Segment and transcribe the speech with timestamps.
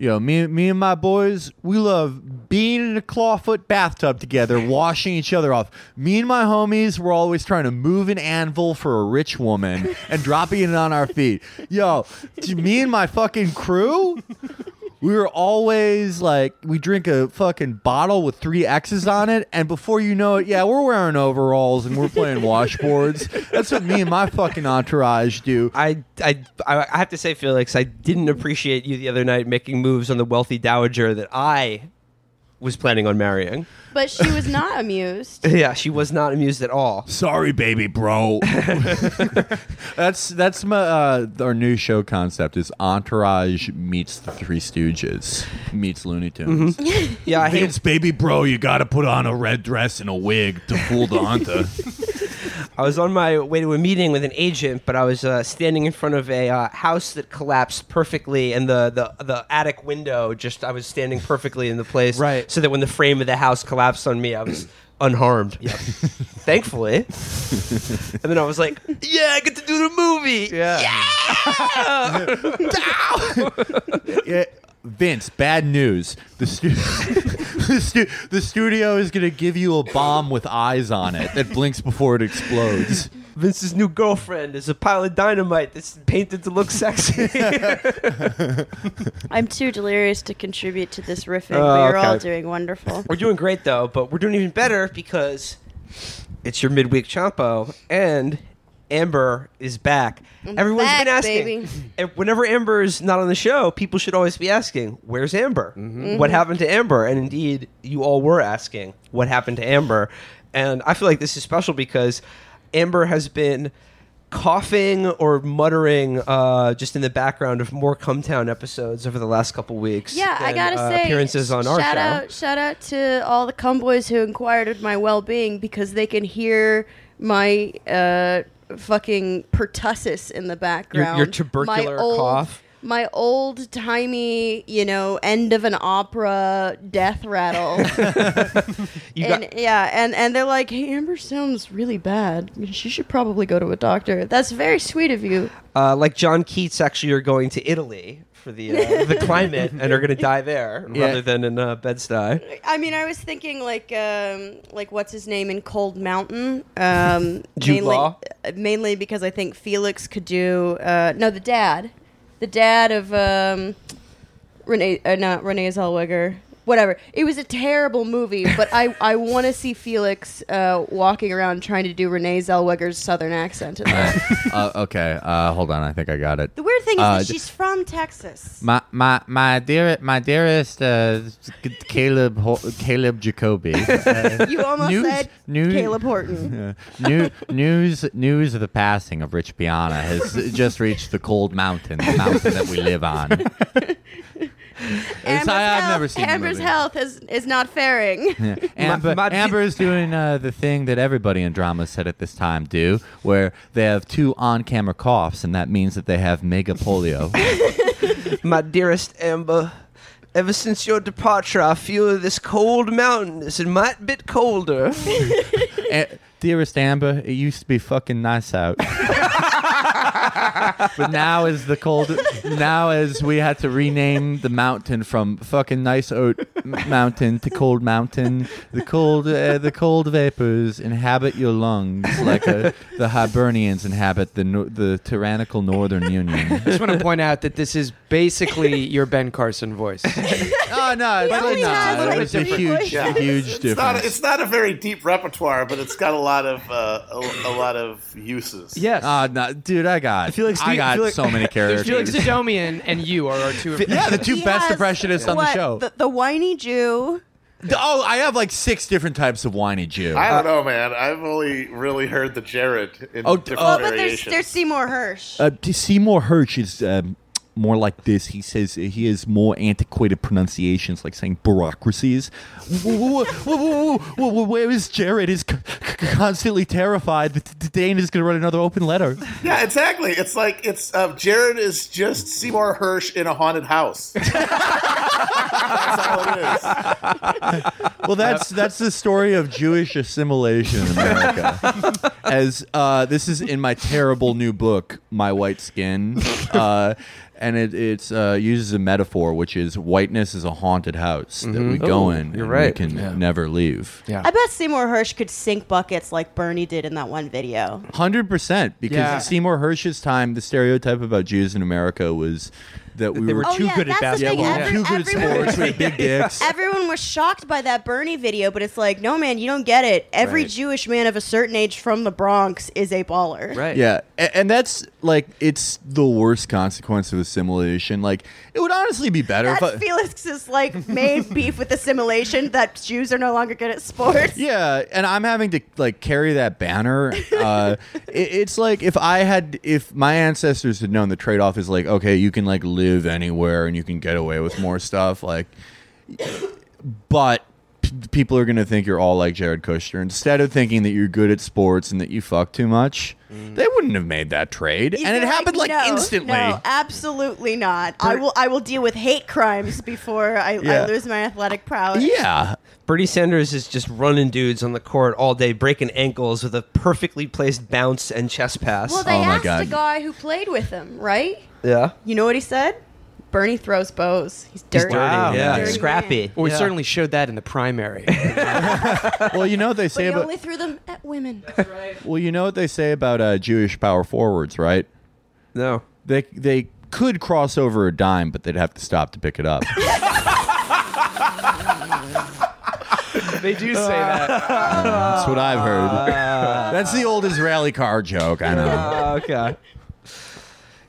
[0.00, 4.58] you know, me, me and my boys, we love being in a clawfoot bathtub together,
[4.66, 5.70] washing each other off.
[5.94, 9.94] Me and my homies were always trying to move an anvil for a rich woman
[10.08, 11.42] and dropping it on our feet.
[11.68, 12.06] Yo,
[12.48, 14.22] me and my fucking crew,
[15.00, 19.66] we were always like, we drink a fucking bottle with three X's on it, and
[19.66, 23.50] before you know it, yeah, we're wearing overalls and we're playing washboards.
[23.50, 25.70] That's what me and my fucking entourage do.
[25.74, 29.80] I, I, I have to say, Felix, I didn't appreciate you the other night making
[29.80, 31.90] moves on the wealthy dowager that I
[32.60, 33.66] was planning on marrying.
[33.92, 35.46] But she was not amused.
[35.60, 37.06] Yeah, she was not amused at all.
[37.06, 38.38] Sorry, baby, bro.
[39.96, 46.06] that's that's my uh, our new show concept is Entourage meets the Three Stooges meets
[46.06, 46.78] Looney Tunes.
[47.24, 50.08] Yeah, I hate Vince, baby, bro, you got to put on a red dress and
[50.08, 51.64] a wig to fool the hunter.
[52.76, 55.42] I was on my way to a meeting with an agent, but I was uh,
[55.42, 59.84] standing in front of a uh, house that collapsed perfectly, and the, the the attic
[59.84, 62.50] window just I was standing perfectly in the place, Right.
[62.50, 64.66] So that when the frame of the house collapsed on me, I was
[65.00, 65.56] unharmed.
[65.60, 65.74] Yep.
[66.40, 66.96] Thankfully.
[66.96, 70.80] and then I was like, "Yeah, I get to do the movie." Yeah.
[74.26, 74.44] yeah,
[74.82, 76.16] Vince, bad news.
[76.38, 80.90] The, stu- the, stu- the studio is going to give you a bomb with eyes
[80.90, 83.10] on it that blinks before it explodes.
[83.36, 87.28] Vince's new girlfriend is a pile of dynamite that's painted to look sexy.
[89.30, 93.04] I'm too delirious to contribute to this riffing, Oh, but you're all doing wonderful.
[93.08, 95.56] We're doing great though, but we're doing even better because
[96.44, 98.38] it's your midweek Chapo and
[98.90, 100.22] Amber is back.
[100.46, 101.68] I'm Everyone's back, been asking.
[101.96, 102.12] baby.
[102.16, 105.72] Whenever Amber is not on the show, people should always be asking, "Where's Amber?
[106.18, 110.08] What happened to Amber?" And indeed, you all were asking, "What happened to Amber?"
[110.52, 112.22] And I feel like this is special because
[112.74, 113.70] Amber has been
[114.30, 119.52] coughing or muttering uh, just in the background of more Cumtown episodes over the last
[119.52, 120.16] couple weeks.
[120.16, 122.00] Yeah, I gotta uh, say, appearances on our shout show.
[122.00, 126.24] out, shout out to all the cumboys who inquired of my well-being because they can
[126.24, 126.86] hear
[127.18, 128.42] my uh,
[128.76, 131.18] fucking pertussis in the background.
[131.18, 132.62] your tubercular my old, cough?
[132.82, 137.76] My old timey, you know, end of an opera death rattle.
[139.16, 142.50] And yeah, and and they're like, "Hey, Amber sounds really bad.
[142.72, 145.50] She should probably go to a doctor." That's very sweet of you.
[145.76, 149.92] uh, like John Keats actually are going to Italy for the uh, the climate and
[149.92, 151.06] are going to die there Yeah.
[151.06, 152.60] rather than in uh, Bed-Stuy.
[152.64, 156.64] I mean, I was thinking like um, like what's his name in Cold Mountain.
[156.76, 158.16] Um, Jude mainly, Law?
[158.44, 161.90] uh, mainly because I think Felix could do uh, no the dad,
[162.40, 163.74] the dad of um,
[164.66, 166.36] Renee, uh, not Renee Zellweger.
[166.66, 166.98] Whatever.
[167.12, 171.62] It was a terrible movie, but I, I want to see Felix uh, walking around
[171.62, 174.50] trying to do Renee Zellweger's southern accent in that.
[174.52, 175.82] uh, okay, uh, hold on.
[175.82, 176.54] I think I got it.
[176.56, 178.60] the weird thing is Uh, that she's from Texas.
[178.62, 181.20] My my my dear my dearest uh,
[181.88, 183.74] Caleb Ho- Caleb Jacoby.
[184.10, 186.54] Uh, You almost news- said news- Caleb Horton.
[186.60, 186.74] uh,
[187.08, 191.98] new, news news of the passing of Rich Piana has just reached the cold mountain,
[191.98, 193.30] the mountain that we live on.
[195.20, 196.68] It's- Amber's, I, have health, never seen the Amber's movie.
[196.70, 198.34] health is, is not faring.
[198.38, 198.56] Yeah.
[198.76, 202.34] Amber, my- Amber is doing uh, the thing that everybody in drama said at this
[202.34, 206.74] time do, where they have two on-camera coughs, and that means that they have mega
[206.74, 207.30] polio.
[208.44, 209.72] My dearest Amber,
[210.34, 214.92] ever since your departure, I feel this cold mountain is a might bit colder.
[215.92, 216.06] A-
[216.40, 218.76] dearest Amber, it used to be fucking nice out.
[220.96, 222.10] But now is the cold.
[222.44, 227.82] Now as we had to rename the mountain from fucking nice oat mountain to cold
[227.82, 234.34] mountain, the cold uh, the cold vapors inhabit your lungs like uh, the Hibernians inhabit
[234.34, 236.52] the no- the tyrannical Northern Union.
[236.52, 240.02] I just want to point out that this is basically your Ben Carson voice.
[240.06, 242.08] oh no, it's, only has, not.
[242.08, 243.16] like, it's a huge, voices.
[243.16, 243.76] huge it's difference.
[243.76, 244.04] not.
[244.04, 247.54] It's not a very deep repertoire, but it's got a lot of uh, a, a
[247.56, 248.76] lot of uses.
[248.76, 249.02] yes.
[249.04, 251.86] Ah, no, dude, I got, Felix, do I you- got Felix- so many There's characters.
[251.86, 253.76] Felix Zadomian and you are our two.
[253.88, 255.78] yeah, the two He best has, impressionists on the what, show.
[255.78, 257.22] The, the whiny Jew.
[257.76, 260.16] oh, I have like six different types of whiny Jew.
[260.16, 260.92] I don't know, man.
[260.94, 264.32] I've only really heard the Jared in Oh, different oh, Well, but there's, variations.
[264.32, 265.38] there's Seymour Hersh.
[265.40, 267.16] Uh, to Seymour Hersh is um,
[267.56, 268.26] more like this.
[268.28, 272.30] He says he has more antiquated pronunciations, like saying bureaucracies.
[272.82, 275.28] Wh- wh- wh- wh- wh- Where is Jared?
[275.28, 279.16] Is constantly terrified that Dane is going to write another open letter.
[279.42, 280.12] yeah, exactly.
[280.12, 284.12] It's like it's uh, Jared is just Seymour Hersh in a haunted house.
[285.60, 286.38] That's all it
[287.56, 287.64] is.
[288.06, 292.10] Well, that's that's the story of Jewish assimilation in America.
[292.24, 296.20] As uh, this is in my terrible new book, My White Skin.
[296.52, 296.94] Uh,
[297.40, 301.52] and it it's uh, uses a metaphor, which is whiteness is a haunted house that
[301.60, 302.32] we Oh, go in.
[302.34, 302.78] you're and right.
[302.78, 303.14] We can Yeah.
[303.14, 304.02] never leave.
[304.06, 304.22] Yeah.
[304.24, 307.82] I bet Seymour Hersh could sink buckets like Bernie did in that one video.
[307.94, 309.18] Hundred percent, because Yeah.
[309.18, 312.52] Seymour Hersh's time, the stereotype about Jews in America was
[312.96, 314.38] that we they were Oh, too yeah, good at that's the yeah, thing.
[314.40, 315.56] we were Every- too good at everyone- sports.
[315.58, 316.42] We had big dicks.
[316.42, 319.84] Everyone was shocked by that Bernie video, but it's like, no, man, you don't get
[319.84, 320.06] it.
[320.12, 320.50] Every Right.
[320.50, 323.54] Jewish man of a certain age from the Bronx is a baller.
[323.56, 323.76] Right.
[323.76, 328.02] Yeah, a- and that's like it's the worst consequence of assimilation.
[328.02, 332.50] Like it would honestly be better if That's I, Felix's like main beef with assimilation
[332.50, 334.36] that Jews are no longer good at sports.
[334.36, 337.12] Yeah, and I'm having to like carry that banner.
[337.40, 337.76] Uh,
[338.08, 341.68] it, it's like if I had, if my ancestors had known the trade off is
[341.70, 345.22] like, okay, you can like live anywhere and you can get away with more stuff,
[345.22, 345.46] like,
[347.08, 347.44] but
[347.82, 351.08] p- people are gonna think you're all like Jared Kushner instead of thinking that you're
[351.08, 353.16] good at sports and that you fuck too much.
[353.32, 353.54] Mm.
[353.54, 356.32] They wouldn't have made that trade, You'd and be it happened like no, instantly.
[356.32, 357.94] No, absolutely not.
[358.00, 358.32] I will.
[358.36, 360.82] I will deal with hate crimes before I, Yeah.
[360.82, 362.02] I lose my athletic prowess.
[362.04, 366.56] Yeah, Bernie Sanders is just running dudes on the court all day, breaking ankles with
[366.56, 368.90] a perfectly placed bounce and chest pass.
[368.90, 369.62] Well, they Oh my asked God.
[369.62, 371.38] a guy who played with him, right?
[371.62, 371.90] Yeah.
[372.04, 372.76] You know what he said?
[373.30, 374.44] Bernie throws bows.
[374.52, 374.94] He's dirty.
[374.94, 375.32] Wow.
[375.32, 375.38] Yeah.
[375.38, 375.56] Yeah.
[375.58, 376.32] Dirty Scrappy.
[376.34, 376.56] Well, we Yeah.
[376.58, 378.04] certainly showed that in the primary.
[379.34, 381.44] well, you know what they But say he about only threw them at women.
[382.04, 384.84] well, you know what they say about uh, Jewish power forwards, right?
[385.54, 385.82] No.
[386.06, 389.46] They they could cross over a dime, but they'd have to stop to pick it
[389.46, 389.62] up.
[393.42, 394.26] they do say that.
[394.48, 395.88] That's what I've heard.
[395.88, 398.42] Uh, That's the old Israeli car joke.
[398.42, 399.20] I know.
[399.22, 399.56] okay.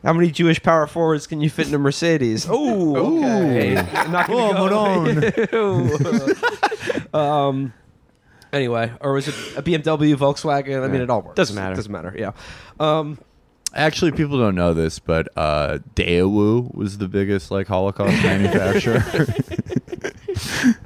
[0.03, 2.47] How many Jewish power forwards can you fit in a Mercedes?
[2.49, 2.95] Oh,
[3.47, 3.75] okay.
[4.09, 4.53] Not Oh,
[5.05, 5.31] gonna
[7.13, 7.13] go.
[7.19, 7.73] um.
[8.53, 10.83] Anyway, or was it a BMW, Volkswagen?
[10.83, 11.35] I mean, it all works.
[11.35, 11.75] Doesn't matter.
[11.75, 12.13] Doesn't matter.
[12.17, 12.31] Yeah.
[12.79, 13.17] Um.
[13.73, 19.01] Actually, people don't know this, but uh, Daewoo was the biggest like Holocaust manufacturer.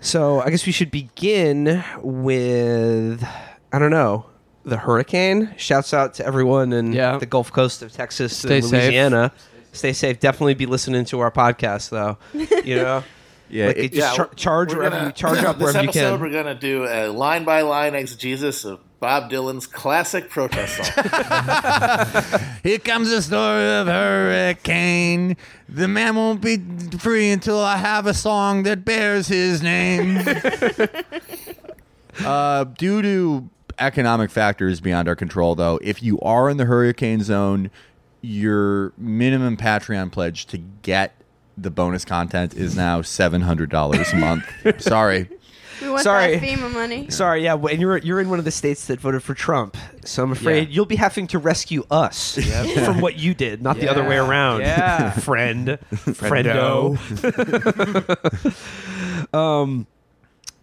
[0.01, 3.25] So I guess we should begin with
[3.71, 4.25] I don't know
[4.65, 5.53] the hurricane.
[5.57, 7.17] Shouts out to everyone in Yeah.
[7.17, 8.71] the Gulf Coast of Texas Stay and safe.
[8.83, 9.31] Louisiana.
[9.71, 10.19] Stay safe.
[10.19, 12.17] Definitely be listening to our podcast though.
[12.63, 13.03] You know,
[13.49, 15.83] yeah, like it- it just char- charge we're wherever gonna- you charge up this wherever
[15.83, 16.21] you episode, can.
[16.21, 21.03] we're going to do a line by line exegesis of Bob Dylan's classic protest song.
[22.63, 25.35] Here comes the story of hurricane.
[25.69, 26.57] The man won't be
[26.97, 30.17] free until I have a song that bears his name.
[32.23, 33.49] uh, due to
[33.79, 37.69] economic factors beyond our control, though, if you are in the hurricane zone,
[38.21, 41.13] your minimum Patreon pledge to get
[41.57, 44.45] the bonus content is now seven hundred dollars a month.
[44.81, 45.29] Sorry.
[45.81, 46.37] We want Sorry.
[46.37, 47.09] that FEMA money.
[47.09, 49.75] Sorry, yeah, and you're you're in one of the states that voted for Trump,
[50.05, 50.73] so I'm afraid Yeah.
[50.75, 52.37] you'll be having to rescue us
[52.85, 54.27] from what you did, not the other way Yeah.
[54.27, 54.61] around.
[54.61, 55.11] Yeah.
[55.19, 56.95] friend, friendo.
[59.33, 59.87] um,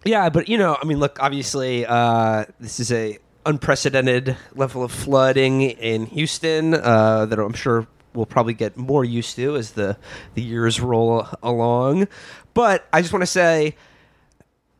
[0.05, 4.91] yeah, but you know, I mean, look, obviously, uh, this is a unprecedented level of
[4.91, 9.97] flooding in Houston uh, that I'm sure we'll probably get more used to as the
[10.35, 12.07] the years roll along.
[12.53, 13.75] But I just want to say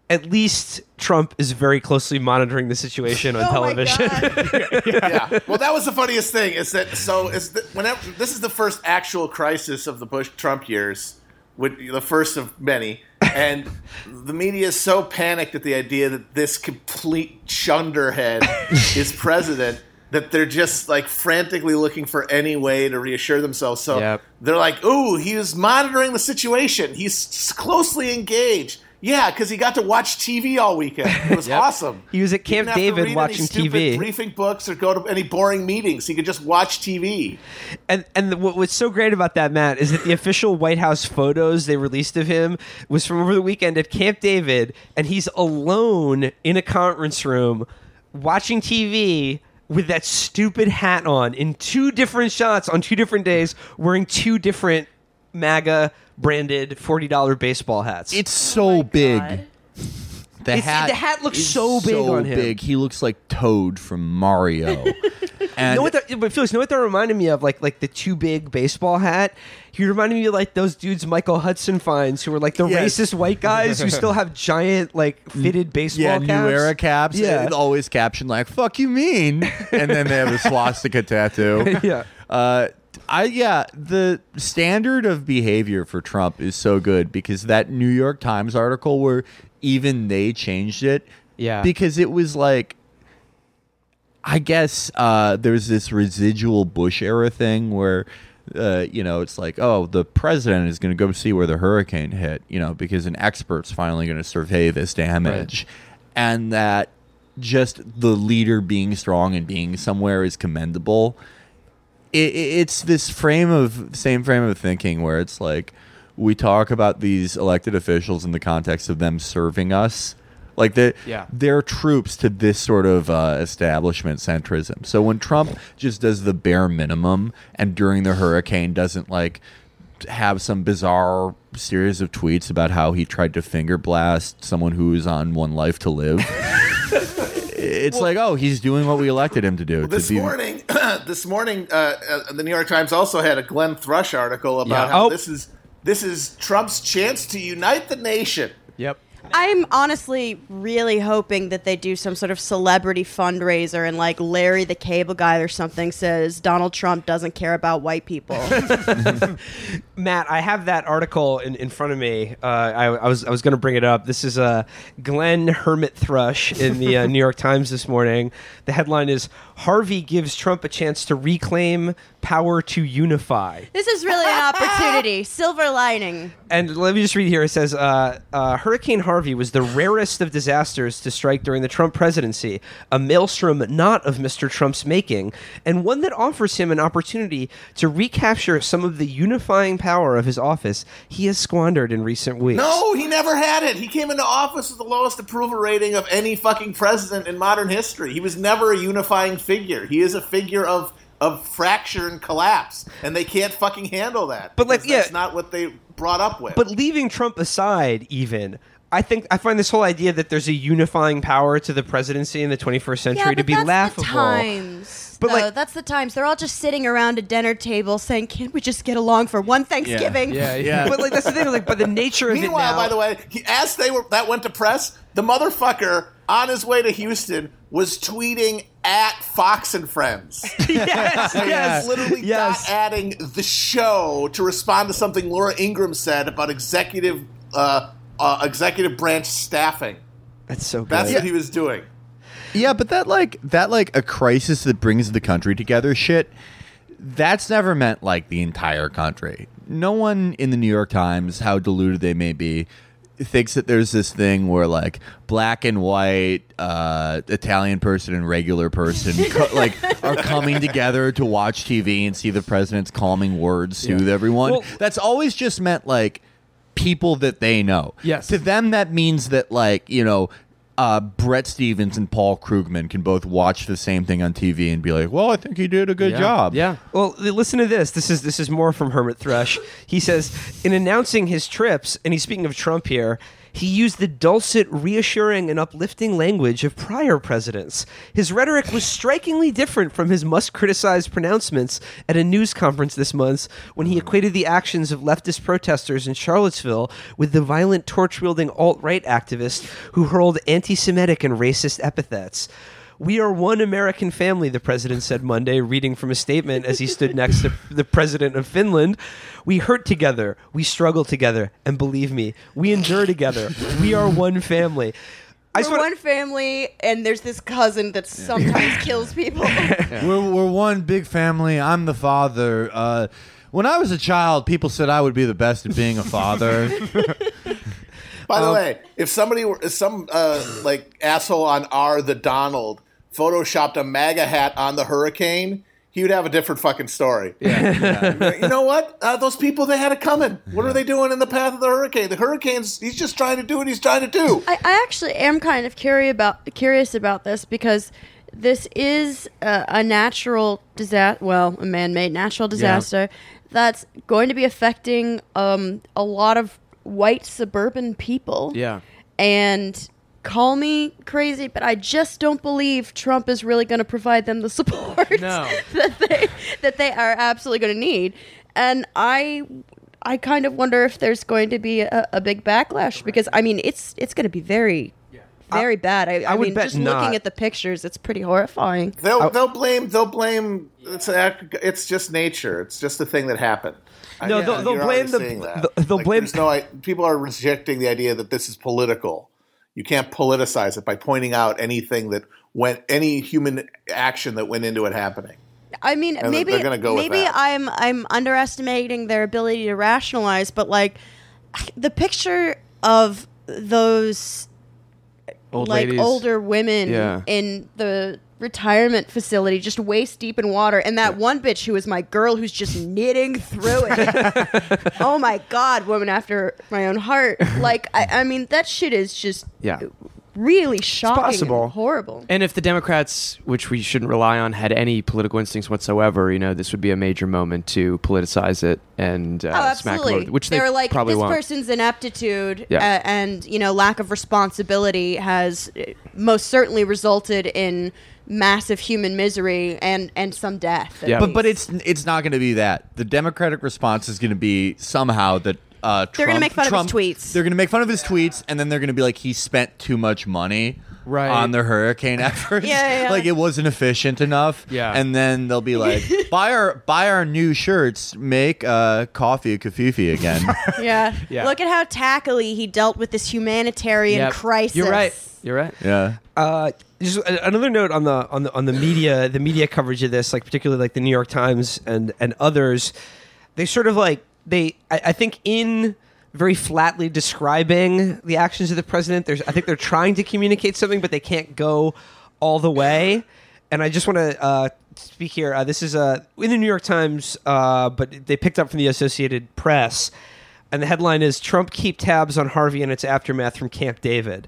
[0.10, 4.08] at least Trump is very closely monitoring the situation on Oh my television.
[4.08, 4.84] God.
[4.86, 5.40] yeah.
[5.48, 8.50] Well, that was the funniest thing is that so is the, whenever this is the
[8.50, 11.20] first actual crisis of the Bush Trump years,
[11.58, 13.02] with the first of many,
[13.34, 13.70] and
[14.06, 18.44] the media is so panicked at the idea that this complete chunderhead
[18.96, 19.82] is president
[20.12, 23.82] that they're just like frantically looking for any way to reassure themselves.
[23.82, 24.22] So Yep.
[24.42, 26.94] they're like, "Ooh, he's monitoring the situation.
[26.94, 31.10] He's closely engaged." Yeah, because he got to watch TV all weekend.
[31.30, 32.04] It was awesome.
[32.10, 33.98] He was at Camp didn't have to David read watching stupid TV.
[33.98, 36.08] briefing books or go to any boring meetings.
[36.08, 37.38] He could just watch TV.
[37.90, 40.78] And and the, what, what's so great about that, Matt, is that the official White
[40.78, 42.58] House photos they released of him
[42.88, 47.68] was from over the weekend at Camp David, and he's alone in a conference room
[48.14, 53.54] watching TV with that stupid hat on in two different shots on two different days,
[53.78, 54.88] wearing two different
[55.34, 58.14] MAGA branded forty dollar baseball hats.
[58.14, 59.20] It's so Oh big.
[59.20, 59.46] God.
[60.44, 62.36] The It's- hat, the hat looks is so big on him.
[62.38, 62.60] big.
[62.60, 64.84] He looks like Toad from Mario.
[65.56, 65.94] and You know what?
[65.94, 67.42] That, but Felix, you know what that reminded me of?
[67.44, 69.34] Like like the too big baseball hat.
[69.72, 72.94] He reminded me of like those dudes Michael Hudson finds who were like the Yes.
[73.00, 76.28] racist white guys who still have giant like fitted baseball yeah, caps.
[76.30, 77.18] new era caps.
[77.18, 77.44] Yeah.
[77.44, 81.78] Yeah, always captioned like "fuck you mean," and then they have a swastika tattoo.
[81.82, 82.04] Yeah.
[82.30, 82.68] Uh,
[83.10, 88.20] I yeah, the standard of behavior for Trump is so good because that New York
[88.20, 89.24] Times article where
[89.62, 91.08] even they changed it.
[91.38, 91.62] Yeah.
[91.62, 92.76] Because it was like
[94.24, 98.06] I guess uh, there's this residual Bush era thing where
[98.56, 101.58] uh, you know, it's like, oh, the president is going to go see where the
[101.58, 105.66] hurricane hit, you know, because an expert's finally going to survey this damage,
[106.16, 106.90] and that
[107.40, 111.18] just the leader being strong and being somewhere is commendable.
[112.14, 115.74] It, it- it's this frame of same frame of thinking where it's like
[116.16, 120.16] we talk about these elected officials in the context of them serving us.
[120.56, 121.26] Like they, Yeah.
[121.34, 124.86] they're troops to this sort of uh, establishment centrism.
[124.86, 129.42] So when Trump just does the bare minimum and during the hurricane doesn't like
[130.08, 135.08] have some bizarre series of tweets about how he tried to finger blast someone who's
[135.08, 136.20] on one life to live.
[137.64, 139.88] it's like, oh, he's doing what we elected him to do.
[139.88, 140.62] This to be, morning,
[141.08, 144.88] this morning, uh, uh, the New York Times also had a Glenn Thrush article about
[144.88, 144.92] Yeah.
[144.92, 145.10] how Oh.
[145.10, 145.50] this is
[145.84, 148.52] this is Trump's chance to unite the nation.
[148.78, 148.98] Yep.
[149.36, 154.64] I'm honestly really hoping that they do some sort of celebrity fundraiser and like Larry
[154.64, 158.36] the Cable Guy or something says Donald Trump doesn't care about white people.
[159.96, 162.36] Matt, I have that article in, in front of me.
[162.44, 164.06] Uh, I, I was I was going to bring it up.
[164.06, 164.66] This is uh,
[165.02, 168.32] Glenn Hermit Thrush in the uh, New York Times this morning.
[168.66, 173.66] The headline is Harvey gives Trump a chance to reclaim power to unify.
[173.74, 175.24] this is really an opportunity.
[175.24, 176.32] Silver lining.
[176.50, 177.44] And let me just read here.
[177.44, 181.68] It says uh, uh, Hurricane Harvey was the rarest of disasters to strike during the
[181.68, 184.50] Trump presidency, a maelstrom not of Mr.
[184.50, 185.34] Trump's making,
[185.66, 190.26] and one that offers him an opportunity to recapture some of the unifying power of
[190.26, 192.58] his office he has squandered in recent weeks.
[192.58, 193.76] No, he never had it.
[193.76, 197.68] He came into office with the lowest approval rating of any fucking president in modern
[197.70, 198.14] history.
[198.14, 199.86] He was never a unifying figure.
[199.86, 204.58] He is a figure of of fracture and collapse, and they can't fucking handle that.
[204.58, 205.14] But, like, because that's yeah.
[205.14, 206.56] not what they brought up with.
[206.56, 208.60] But leaving Trump aside, even.
[208.92, 212.44] I think I find this whole idea that there's a unifying power to the presidency
[212.44, 214.04] in the 21st century Yeah, to but be that's laughable.
[214.04, 215.18] the times.
[215.20, 216.14] But, But like- that's the times.
[216.14, 219.42] They're all just sitting around a dinner table saying, "Can't we just get along for
[219.42, 220.56] one Thanksgiving?" Yeah, yeah.
[220.84, 220.90] yeah.
[220.90, 223.18] But like that's the thing, like by the nature of it Meanwhile, by the way,
[223.30, 227.52] he, as they were that went to press, the motherfucker on his way to Houston
[227.72, 230.46] was tweeting at Fox and Friends.
[230.70, 232.68] yes, yes, literally yes.
[232.68, 238.40] not adding the show to respond to something Laura Ingraham said about executive uh, uh,
[238.44, 239.98] executive branch staffing.
[240.48, 240.90] That's so good.
[240.90, 241.84] That's what he was doing.
[242.54, 246.32] Yeah, but that like that like a crisis that brings the country together shit.
[247.00, 249.48] That's never meant like the entire country.
[249.68, 252.68] No one in the New York Times, how deluded they may be,
[253.24, 258.70] thinks that there's this thing where like black and white, uh, Italian person and regular
[258.70, 263.78] person co- like are coming together to watch TV and see the president's calming words
[263.78, 264.52] soothe everyone.
[264.52, 266.22] Well- That's always just meant like
[266.76, 267.94] people that they know.
[268.04, 268.28] Yes.
[268.28, 270.30] To them, that means that like you know.
[270.78, 274.82] Uh, Bret Stephens and Paul Krugman can both watch the same thing on TV and
[274.82, 276.20] be like, "Well, I think he did a good Yeah.
[276.20, 276.78] job." Yeah.
[276.92, 277.92] Well, listen to this.
[277.92, 279.60] This is this is more from Hermit Thrush.
[279.86, 280.32] He says,
[280.64, 283.20] in announcing his trips, and he's speaking of Trump here.
[283.54, 287.86] He used the dulcet, reassuring, and uplifting language of prior presidents.
[288.12, 291.80] His rhetoric was strikingly different from his must criticized pronouncements
[292.10, 296.16] at a news conference this month when he equated the actions of leftist protesters in
[296.16, 301.80] Charlottesville with the violent torch wielding alt right activists who hurled anti Semitic and racist
[301.84, 302.50] epithets.
[303.04, 306.88] We are one American family, the president said Monday, reading from a statement as he
[306.88, 308.96] stood next to the president of Finland.
[309.44, 313.50] We hurt together, we struggle together, and believe me, we endure together.
[313.82, 314.94] We are one family.
[315.54, 319.42] I just We're wanna- one family, and there's this cousin that sometimes kills people.
[319.92, 321.60] We're, we're one big family.
[321.60, 322.70] I'm the father.
[322.74, 323.08] Uh,
[323.52, 326.04] when I was a child, people said I would be the best at being a
[326.04, 326.70] father.
[328.30, 332.16] By Um, the way, if somebody were if some uh, like asshole on R the
[332.16, 332.82] Donald
[333.14, 337.36] photoshopped a MAGA hat on the hurricane, he would have a different fucking story.
[337.40, 338.34] yeah.
[338.42, 338.98] You know what?
[339.02, 340.40] Uh, those people they had it coming.
[340.52, 342.10] What are they doing in the path of the hurricane?
[342.10, 344.44] The hurricane's he's just trying to do what he's trying to do.
[344.48, 347.92] I, I actually am kind of curious about curious about this because
[348.36, 351.24] this is a, a natural disaster.
[351.24, 353.08] Well, a man-made natural disaster
[353.52, 358.52] that's going to be affecting um, a lot of white suburban people.
[358.56, 358.82] Yeah.
[359.20, 359.88] and
[360.24, 364.42] call me crazy, but I just don't believe Trump is really going to provide them
[364.42, 365.48] the support No.
[365.74, 366.28] that they
[366.62, 368.14] that they are absolutely going to need.
[368.56, 369.44] And I
[370.02, 373.42] I kind of wonder if there's going to be a, a big backlash because I
[373.42, 374.94] mean it's it's going to be very
[375.52, 376.10] very bad.
[376.10, 377.00] I, I, would mean, bet just not.
[377.02, 378.90] looking at the pictures, it's pretty horrifying.
[379.04, 382.60] They'll they'll blame they'll blame it's act- it's just nature.
[382.62, 383.78] It's just a thing that happened.
[384.20, 385.62] I- No, they'll- they'll blame already the- that.
[385.76, 389.30] they'll- they'll Like, blame- no I- people are rejecting the idea that this is political.
[389.76, 394.66] You can't politicize it by pointing out anything that went any human action that went
[394.66, 395.38] into it happening.
[395.82, 397.34] I mean, And maybe they're gonna go maybe that.
[397.36, 400.98] I'm I'm underestimating their ability to rationalize, but like
[401.76, 404.48] the picture of those
[405.52, 406.00] Old like ladies.
[406.00, 407.22] older women Yeah.
[407.26, 410.78] in the retirement facility just waist deep in water.
[410.78, 414.92] And that one bitch who was my girl who's just knitting through it.
[415.00, 417.40] Oh my god woman after my own heart.
[417.60, 419.80] Like i, I mean that shit is just Yeah.
[420.36, 421.64] Really shocking possible.
[421.64, 425.70] and horrible And if the Democrats, which we shouldn't rely on, had any political instincts
[425.70, 429.52] whatsoever, you know, this would be a major moment to politicize it and uh, Oh,
[429.52, 430.22] smack them absolutely.
[430.24, 431.34] over, which they they were like, probably this won't.
[431.36, 432.78] person's ineptitude Yeah.
[432.80, 437.92] uh, and you know lack of responsibility has uh, most certainly resulted in
[438.26, 441.04] massive human misery and and some death.
[441.04, 441.20] at Yeah.
[441.20, 442.96] But but it's it's not going to be that.
[442.96, 446.74] The Democratic response is going to be somehow that uh, They're gonna make fun of
[446.74, 447.34] his tweets.
[447.34, 449.18] They're going to make fun of his tweets, and then they're going to be like,
[449.18, 450.80] he spent too much money.
[451.06, 451.28] Right.
[451.28, 453.10] On the hurricane efforts, Yeah, yeah, yeah.
[453.12, 454.66] like it wasn't efficient enough.
[454.70, 454.94] Yeah.
[454.96, 459.58] and then they'll be like, "Buy our buy our new shirts, make uh, coffee a
[459.58, 460.42] covfefe again."
[460.82, 461.14] yeah.
[461.30, 461.44] Yeah.
[461.44, 464.32] Look at how tackily he dealt with this humanitarian Yep.
[464.32, 464.76] crisis.
[464.78, 465.14] You're right.
[465.44, 465.74] You're right.
[465.84, 466.72] yeah, Uh,
[467.02, 470.32] just another note on the on the on the media the media coverage of this,
[470.32, 472.94] like particularly like the New York Times and and others,
[473.56, 475.96] they sort of like they I, I think in
[476.34, 479.26] very flatly describing the actions of the president.
[479.26, 481.94] There's I think they're trying to communicate something, but they can't go
[482.40, 483.24] all the way.
[483.72, 485.54] And I just want to uh, speak here.
[485.54, 488.78] Uh, this is uh, in the New York Times, uh, but they picked up from
[488.78, 490.12] the Associated Press.
[490.74, 494.48] And the headline is Trump keep tabs on Harvey and its aftermath from Camp David.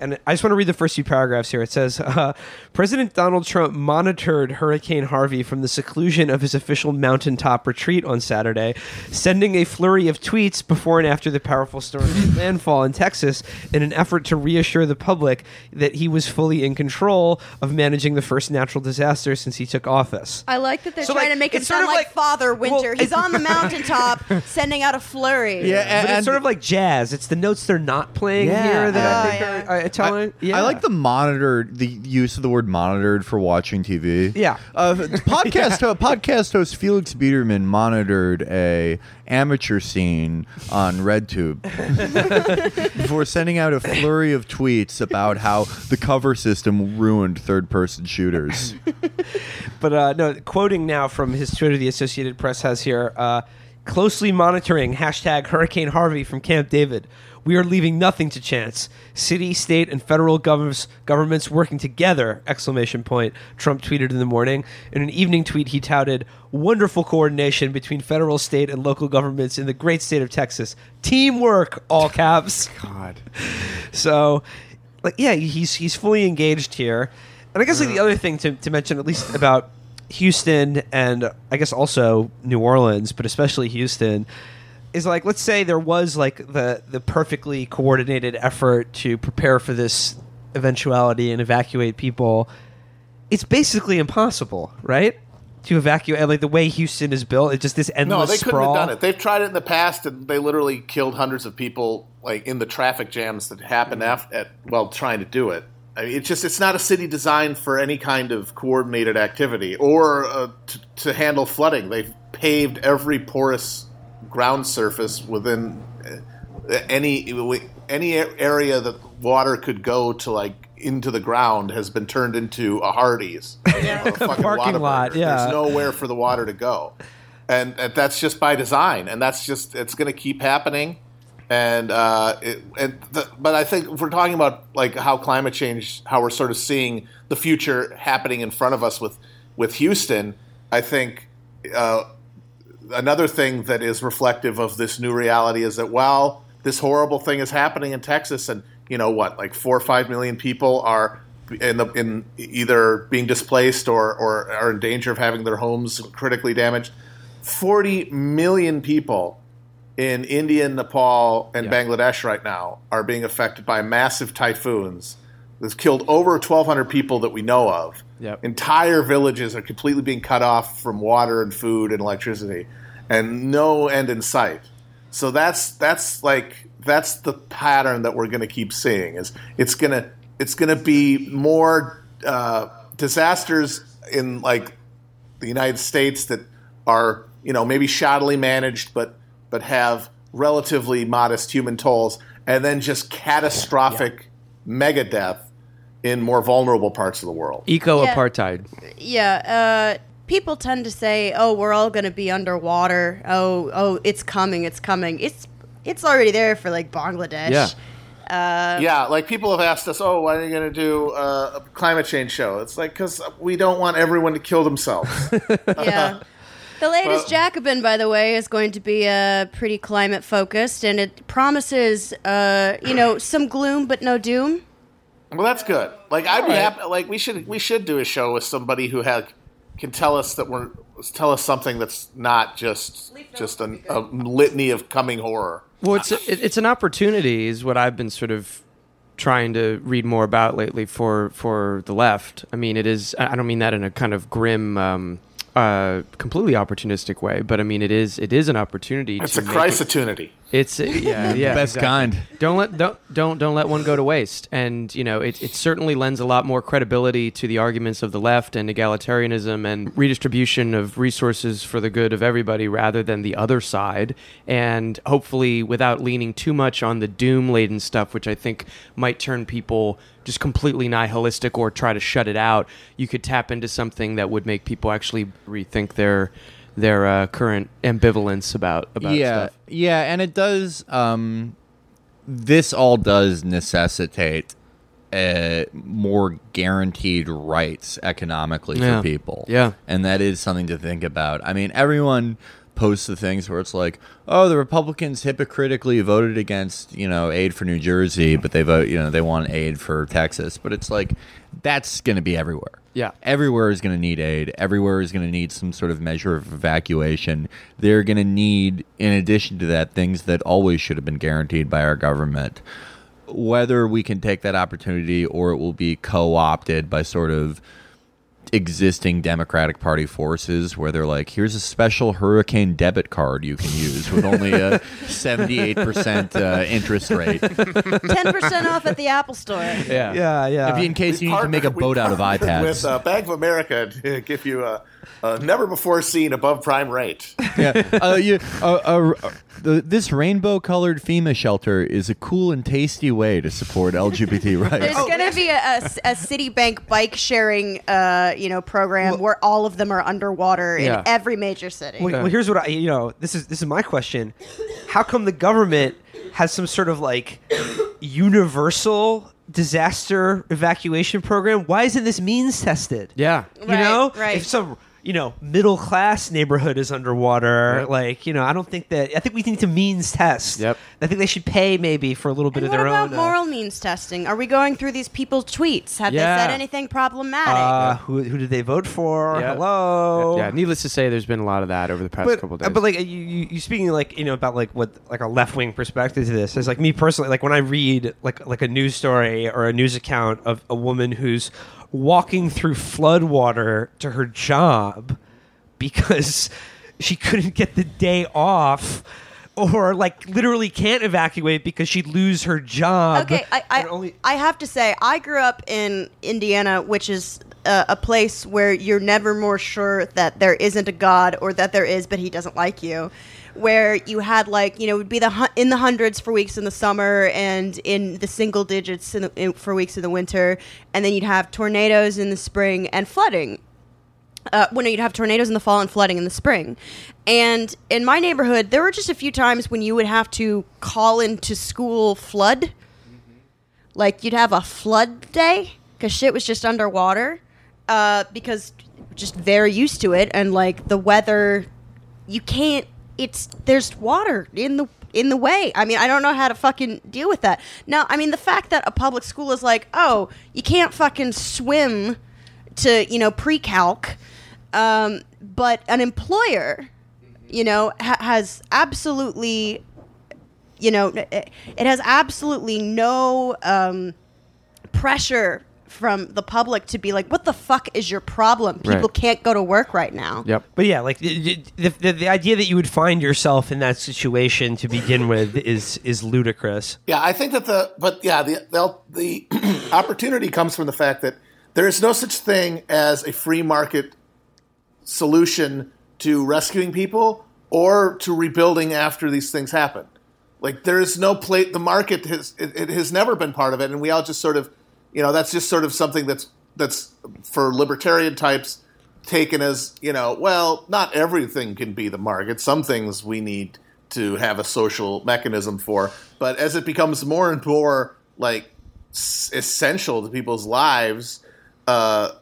[0.00, 1.60] And I just want to read the first few paragraphs here.
[1.60, 2.32] It says uh,
[2.72, 8.20] President Donald Trump monitored Hurricane Harvey from the seclusion of his official mountaintop retreat on
[8.20, 8.76] Saturday,
[9.10, 13.82] sending a flurry of tweets before and after the powerful storm's landfall in Texas in
[13.82, 18.22] an effort to reassure the public that he was fully in control of managing the
[18.22, 20.44] first natural disaster since he took office.
[20.48, 22.74] I like that they're So, trying like, to make sort sound like, like- Father well,
[22.82, 22.94] Winter.
[22.94, 25.57] He's on the mountaintop sending out a flurry.
[25.66, 26.02] Yeah.
[26.02, 27.12] But and, it's sort of like jazz.
[27.12, 28.62] It's the notes they're not playing Yeah.
[28.62, 29.72] here that I Oh, think yeah.
[29.74, 30.32] are, are telling.
[30.42, 34.32] I, I like the monitored, the use of the word monitored for watching TV.
[34.34, 34.58] Yeah.
[34.74, 41.60] Uh, podcast ho- podcast host Felix Biederman monitored a amateur scene on RedTube
[42.96, 48.74] before sending out a flurry of tweets about how the cover system ruined third-person shooters.
[49.80, 53.42] But uh, no, quoting now from his Twitter, the Associated Press has here uh,
[53.88, 57.08] closely monitoring hashtag Hurricane Harvey from Camp David.
[57.44, 58.90] We are leaving nothing to chance.
[59.14, 62.42] City, state, and federal governments governments working together!
[62.46, 63.32] Exclamation point.
[63.56, 64.62] Trump tweeted in the morning.
[64.92, 69.64] In an evening tweet, he touted wonderful coordination between federal, state, and local governments in
[69.64, 70.76] the great state of Texas.
[71.00, 72.68] Teamwork, all caps.
[72.82, 73.18] God.
[73.90, 74.42] So,
[75.02, 77.10] like, yeah, he's he's fully engaged here.
[77.54, 79.70] And I guess like the other thing to, to mention, at least about
[80.10, 84.26] Houston and I guess also New Orleans, but especially Houston,
[84.92, 89.74] is like let's say there was like the the perfectly coordinated effort to prepare for
[89.74, 90.16] this
[90.54, 92.48] eventuality and evacuate people.
[93.30, 95.18] It's basically impossible, right?
[95.64, 98.50] To evacuate like the way Houston is built, it's just this endless No, they couldn't
[98.50, 98.74] sprawl.
[98.74, 99.00] have done it.
[99.00, 102.58] They've tried it in the past, and they literally killed hundreds of people, like in
[102.58, 105.64] the traffic jams that happened after, at while trying to do it.
[105.98, 109.74] I mean, it's just it's not a city designed for any kind of coordinated activity
[109.74, 111.88] or uh, t- to handle flooding.
[111.88, 113.86] They've paved every porous
[114.30, 117.32] ground surface within uh, any
[117.88, 122.78] any area that water could go to like into the ground has been turned into
[122.78, 125.36] a Hardee's, or a fucking Parking lot, yeah.
[125.36, 126.92] There's nowhere for the water to go,
[127.48, 130.98] and, and that's just by design, and that's just it's going to keep happening.
[131.50, 135.54] And uh, it, and the, but I think if we're talking about like how climate
[135.54, 139.18] change, how we're sort of seeing the future happening in front of us with
[139.56, 140.34] with Houston,
[140.70, 141.28] I think
[141.74, 142.04] uh,
[142.92, 147.38] another thing that is reflective of this new reality is that while this horrible thing
[147.38, 151.22] is happening in Texas, and you know what, like four or five million people are
[151.62, 156.00] in the in either being displaced or or are in danger of having their homes
[156.12, 156.92] critically damaged.
[157.40, 159.40] Forty million people
[159.98, 165.16] in India, Nepal, and Bangladesh right now are being affected by massive typhoons.
[165.60, 168.04] That's killed over 1,200 people that we know of.
[168.20, 168.44] Yep.
[168.44, 172.68] Entire villages are completely being cut off from water and food and electricity,
[173.10, 174.60] and no end in sight.
[175.10, 179.16] So that's that's like that's the pattern that we're going to keep seeing.
[179.16, 184.76] Is it's gonna it's gonna be more uh, disasters in like
[185.40, 186.40] the United States that
[186.86, 189.18] are you know maybe shoddily managed, but
[189.50, 194.28] but have relatively modest human tolls, and then just catastrophic
[194.66, 195.50] mega death
[196.02, 197.64] in more vulnerable parts of the world.
[197.66, 198.14] Eco Yeah.
[198.14, 198.66] apartheid.
[198.96, 203.22] Yeah, uh, people tend to say, "Oh, we're all going to be underwater.
[203.26, 205.48] Oh, oh, it's coming, it's coming." It's
[205.84, 207.50] it's already there for like Bangladesh.
[207.50, 208.78] Yeah.
[208.78, 211.60] yeah, like people have asked us, "Oh, why are you going to do uh, a
[211.72, 215.10] climate change show?" It's like because we don't want everyone to kill themselves.
[215.78, 216.20] yeah.
[216.80, 220.84] The latest Well- Jacobin, by the way, is going to be uh, pretty climate focused,
[220.84, 224.62] and it promises, uh, you know, some gloom but no doom.
[225.32, 225.90] well, that's good.
[226.10, 226.82] Like I'd be happy.
[226.84, 229.26] Like we should we should do a show with somebody who had
[229.76, 230.70] can tell us that we're
[231.12, 235.62] tell us something that's not just just a, a litany of coming horror.
[235.82, 238.62] Well, it's it, it's an opportunity, is what I've been sort of
[239.16, 242.44] trying to read more about lately for for the left.
[242.52, 243.14] I mean, it is.
[243.18, 245.18] I I don't mean that in a kind of grim, um,
[245.56, 248.18] uh, completely opportunistic way, but I mean it is.
[248.18, 249.18] It is an opportunity.
[249.22, 250.32] It's to a it- opportunity.
[250.50, 251.86] It's uh, yeah, yeah, Best exactly.
[252.16, 252.38] kind.
[252.38, 254.48] Don't let don't don't don't let one go to waste.
[254.50, 258.12] And you know, it, it certainly lends a lot more credibility to the arguments of
[258.12, 263.22] the left and egalitarianism and redistribution of resources for the good of everybody, rather than
[263.22, 264.14] the other side.
[264.46, 268.64] And hopefully, without leaning too much on the doom laden stuff, which I think
[268.96, 273.50] might turn people just completely nihilistic or try to shut it out, you could tap
[273.50, 276.30] into something that would make people actually rethink their
[276.80, 279.58] their uh, current ambivalence about about yeah, stuff.
[279.68, 280.84] yeah, and it does.
[280.88, 281.56] Um,
[282.26, 284.54] this all does necessitate
[285.12, 288.98] uh, more guaranteed rights economically Yeah.
[288.98, 289.44] for people.
[289.48, 289.72] Yeah.
[289.86, 291.40] and that is something to think about.
[291.44, 292.36] I mean, everyone
[292.74, 297.54] posts the things where it's like, oh, the Republicans hypocritically voted against you know aid
[297.54, 300.58] for New Jersey, but they vote you know they want aid for Texas.
[300.58, 301.12] But it's like
[301.62, 302.78] that's going to be everywhere.
[302.98, 303.12] Yeah.
[303.22, 304.52] Everywhere is going to need aid.
[304.58, 307.48] Everywhere is going to need some sort of measure of evacuation.
[307.78, 311.70] They're going to need, in addition to that, things that always should have been guaranteed
[311.70, 312.60] by our government.
[313.28, 317.60] Whether we can take that opportunity or it will be co opted by sort of
[318.52, 323.70] existing Democratic Party forces where they're like, here's a special hurricane debit card you can
[323.70, 327.40] use with only a 78% uh, interest rate.
[328.14, 329.58] Ten percent off at the Apple Store.
[329.62, 330.12] Yeah.
[330.12, 330.72] Yeah, yeah.
[330.72, 332.62] If you, in case you need to make a boat out of partnered iPads.
[332.62, 334.82] With uh, Bank of America to give you a,
[335.22, 337.34] a never before seen above prime rate.
[337.56, 337.82] yeah.
[338.00, 339.30] Uh, you, uh, uh, uh,
[339.62, 344.60] the, this rainbow colored FEMA shelter is a cool and tasty way to support LGBT
[344.60, 344.78] rights.
[344.78, 345.78] There's going to be a, a,
[346.10, 351.00] a Citibank bike sharing, uh, you know, program where all of them are underwater Yeah.
[351.00, 351.98] in every major city.
[352.00, 354.34] Well, well, here's what I, you know, this is this is my question.
[354.88, 355.96] How come the government
[356.32, 357.40] has some sort of like
[358.00, 361.60] universal disaster evacuation program?
[361.64, 363.12] Why isn't this means tested?
[363.16, 363.44] Yeah.
[363.60, 364.36] You Right, know, right.
[364.36, 367.88] if some you know middle class neighborhood is underwater, Yep.
[367.88, 369.10] like you know, I don't think that.
[369.16, 370.60] I think we need to means test.
[370.60, 370.76] Yep.
[371.00, 373.12] I think they should pay maybe for a little bit And of what their about
[373.12, 373.14] own.
[373.14, 374.26] uh, moral means testing?
[374.26, 375.98] Are we going through these people's tweets?
[375.98, 376.34] Have Yeah.
[376.36, 377.54] they said anything problematic?
[377.54, 379.38] uh, who, who did they vote for?
[379.40, 379.54] Yeah.
[379.54, 380.36] Hello.
[380.38, 382.54] Yeah, needless to say, there's been a lot of that over the past but, couple
[382.56, 382.68] uh, days.
[382.70, 385.54] but like you, you, you speaking like you know about like what like a left
[385.54, 388.68] wing perspective to this is like me personally like when I read like like a
[388.68, 391.52] news story or a news account of a woman who's
[391.92, 395.16] walking through flood water to her job
[395.78, 396.50] because
[396.98, 399.02] she couldn't get the day off
[399.58, 403.22] or like literally can't evacuate because she'd lose her job.
[403.24, 407.40] Okay, I I, only- I have to say I grew up in Indiana, which is
[407.66, 411.72] uh, a place where you're never more sure that there isn't a god or that
[411.72, 413.10] there is, but he doesn't like you.
[413.54, 416.56] Where you had like you know would be the hu- in the hundreds for weeks
[416.56, 420.10] in the summer and in the single digits in the, in, for weeks in the
[420.10, 420.58] winter,
[420.94, 423.58] and then you'd have tornadoes in the spring and flooding
[424.52, 426.76] uh, when you'd have tornadoes in the fall and flooding in the spring.
[427.26, 430.64] And in my neighborhood, there were just a few times when you would have to
[430.80, 432.72] call into school flood.
[433.94, 437.40] Like you'd have a flood day because shit was just underwater.
[437.88, 438.72] Uh, because
[439.14, 441.66] just very used to it, and like the weather,
[442.26, 442.86] you can't.
[443.16, 445.72] It's there's water in the in the way.
[445.74, 447.60] I mean, I don't know how to fucking deal with that.
[447.86, 451.32] Now, I mean, the fact that a public school is like, oh, you can't fucking
[451.32, 452.16] swim
[452.76, 454.16] to you know pre-calc
[454.72, 456.88] um, but an employer
[457.48, 459.82] you know ha- has absolutely
[460.78, 464.14] you know it it has absolutely no um,
[464.92, 469.14] pressure from the public to be like what the fuck is your problem people Right.
[469.14, 470.62] can't go to work right now yep.
[470.74, 473.96] But yeah, like the, the, the, the idea that you would find yourself in that
[473.96, 476.98] situation to begin with is is ludicrous.
[477.06, 479.48] Yeah, I think that the but yeah the they'll, the
[479.92, 481.36] opportunity comes from the fact that
[481.72, 484.14] there is no such thing as a free market
[485.08, 490.06] solution to rescuing people or to rebuilding after these things happen.
[490.60, 491.72] Like there is no plate.
[491.72, 494.40] The market has it, it has never been part of it, and we all just
[494.40, 494.70] sort of,
[495.12, 498.82] you know, that's just sort of something that's that's for libertarian types
[499.24, 502.60] taken as you know, well, not everything can be the market.
[502.60, 503.78] Some things we need
[504.10, 506.10] to have a social mechanism for.
[506.38, 508.70] But as it becomes more and more like
[509.12, 511.40] s- essential to people's lives,
[511.86, 512.32] uh,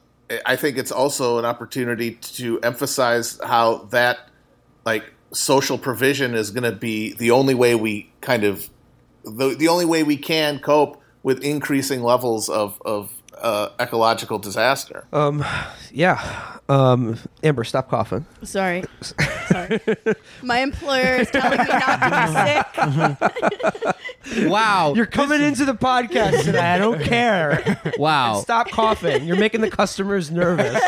[0.45, 4.29] I think it's also an opportunity to emphasize how that
[4.85, 8.69] like social provision is going to be the only way we kind of
[9.25, 15.07] the, the only way we can cope with increasing levels of of uh, ecological disaster.
[15.13, 15.45] Um,
[15.93, 16.59] yeah.
[16.69, 18.27] Um, Amber, stop coughing.
[18.43, 18.83] Sorry.
[19.49, 19.81] Sorry.
[20.43, 23.27] My employer is telling me not to be
[23.87, 23.97] sick.
[24.49, 24.93] Wow.
[24.95, 26.59] You're coming into the podcast today.
[26.59, 27.81] I don't care.
[27.97, 28.41] wow.
[28.41, 29.25] Stop coughing.
[29.25, 30.83] You're making the customers nervous.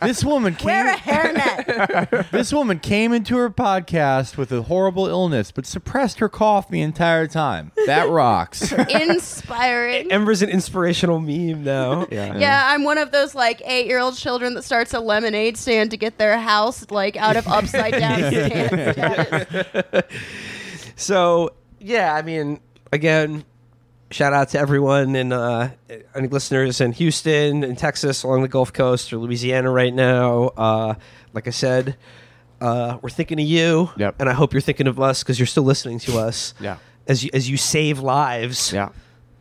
[0.00, 0.66] This woman came.
[0.66, 2.30] Wear a hairnet.
[2.30, 6.80] This woman came into her podcast with a horrible illness, but suppressed her cough the
[6.80, 7.70] entire time.
[7.86, 8.72] That rocks.
[8.72, 10.10] Inspiring.
[10.10, 11.79] Amber's an inspirational meme now.
[12.10, 12.36] Yeah.
[12.38, 15.90] Yeah, I'm one of those like eight year old children that starts a lemonade stand
[15.92, 20.04] to get their house like out of upside down status.
[20.96, 22.60] So yeah, I mean,
[22.92, 23.44] again,
[24.10, 25.70] shout out to everyone and uh,
[26.14, 30.48] any listeners in Houston and Texas along the Gulf Coast or Louisiana right now.
[30.56, 30.94] Uh,
[31.32, 31.96] like I said,
[32.60, 34.16] uh, we're thinking of you, Yep.
[34.20, 36.52] and I hope you're thinking of us because you're still listening to us.
[36.60, 36.76] Yeah.
[37.06, 38.72] As you as you save lives.
[38.72, 38.90] Yeah.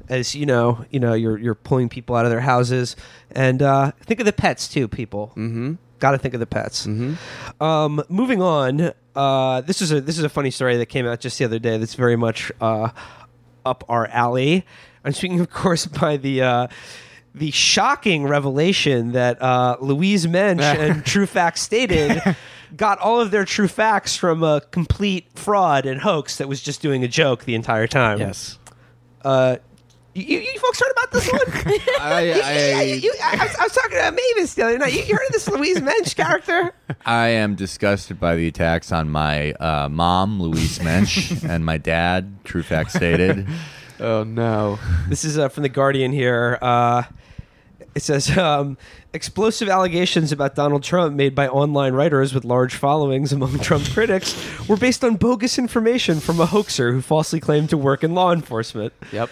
[0.10, 2.96] As you know, you know you're you're pulling people out of their houses,
[3.32, 5.28] and uh, think of the pets too, people.
[5.36, 5.74] Mm-hmm.
[6.00, 6.88] Got to think of the pets.
[6.88, 7.64] Mm-hmm.
[7.64, 11.20] Um, moving on, uh, this is a this is a funny story that came out
[11.20, 11.78] just the other day.
[11.78, 12.90] That's very much uh,
[13.66, 14.66] up our alley.
[15.04, 16.42] I'm speaking, of course, by the.
[16.42, 16.68] Uh,
[17.36, 22.22] the shocking revelation that uh, Louise Mensch and True Facts Stated
[22.76, 26.82] got all of their true facts from a complete fraud and hoax that was just
[26.82, 28.20] doing a joke the entire time.
[28.20, 28.58] Yes.
[29.24, 29.58] Uh,
[30.20, 31.42] you, you folks heard about this one?
[32.02, 34.94] I, Yeah, you- I, you- I, was, I was talking to Mavis the other night.
[34.94, 36.74] You, you heard of this Louise Mensch character?
[37.06, 42.44] I am disgusted by the attacks on my uh, mom, Louise Mensch, and my dad,
[42.44, 43.48] True Fact Stated.
[44.00, 44.80] Oh no.
[45.08, 46.58] This is uh, from The Guardian here.
[46.62, 47.04] Uh,
[47.96, 48.78] it says um,
[49.14, 54.36] explosive allegations about Donald Trump made by online writers with large followings among Trump critics
[54.70, 58.32] were based on bogus information from a hoaxer who falsely claimed to work in law
[58.32, 58.94] enforcement.
[59.12, 59.30] Yep.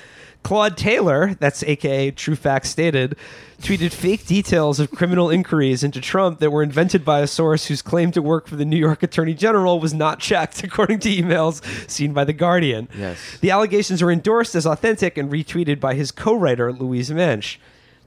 [0.47, 3.17] Claude Taylor, that's AKA True Facts Stated,
[3.62, 7.81] tweeted fake details of criminal inquiries into Trump that were invented by a source whose
[7.81, 11.62] claim to work for the New York Attorney General was not checked, according to emails
[11.89, 12.88] seen by The Guardian.
[12.97, 13.19] Yes.
[13.41, 17.57] The allegations were endorsed as authentic and retweeted by his co writer, Louise Mensch.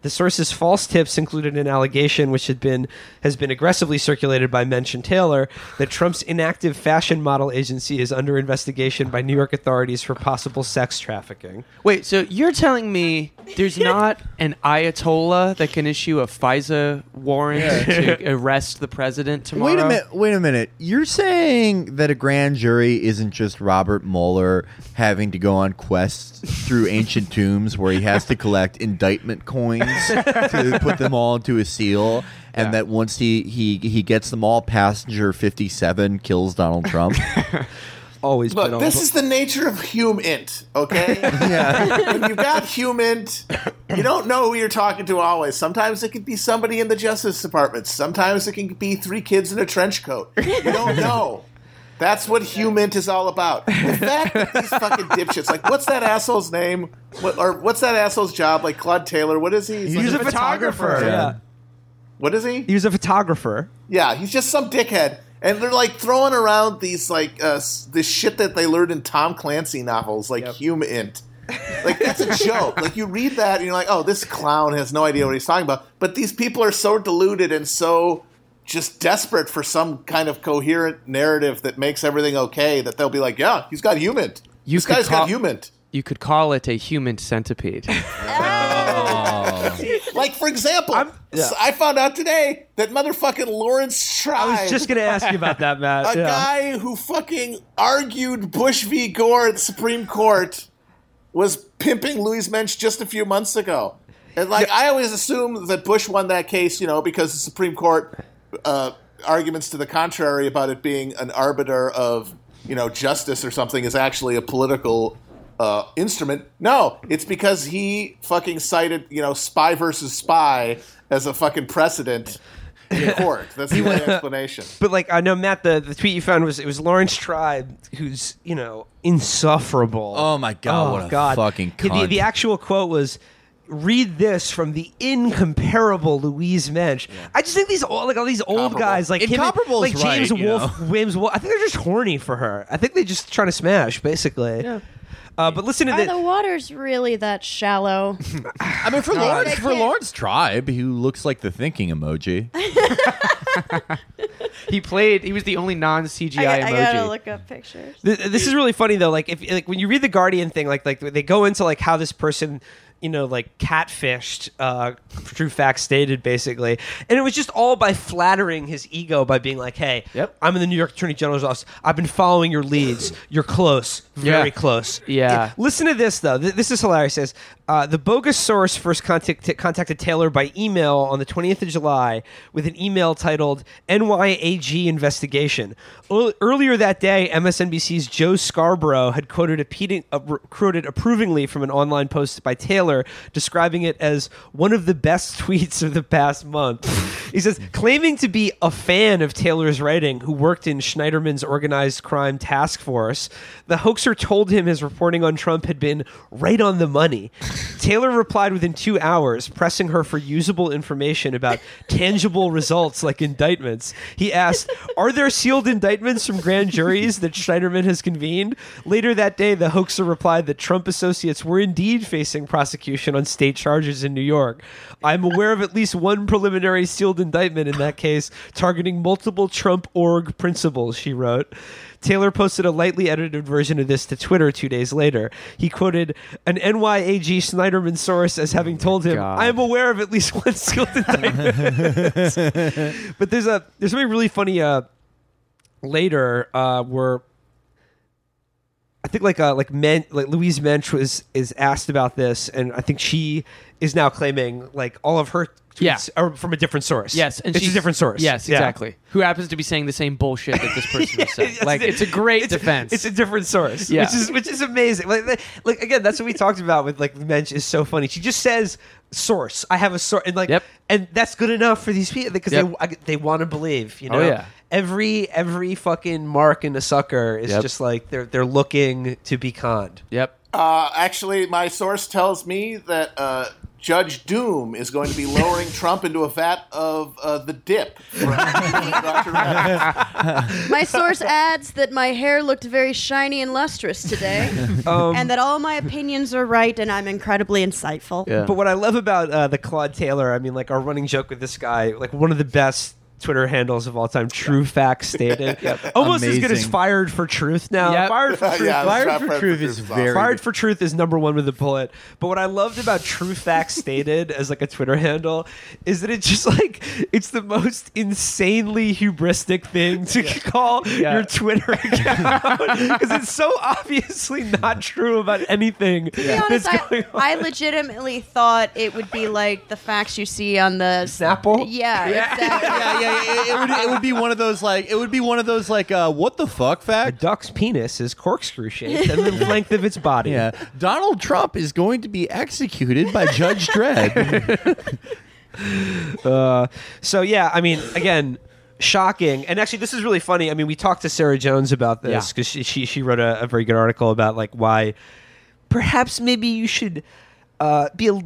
[0.02, 2.88] The source's false tips included an allegation which had been
[3.20, 8.10] has been aggressively circulated by Mensch and Taylor that Trump's inactive fashion model agency is
[8.10, 11.64] under investigation by New York authorities for possible sex trafficking.
[11.84, 17.84] Wait, so you're telling me there's not an Ayatollah that can issue a FISA warrant
[17.84, 19.74] to arrest the president tomorrow?
[19.74, 20.14] Wait a minute.
[20.14, 20.70] Wait a minute.
[20.78, 26.40] You're saying that a grand jury isn't just Robert Mueller having to go on quests
[26.66, 31.58] through ancient tombs where he has to collect indictment coins to put them all into
[31.58, 32.24] a seal,
[32.54, 32.70] and Yeah.
[32.72, 37.16] that once he, he he gets them all, passenger fifty seven kills Donald Trump.
[38.22, 41.18] Always been Look, on this is the nature of HumInt, okay?
[41.22, 42.12] yeah.
[42.12, 43.44] when you've got HumInt,
[43.96, 45.56] you don't know who you're talking to always.
[45.56, 47.86] Sometimes it could be somebody in the Justice Department.
[47.86, 50.30] Sometimes it can be three kids in a trench coat.
[50.36, 51.44] You don't know.
[52.00, 53.66] That's what HumInt is all about.
[53.66, 56.88] The fact that these fucking dipshits, like, what's that asshole's name?
[57.20, 58.64] What, or what's that asshole's job?
[58.64, 59.76] Like Claude Taylor, what is he?
[59.76, 60.98] He's He was like- a photographer.
[61.02, 61.06] Yeah.
[61.06, 61.34] Yeah.
[62.18, 62.62] what is he?
[62.62, 63.68] He was a photographer.
[63.88, 65.20] Yeah, he's just some dickhead.
[65.42, 67.60] And they're like throwing around these like uh,
[67.92, 71.22] this shit that they learned in Tom Clancy novels, like Hume Int.
[71.84, 72.80] Like that's a joke.
[72.80, 75.46] Like you read that and you're like, oh, this clown has no idea what he's
[75.46, 75.86] talking about.
[75.98, 78.24] But these people are so deluded and so
[78.70, 83.18] just desperate for some kind of coherent narrative that makes everything okay that they'll be
[83.18, 84.32] like, yeah, he's got human.
[84.64, 85.60] You this could guy's call- got human.
[85.92, 87.86] You could call it a human centipede.
[88.92, 89.76] Oh.
[90.14, 91.04] Like for example, yeah.
[91.32, 94.36] s- I found out today that motherfucking Laurence Tribe.
[94.58, 96.14] I was just going to ask you about that, Matt.
[96.14, 96.26] a Yeah.
[96.26, 99.08] guy who fucking argued Bush v.
[99.08, 100.68] Gore at the Supreme Court
[101.32, 103.96] was pimping Louis Mensch just a few months ago.
[104.36, 107.74] And like I always assume that Bush won that case, you know, because the Supreme
[107.74, 108.18] Court
[108.64, 108.92] uh,
[109.26, 112.34] arguments to the contrary about it being an arbiter of
[112.66, 115.16] you know justice or something is actually a political
[115.58, 116.44] uh, instrument.
[116.58, 120.78] No, it's because he fucking cited you know spy versus spy
[121.10, 122.38] as a fucking precedent
[122.90, 123.46] in court.
[123.56, 124.64] That's the only explanation.
[124.80, 127.78] But like I know Matt, the, the tweet you found was it was Laurence Tribe,
[127.96, 130.14] who's you know insufferable.
[130.16, 133.18] Oh my God, what a fucking The- The, the actual quote was,
[133.70, 137.08] read this from the incomparable Louise Mensch.
[137.34, 140.02] I just think these old, like all these old guys, like him Incomparable like is
[140.02, 140.86] James right, you Wolfe, know.
[140.88, 141.32] Williams Wolfe.
[141.34, 142.66] I think they're just horny for her.
[142.70, 144.62] I think they just trying to smash, basically.
[144.64, 144.80] Yeah.
[145.38, 146.08] Uh, but listen to Are this.
[146.08, 148.18] the waters really that shallow?
[148.60, 152.50] I mean, for I Laurence, for Laurence Tribe, who looks like the thinking emoji.
[154.68, 155.24] He played.
[155.24, 156.70] He was the only non CGI I, I emoji.
[156.92, 157.96] gotta look up pictures.
[158.04, 159.10] Th- this is really funny though.
[159.10, 161.80] Like if like when you read the Guardian thing, like like they go into like
[161.80, 162.60] how this person
[163.00, 164.92] you know like catfished uh
[165.24, 166.78] true facts stated basically.
[167.08, 170.36] And it was just all by flattering his ego by being like hey Yep.
[170.42, 171.64] i'm in the new york attorney general's office.
[171.82, 173.12] I've been following your leads.
[173.28, 174.02] You're close.
[174.16, 174.50] Very Yeah.
[174.50, 175.00] close.
[175.06, 175.52] Yeah.
[175.56, 176.38] listen to this though.
[176.38, 177.12] Th- this is hilarious.
[177.16, 177.34] It says
[177.68, 182.22] uh, the bogus source first contact- contacted taylor by email on the 20th of july
[182.52, 185.76] with an email titled nyag investigation.
[186.10, 191.70] Earl- earlier that day msnbc's joe scarborough had quoted, appeating, uh, quoted approvingly from an
[191.70, 192.89] online post by taylor
[193.32, 196.86] describing it as one of the best tweets of the past month.
[197.30, 202.02] He says claiming to be a fan of taylor's writing who worked in schneiderman's organized
[202.02, 203.28] crime task force
[203.68, 207.30] the hoaxer told him his reporting on trump had been right on the money.
[207.78, 213.94] Taylor replied within two hours pressing her for usable information about tangible results like indictments.
[214.16, 218.56] He asked are there sealed indictments from grand juries that schneiderman has convened?
[218.84, 222.79] Later that day the hoaxer replied that trump associates were indeed facing prosecution
[223.14, 224.62] on state charges in new york
[225.02, 229.86] i'm aware of at least one preliminary sealed indictment in that case targeting multiple trump
[229.94, 231.54] org principals she wrote
[232.00, 235.30] Taylor posted a lightly edited version of this to Twitter two days later.
[235.58, 236.16] He quoted
[236.46, 239.38] an NYAG Schneiderman source as having told him, God.
[239.38, 241.36] "I am aware of at least one sealed indictment."
[243.18, 244.82] but there's a there's something really funny uh,
[245.82, 247.20] later uh, where
[249.04, 252.72] I think like uh, like Men like Louise Mensch was is asked about this, and
[252.74, 253.44] I think she
[253.80, 255.98] is now claiming like all of her tweets Yeah.
[256.22, 257.14] are from a different source.
[257.14, 258.20] Yes, and it's a she's- different source.
[258.20, 258.58] Yes, Yeah.
[258.58, 258.96] exactly.
[259.12, 261.56] Who happens to be saying the same bullshit that this person is saying?
[261.64, 262.92] like, it's a great it's defense.
[262.92, 264.02] it's a different source, Yeah.
[264.02, 265.08] which is which is amazing.
[265.08, 268.06] Like, like- again, that's what we talked about with like Mensch is so funny.
[268.06, 268.76] She just says
[269.12, 269.64] source.
[269.70, 270.62] I have a source, and like, Yep.
[270.90, 272.66] and that's good enough for these people because Yep.
[272.66, 273.98] they I- they want to believe.
[274.02, 274.44] You Oh, know, yeah.
[274.70, 277.62] Every every fucking mark in a sucker is Yep.
[277.62, 280.02] just like they're they're looking to be conned.
[280.10, 280.36] yep.
[280.52, 283.46] Uh, actually, my source tells me that uh,
[283.78, 288.00] Judge Doom is going to be lowering Trump into a vat of uh, the dip.
[288.00, 289.30] From Dr.
[289.30, 290.68] Red.
[290.70, 294.48] My source adds that my hair looked very shiny and lustrous today,
[294.88, 298.26] Um, and that all my opinions are right, and I'm incredibly insightful.
[298.26, 298.44] Yeah.
[298.44, 301.30] But what I love about uh, the Claude Taylor, I mean, like our running joke
[301.30, 305.08] with this guy, like one of the best Twitter handles of all time, True Facts
[305.14, 305.58] Stated.
[305.94, 307.92] Almost as good as Fired for Truth now.
[307.92, 308.08] Yep.
[308.08, 308.68] Fired for Truth.
[308.68, 311.18] Yeah, Fired Fired for for Truth Truth is is very Fired for Truth is number
[311.18, 311.90] one with a bullet.
[312.18, 315.46] But what I loved about True Facts Stated as like a Twitter handle
[315.86, 321.14] is that it's just like it's the most insanely hubristic thing to call Yeah.
[321.14, 326.66] your Twitter account because it's so obviously not true about anything To be honest, that's
[326.84, 327.20] I, going on.
[327.22, 331.64] I legitimately thought it would be like the facts you see on the Snapple?
[331.68, 332.46] Yeah, exactly.
[332.46, 333.09] yeah, yeah.
[333.12, 335.46] It, it would, it would be one of those like it would be one of
[335.46, 337.20] those like uh, what the fuck A fact.
[337.20, 340.30] duck's penis is corkscrew shaped and the length of its body.
[340.30, 344.98] Yeah, Donald Trump is going to be executed by Judge Dredd.
[346.24, 346.68] Uh,
[347.00, 348.38] so yeah, I mean, again,
[348.78, 349.44] shocking.
[349.46, 350.48] And actually, this is really funny.
[350.50, 352.30] I mean, we talked to Sarah Jones about this Yeah.
[352.32, 354.94] because she, she she wrote a, a very good article about like why
[355.68, 357.02] perhaps maybe you should
[357.58, 358.20] uh, be a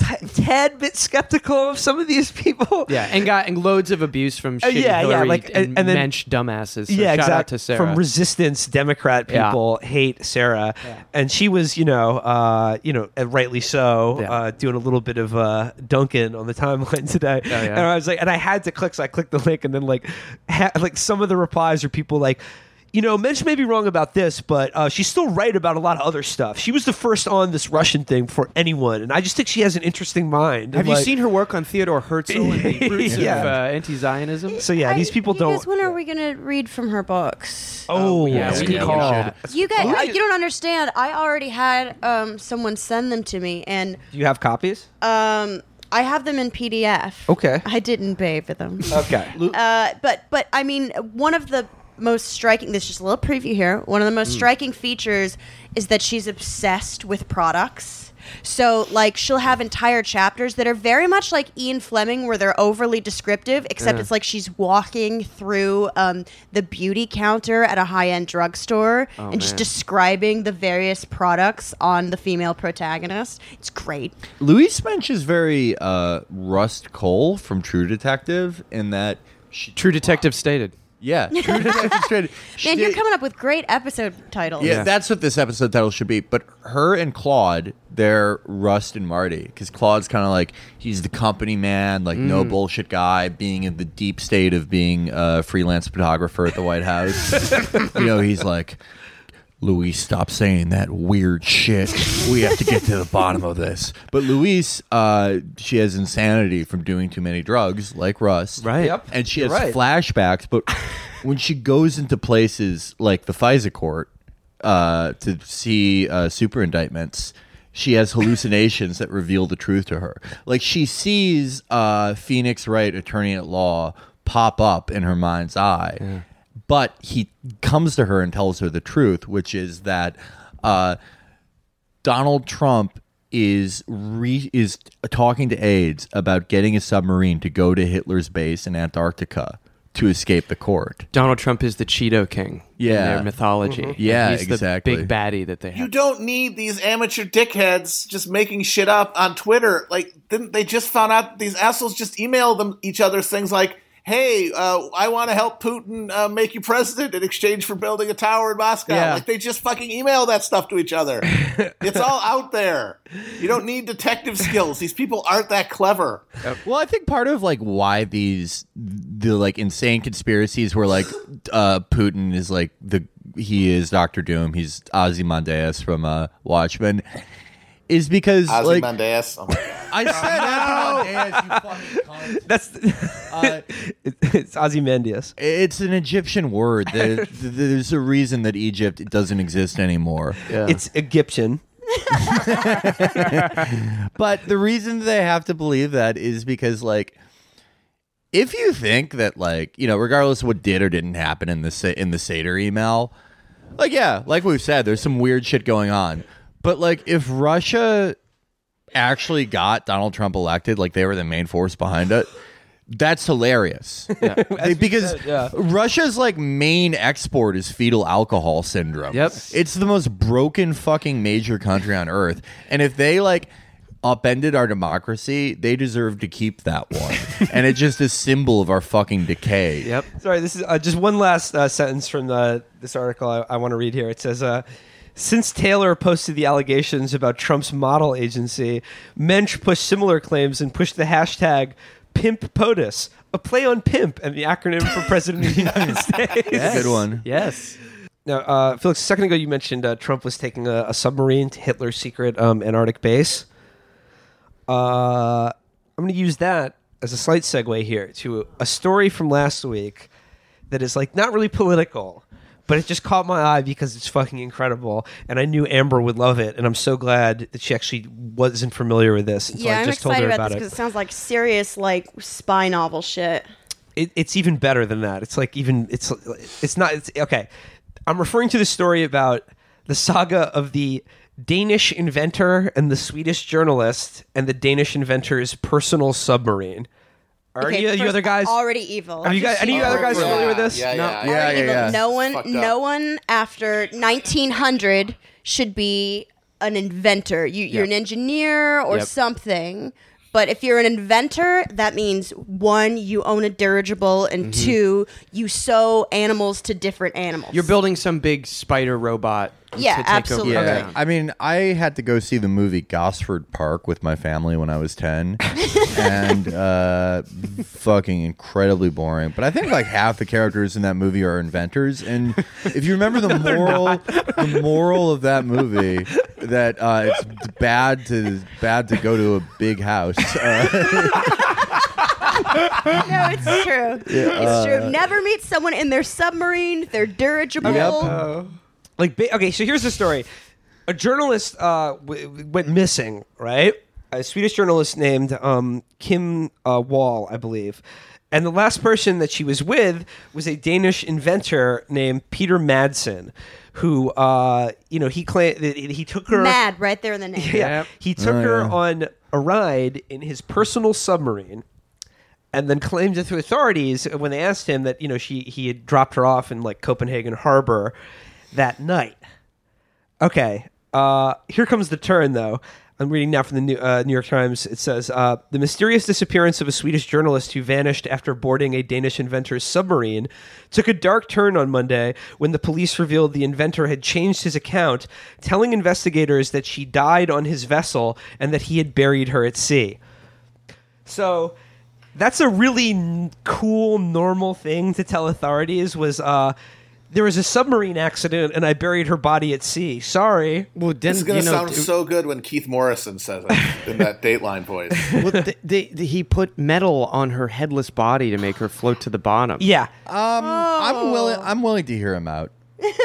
[0.00, 2.86] t- tad bit skeptical of some of these people.
[2.88, 5.78] Yeah, and got and loads of abuse from Uh, shitty yeah, yeah, Hillary like, and,
[5.78, 6.86] and- then- mensch dumbasses.
[6.86, 7.54] So yeah, shout out exactly.
[7.54, 7.78] to Sarah.
[7.78, 9.48] From resistance Democrat Yeah.
[9.50, 10.74] people hate Sarah,
[11.12, 14.32] and she was, you know, uh, you know, rightly so, Yeah.
[14.32, 17.40] uh, doing a little bit of uh, Duncan on the timeline today.
[17.44, 17.60] yeah.
[17.62, 19.74] And I was like, and I had to click, so I clicked the link, and
[19.74, 20.06] then like,
[20.48, 22.40] ha- like some of the replies are people like.
[22.92, 25.78] You know, Mensch may be wrong about this, but uh, she's still right about a
[25.78, 26.58] lot of other stuff.
[26.58, 29.60] She was the first on this Russian thing for anyone, and I just think she
[29.60, 30.74] has an interesting mind.
[30.74, 33.38] Have And, you like- seen her work on Theodore Herzl and the roots Yeah.
[33.40, 34.58] of uh, anti-Zionism?
[34.58, 35.52] So yeah, I- these people don't.
[35.58, 37.86] Guys, when are we gonna read from her books?
[37.88, 39.30] oh, yeah, that's we a good call.
[39.52, 40.90] You guys, Oh, I- you don't understand.
[40.96, 44.86] I already had um, someone send them to me, and Do you have copies?
[45.00, 45.62] um,
[45.92, 47.28] I have them in PDF.
[47.28, 47.60] Okay.
[47.66, 48.80] I didn't pay for them.
[48.92, 49.28] Okay.
[49.54, 51.66] Uh, but but I mean, one of the
[52.00, 52.72] most striking.
[52.72, 53.78] This is just a little preview here.
[53.86, 54.16] One of the Mm.
[54.16, 55.36] most striking features
[55.74, 58.06] is that she's obsessed with products.
[58.42, 62.58] So like she'll have entire chapters that are very much like Ian Fleming, where they're
[62.60, 68.10] overly descriptive, except it's like she's walking through um, the beauty counter at a high
[68.10, 73.40] end drugstore and just describing the various products on the female protagonist.
[73.54, 74.12] It's great.
[74.38, 79.18] Louise Mensch is very uh, Rust Cohle from True Detective in that
[79.50, 80.76] she, True Detective stated.
[81.00, 82.30] Yeah, True Detective straight.
[82.64, 84.64] Man, you're coming up with great episode titles.
[84.64, 84.84] Yeah, Yeah.
[84.84, 86.20] that's what this episode title should be.
[86.20, 91.08] But her and Claude, they're Rust and Marty, because Claude's kind of like he's the
[91.08, 92.50] company man, like no mm.
[92.50, 96.84] bullshit guy, being in the deep state of being a freelance photographer at the White
[96.84, 97.50] House.
[97.94, 98.76] you know, he's like.
[99.62, 101.92] Louise, stop saying that weird shit.
[102.30, 103.92] We have to get to the bottom of this.
[104.10, 108.64] But Louise, uh, she has insanity from doing too many drugs, like Russ.
[108.64, 108.86] Right.
[108.86, 109.08] Yep.
[109.12, 109.74] And she has right.
[109.74, 110.64] flashbacks, but
[111.22, 114.10] when she goes into places like the FISA court
[114.62, 117.34] uh, to see uh, super indictments,
[117.70, 120.16] she has hallucinations that reveal the truth to her.
[120.46, 123.92] Like she sees uh, Phoenix Wright, attorney at law,
[124.24, 126.22] pop up in her mind's eye.
[126.70, 130.14] But he comes to her and tells her the truth, which is that
[130.62, 130.96] uh,
[132.04, 133.00] Donald Trump
[133.32, 134.78] is re- is
[135.10, 139.58] talking to aides about getting a submarine to go to Hitler's base in Antarctica
[139.94, 141.06] to escape the court.
[141.10, 142.62] Donald Trump is the Cheeto King.
[142.76, 142.90] Yeah.
[142.90, 143.96] In their mythology.
[143.98, 144.94] Yeah, He's exactly.
[144.94, 145.78] the big baddie that they Have.
[145.78, 149.88] You don't need these amateur dickheads just making shit up on Twitter.
[149.90, 153.76] Like, didn't they just found out these assholes just email them each other things like,
[154.10, 158.10] "Hey, uh, I want to help Putin uh, make you president in exchange for building
[158.10, 159.14] a tower in Moscow." Yeah.
[159.14, 161.20] Like they just fucking email that stuff to each other.
[161.22, 162.98] it's all out there.
[163.38, 164.78] You don't need detective skills.
[164.78, 166.24] These people aren't that clever.
[166.66, 171.06] Well, I think part of like why these the like insane conspiracies where like
[171.52, 173.06] uh Putin is like the
[173.36, 177.02] he is Doctor Doom, he's Ozymandias from uh Watchmen
[177.90, 179.36] is because like Ozymandias.
[179.38, 179.46] Oh.
[179.92, 180.40] I said
[181.00, 182.46] Ozymandias, you fucking cunt.
[182.46, 183.60] That's Uh,
[184.34, 185.34] it's Ozymandias.
[185.36, 186.88] It's an Egyptian word.
[186.94, 190.34] There- There's a reason that Egypt doesn't exist anymore.
[190.48, 191.60] It's Egyptian.
[194.16, 197.16] But the reason they have to believe that is because, like,
[198.32, 201.62] if you think that, like, you know, regardless of what did or didn't happen in
[201.62, 203.12] the in the Seder email,
[203.78, 206.22] like, yeah, like we've said, there's some weird shit going on.
[206.62, 208.16] But like, if Russia
[208.94, 212.26] actually got Donald Trump elected, like they were the main force behind it.
[212.88, 214.08] That's hilarious.
[214.20, 215.48] They- because said, yeah.
[215.52, 219.14] Russia's like main export is fetal alcohol syndrome.
[219.14, 219.32] Yep.
[219.54, 222.42] It's the most broken fucking major country on earth.
[222.68, 223.48] And if they like
[224.02, 227.14] upended our democracy, they deserve to keep that one.
[227.52, 229.82] and it's just a symbol of our fucking decay.
[229.82, 230.04] Yep.
[230.18, 233.56] Sorry, this is uh, just one last uh, sentence from the, this article I, I
[233.58, 234.08] want to read here.
[234.10, 234.62] It says, uh,
[235.14, 238.82] since Taylor posted the allegations about Trump's model agency,
[239.16, 241.72] Mensch pushed similar claims and pushed the hashtag
[242.14, 246.50] Pimp POTUS, a play on pimp and the acronym for President of the United States.
[246.50, 247.22] Good one.
[247.24, 247.78] Yes.
[248.26, 251.50] Now, uh, Felix, a second ago you mentioned uh, Trump was taking a, a submarine
[251.50, 253.46] to Hitler's secret um, Antarctic base.
[254.68, 255.52] Uh,
[255.96, 259.64] I'm going to use that as a slight segue here to a story from last
[259.64, 260.10] week
[260.68, 262.24] that is like not really political,
[262.70, 266.18] but it just caught my eye because it's fucking incredible, and I knew Amber would
[266.18, 269.80] love it, and I'm so glad that she actually wasn't familiar with this yeah, I
[269.80, 270.58] I'm just told her about, about this it.
[270.60, 273.44] because it sounds like serious, like spy novel shit.
[273.96, 275.22] it, it's even better than that.
[275.22, 276.10] It's like even it's
[276.62, 277.48] it's not it's okay.
[278.06, 279.42] I'm referring to the story about
[279.86, 281.04] the saga of the
[281.44, 286.86] Danish inventor and the Swedish journalist and the Danish inventor's personal submarine.
[287.54, 288.46] Are Okay, you, you other guys?
[288.46, 289.24] already evil?
[289.24, 289.58] Have you guys?
[289.60, 290.78] Any of other guys Yeah, familiar with this?
[290.78, 291.04] Yeah, No.
[291.04, 291.90] yeah, Yeah, yeah, yeah.
[291.90, 296.26] No one, no one after 1900 should be
[296.60, 297.46] an inventor.
[297.46, 299.06] You, you're an engineer or Yep.
[299.08, 299.92] something.
[300.32, 304.64] But if you're an inventor, that means one, you own a dirigible, and Mm-hmm.
[304.64, 307.52] two, you sew animals to different animals.
[307.52, 309.52] You're building some big spider robot.
[309.76, 310.56] Yeah, to take absolutely.
[310.56, 310.92] Over Yeah, town.
[310.96, 314.68] I mean, I had to go see the movie Gosford Park with my family when
[314.70, 315.36] I was ten,
[315.98, 317.22] and uh,
[317.64, 319.32] fucking incredibly boring.
[319.34, 322.34] But I think like half the characters in that movie are inventors, and
[322.64, 326.04] if you remember the moral, the moral of that movie,
[326.38, 327.24] that uh, it's
[327.58, 330.16] bad to bad to go to a big house.
[330.36, 330.68] Uh,
[332.44, 334.02] no, it's true.
[334.06, 334.90] it's uh, true.
[334.90, 336.86] Never meet someone in their submarine.
[336.90, 337.70] They're dirigible.
[338.98, 340.24] Like, ba- okay, so here's the story.
[340.86, 343.74] A journalist uh, w- w- went missing, right?
[344.12, 347.82] A Swedish journalist named um, Kim uh, Wall, I believe.
[348.32, 353.32] And the last person that she was with was a Danish inventor named Peter Madsen,
[353.74, 356.42] who, uh, you know, he claimed that he took her.
[356.42, 357.40] Mad right there in the name.
[357.52, 357.86] Yeah, Yep.
[357.98, 358.68] he took Oh, her yeah.
[358.70, 361.64] on a ride in his personal submarine,
[362.52, 365.66] and then claimed it to authorities when they asked him that you know she he
[365.68, 367.92] had dropped her off in like Copenhagen harbor
[368.52, 369.16] that night.
[370.22, 372.60] Okay, uh, here comes the turn though.
[373.00, 374.66] I'm reading now from the New, uh, New York Times.
[374.66, 378.82] It says uh, the mysterious disappearance of a Swedish journalist who vanished after boarding a
[378.82, 380.28] Danish inventor's submarine
[380.70, 384.54] took a dark turn on Monday when the police revealed the inventor had changed his
[384.54, 385.06] account,
[385.40, 389.56] telling investigators that she died on his vessel and that he had buried her at
[389.56, 389.98] sea.
[391.06, 391.54] So
[392.14, 395.96] that's a really n- cool, normal thing to tell authorities.
[395.96, 396.52] Was uh,
[397.12, 399.98] there was a submarine accident and I buried her body at sea.
[400.00, 400.66] Sorry.
[400.74, 403.58] Well, then This is going to sound d- so good when Keith Morrison says it
[403.88, 404.92] in that Dateline voice.
[405.12, 409.00] well, th- they- th- he put metal on her headless body to make her float
[409.02, 409.58] to the bottom.
[409.60, 409.88] Yeah.
[410.06, 411.38] Um, I'm willing.
[411.42, 412.52] I'm willing to hear him out.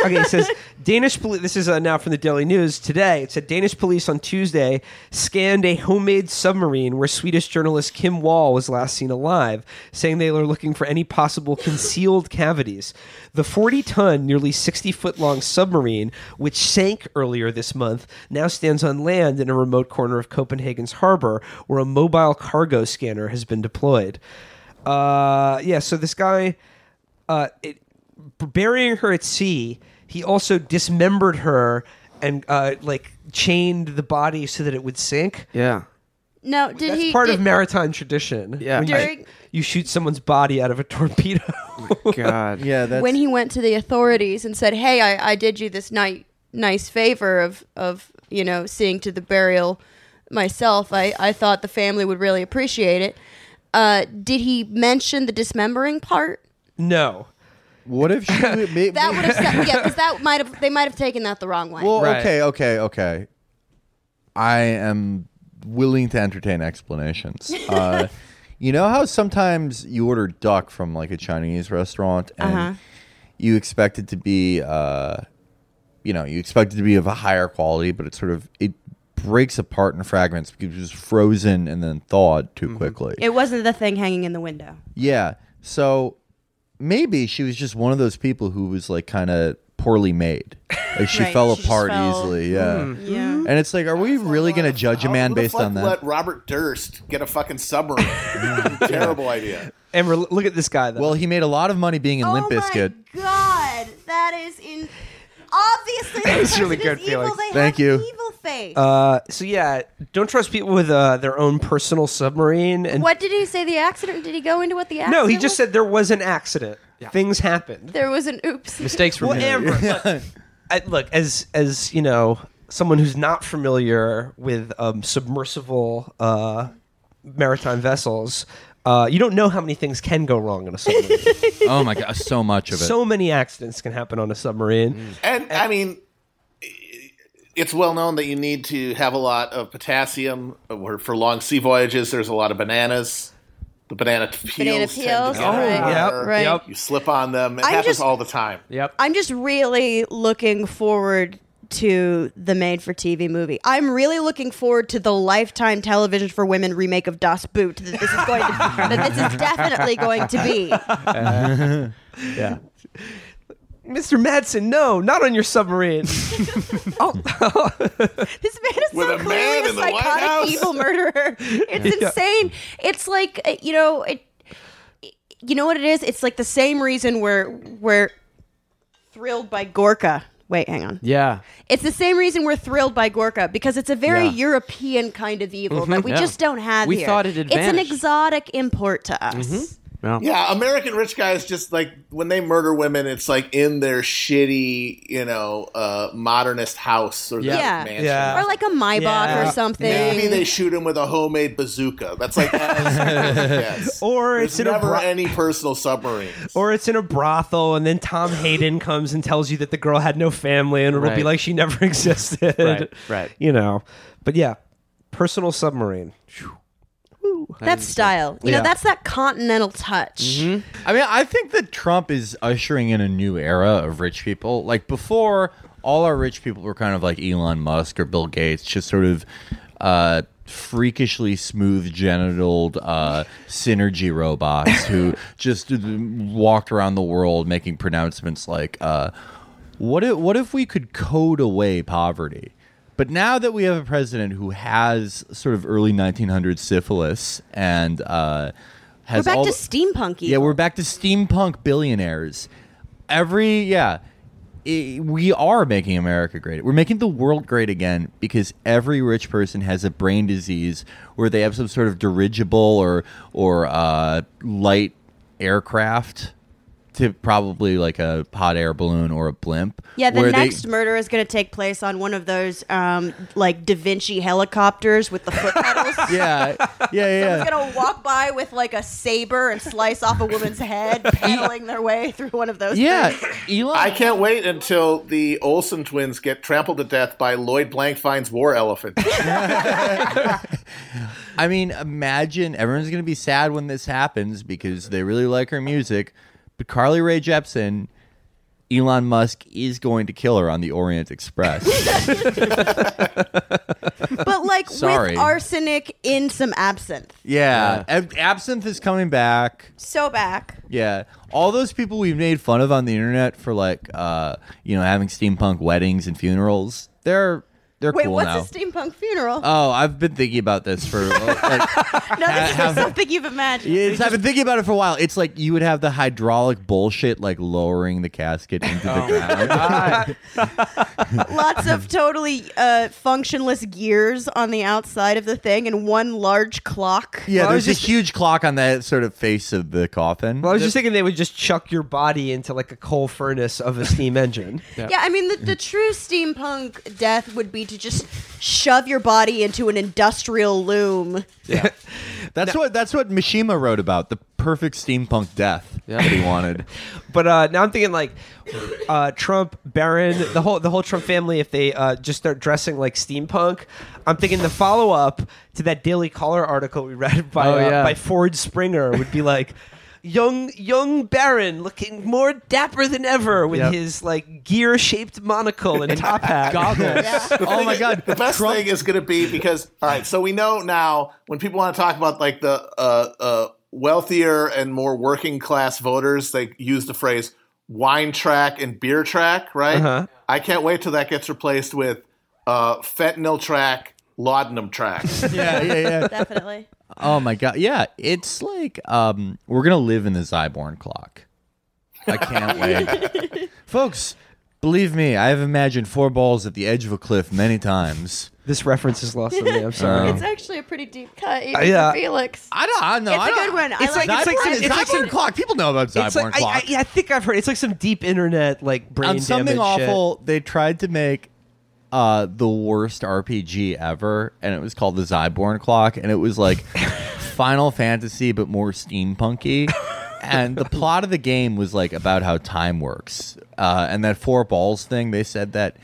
[0.05, 0.49] Okay, it says
[0.83, 1.41] Danish police.
[1.41, 3.23] This is uh, now from the Daily News today.
[3.23, 8.53] It said Danish police on Tuesday scanned a homemade submarine where Swedish journalist Kim Wall
[8.53, 12.93] was last seen alive, saying they were looking for any possible concealed cavities.
[13.33, 18.83] The 40 ton, nearly 60 foot long submarine, which sank earlier this month, now stands
[18.83, 23.45] on land in a remote corner of Copenhagen's harbor where a mobile cargo scanner has
[23.45, 24.19] been deployed.
[24.85, 26.55] Uh, yeah, so this guy.
[27.27, 27.81] Uh, it,
[28.39, 31.83] burying her at sea, he also dismembered her
[32.21, 35.47] and uh, like chained the body so that it would sink.
[35.53, 35.83] Yeah.
[36.43, 37.11] No, did That's he?
[37.11, 38.57] part did, of maritime tradition.
[38.61, 38.79] Yeah.
[38.79, 41.41] When you, During- you shoot someone's body out of a torpedo.
[42.15, 42.61] God.
[42.61, 45.69] Yeah, that's when he went to the authorities and said, "Hey, I, I did you
[45.69, 49.81] this night nice favor of of you know seeing to the burial
[50.29, 50.93] myself.
[50.93, 53.17] I I thought the family would really appreciate it."
[53.73, 56.41] Uh, did he mention the dismembering part?
[56.77, 57.27] no.
[57.85, 58.33] What if she?
[58.73, 61.47] may- That would have yeah, because that might have they might have taken that the
[61.47, 61.83] wrong way.
[61.83, 62.19] well, Right.
[62.19, 63.27] okay, okay, okay.
[64.35, 65.27] I am
[65.65, 67.51] willing to entertain explanations.
[67.69, 68.07] Uh,
[68.57, 72.73] you know how sometimes you order duck from like a Chinese restaurant and Uh-huh.
[73.37, 75.17] you expect it to be, uh,
[76.05, 78.47] you know, you expect it to be of a higher quality, but it sort of
[78.61, 78.73] it
[79.15, 83.13] breaks apart in fragments because it was frozen and then thawed too quickly.
[83.17, 84.77] it wasn't the thing hanging in the window.
[84.93, 85.33] Yeah.
[85.61, 86.15] So
[86.79, 90.57] maybe she was just one of those people who was like kind of poorly made.
[90.97, 92.53] Like she Right, fell she just apart fell- easily.
[92.53, 92.83] Yeah.
[92.83, 93.05] Hmm.
[93.05, 93.35] Yeah.
[93.47, 95.61] And it's like, are we really going to judge a man who the based fuck
[95.63, 95.83] on that?
[95.83, 98.07] Let Robert Durst get a fucking submarine.
[98.87, 99.71] Terrible idea.
[99.93, 101.01] And we're, look at this guy though.
[101.01, 102.93] Well, he made a lot of money being in Limp oh Bizkit.
[103.13, 104.89] my god, that is in.
[105.55, 107.23] Obviously, that was really good, is evil.
[107.23, 107.37] Felix.
[107.37, 107.93] They Thank you.
[107.95, 108.75] Evil face.
[108.77, 109.81] uh, so yeah,
[110.13, 112.85] don't trust people with uh, their own personal submarine.
[112.85, 113.63] And what did he say?
[113.65, 114.23] The accident?
[114.23, 115.23] Did he go into what the accident?
[115.23, 115.55] no, he just was?
[115.57, 116.77] said there was an accident.
[117.11, 117.89] Things happened.
[117.89, 118.79] there was an oops.
[118.89, 119.43] Mistakes were Well, made.
[119.45, 120.23] Amber, look,
[120.71, 122.39] I, look as as you know,
[122.69, 126.69] someone who's not familiar with um, submersible uh,
[127.23, 128.45] maritime vessels,
[128.85, 131.19] uh, you don't know how many things can go wrong on a submarine.
[131.69, 132.85] oh my god, so much of it.
[132.85, 135.15] so many accidents can happen on a submarine.
[135.23, 135.97] And I mean,
[137.55, 141.41] it's well known that you need to have a lot of potassium Or for long
[141.41, 142.11] sea voyages.
[142.11, 143.31] There's a lot of bananas.
[143.87, 144.55] The banana peels.
[144.57, 145.89] Banana tend to peels, get in right.
[145.91, 146.41] Yep, Right.
[146.41, 146.67] yep.
[146.67, 147.59] You slip on them.
[147.59, 148.59] It I'm happens just- all the time.
[148.69, 148.95] Yep.
[148.99, 151.39] I'm just really looking forward
[151.71, 153.59] to the made for TV movie.
[153.63, 157.99] I'm really looking forward to the Lifetime Television for Women remake of Das Boot that
[157.99, 158.47] this is going to
[158.77, 161.91] that this is definitely going to be.
[162.37, 162.59] Yeah.
[163.85, 164.19] Mr.
[164.19, 166.05] Madsen, no, not on your submarine.
[166.99, 167.11] oh,
[168.41, 171.35] This man is With so a man clearly a in psychotic evil murderer.
[171.39, 172.07] It's Yeah.
[172.07, 172.51] insane.
[172.79, 174.25] It's like uh, you know it.
[175.41, 176.01] You know what it is?
[176.01, 177.49] It's like the same reason we're
[177.79, 178.09] we're
[179.11, 180.23] thrilled by Gorka.
[180.47, 180.99] Wait, hang on.
[181.01, 181.39] Yeah.
[181.69, 184.29] It's the same reason we're thrilled by Gorka because it's a very Yeah.
[184.29, 184.37] Mm-hmm.
[184.37, 186.17] European kind of evil that we Yeah.
[186.17, 187.07] just don't have We here.
[187.07, 187.85] thought it had It's an vanished.
[187.87, 187.93] Mm-hmm.
[187.95, 189.77] exotic import to us.
[190.05, 194.01] Well, Yeah, American rich guys just like when they murder women, it's like in their
[194.01, 197.83] shitty, you know, uh, modernist house or their Yeah.
[197.85, 198.05] mansion.
[198.05, 198.39] Yeah.
[198.39, 199.49] Or like a Maybach Yeah.
[199.49, 199.89] or something.
[199.89, 202.17] Maybe they shoot him with a homemade bazooka.
[202.19, 203.99] That's like yes.
[204.01, 206.51] Or There's it's in a never bro- any personal submarines.
[206.55, 209.77] or it's in a brothel, and then Tom Hagen comes and tells you that the
[209.77, 212.55] girl had no family, and it'll be like she never existed.
[212.59, 213.31] Right, right.
[213.39, 213.81] You know,
[214.23, 214.53] but yeah,
[215.09, 216.13] personal submarine.
[217.59, 218.37] That's style.
[218.43, 218.57] You Yeah.
[218.57, 220.39] know, that's that continental touch.
[220.39, 224.63] I mean, I think that Trump is ushering in a new era of rich people.
[224.65, 225.51] Like before,
[225.81, 229.05] all our rich people were kind of like Elon Musk or Bill Gates, just sort
[229.05, 229.25] of
[229.81, 238.47] uh, freakishly smooth genitaled uh, synergy robots who just walked around the world making pronouncements
[238.47, 239.11] like, uh,
[239.77, 242.51] "What if what if we could code away poverty?"
[242.97, 248.01] But now that we have a president who has sort of early 1900s syphilis and
[248.01, 248.51] uh,
[249.11, 250.17] We're back all to steampunk.
[250.21, 252.47] yeah, we're back to steampunk billionaires.
[253.09, 253.99] Every yeah,
[254.65, 256.63] i we are making America great.
[256.63, 260.85] We're making the world great again because every rich person has a brain disease
[261.15, 264.93] where they have some sort of dirigible or or uh, light
[265.39, 266.33] aircraft
[266.95, 269.85] to probably like a hot air balloon or a blimp.
[269.97, 272.63] Yeah, the where they- next murder is going to take place on one of those
[272.69, 275.95] um, like Da Vinci helicopters with the foot pedals.
[276.11, 277.45] yeah, yeah, yeah.
[277.45, 281.65] Someone's gonna walk by with like a saber and slice off a woman's head, pedaling
[281.67, 282.77] their way through one of those.
[282.79, 283.61] Yeah, things.
[283.61, 283.77] Elon.
[283.79, 288.55] I can't wait until the Olsen twins get trampled to death by Lloyd Blankfein's war
[288.55, 288.97] elephant.
[291.37, 295.49] I mean, imagine everyone's going to be sad when this happens because they really like
[295.49, 296.13] her music.
[296.57, 297.87] But Carly Rae Jepsen,
[298.71, 301.63] Elon Musk is going to kill her on the Orient Express.
[304.25, 305.11] But like Sorry.
[305.11, 307.13] with arsenic in some absinthe.
[307.23, 307.83] yeah.
[307.87, 309.71] Ab- Absinthe is coming back.
[309.77, 310.63] So back.
[310.69, 311.03] Yeah.
[311.31, 314.81] All those people we've made fun of on the internet for like uh, you know,
[314.83, 317.43] having steampunk weddings and funerals, they're
[317.85, 318.39] they're Wait, cool what's now.
[318.39, 319.41] a steampunk funeral?
[319.43, 323.73] Oh, I've been thinking about this for like no, this is have- something you've imagined.
[323.75, 324.95] Yes, I've been thinking about it for a while.
[324.99, 331.29] It's like you would have the hydraulic bullshit like lowering the casket into the ground.
[331.29, 336.63] Lots of totally uh, functionless gears on the outside of the thing, and one large
[336.63, 337.21] clock.
[337.27, 339.87] Yeah, Well, I there's was a huge clock on that sort of face of the
[339.87, 340.41] coffin.
[340.41, 343.07] Well, I was just thinking they would just chuck your body into like a coal
[343.07, 344.61] furnace of a steam engine.
[344.77, 344.87] Yeah.
[344.89, 348.05] Yeah, I mean the, the true steampunk death would be to just
[348.41, 351.25] shove your body into an industrial loom.
[352.33, 355.97] that's what that's what Mishima wrote about the perfect steampunk death Yeah.
[355.97, 356.65] that he wanted.
[357.15, 358.11] But uh, now I'm thinking like
[358.89, 361.39] uh, Trump, Barron, the whole the whole Trump family.
[361.39, 363.61] If they uh, just start dressing like steampunk,
[364.05, 365.21] I'm thinking the follow up
[365.53, 367.83] to that Daily Caller article we read by Oh, uh, yeah.
[367.83, 369.53] by Ford Springer would be like.
[370.05, 373.73] Young young Barron looking more dapper than ever with Yep.
[373.73, 376.53] his like gear shaped monocle and top hat.
[376.53, 377.31] Goggles.
[377.47, 380.21] oh my god, The best Trump- thing is going to be because all right, so
[380.21, 384.73] we know now when people want to talk about like the uh, uh, wealthier and
[384.73, 387.33] more working class voters, they use the phrase
[387.67, 389.77] wine track and beer track, right?
[389.77, 390.07] Uh-huh.
[390.29, 392.03] I can't wait till that gets replaced with
[392.45, 395.03] uh, fentanyl track, laudanum track.
[395.31, 396.07] Yeah, yeah, yeah.
[396.07, 396.67] Definitely.
[396.97, 397.85] Oh my god, yeah.
[397.97, 401.25] It's like um, we're gonna live in the Zybourne clock.
[402.07, 402.59] I can't
[403.39, 404.15] wait, folks.
[404.61, 408.31] Believe me, I have imagined four balls at the edge of a cliff many times.
[408.47, 409.63] This reference is lost on me.
[409.63, 410.07] I'm sorry.
[410.09, 410.13] Oh.
[410.13, 411.91] It's actually a pretty deep cut, even Uh, yeah.
[411.91, 412.47] for Felix.
[412.51, 413.11] I don't, I don't know.
[413.13, 413.73] It's I a don't- good one.
[413.73, 415.35] I It's like, like- it's like Zybourne, some- it's like some- clock.
[415.35, 416.55] People know about Zybourne It's like clock.
[416.55, 417.37] I, yeah, I think I've heard.
[417.37, 419.89] It's like some deep internet like brain On something damage shit.
[419.89, 421.29] awful, they tried to make
[421.91, 426.37] uh, the worst RPG ever, and it was called the Zybourne clock, and it was
[426.37, 426.59] like
[427.35, 429.71] Final Fantasy but more steampunky.
[430.21, 434.17] and the plot of the game was like about how time works, uh, and that
[434.17, 435.11] four balls thing.
[435.11, 435.77] They said that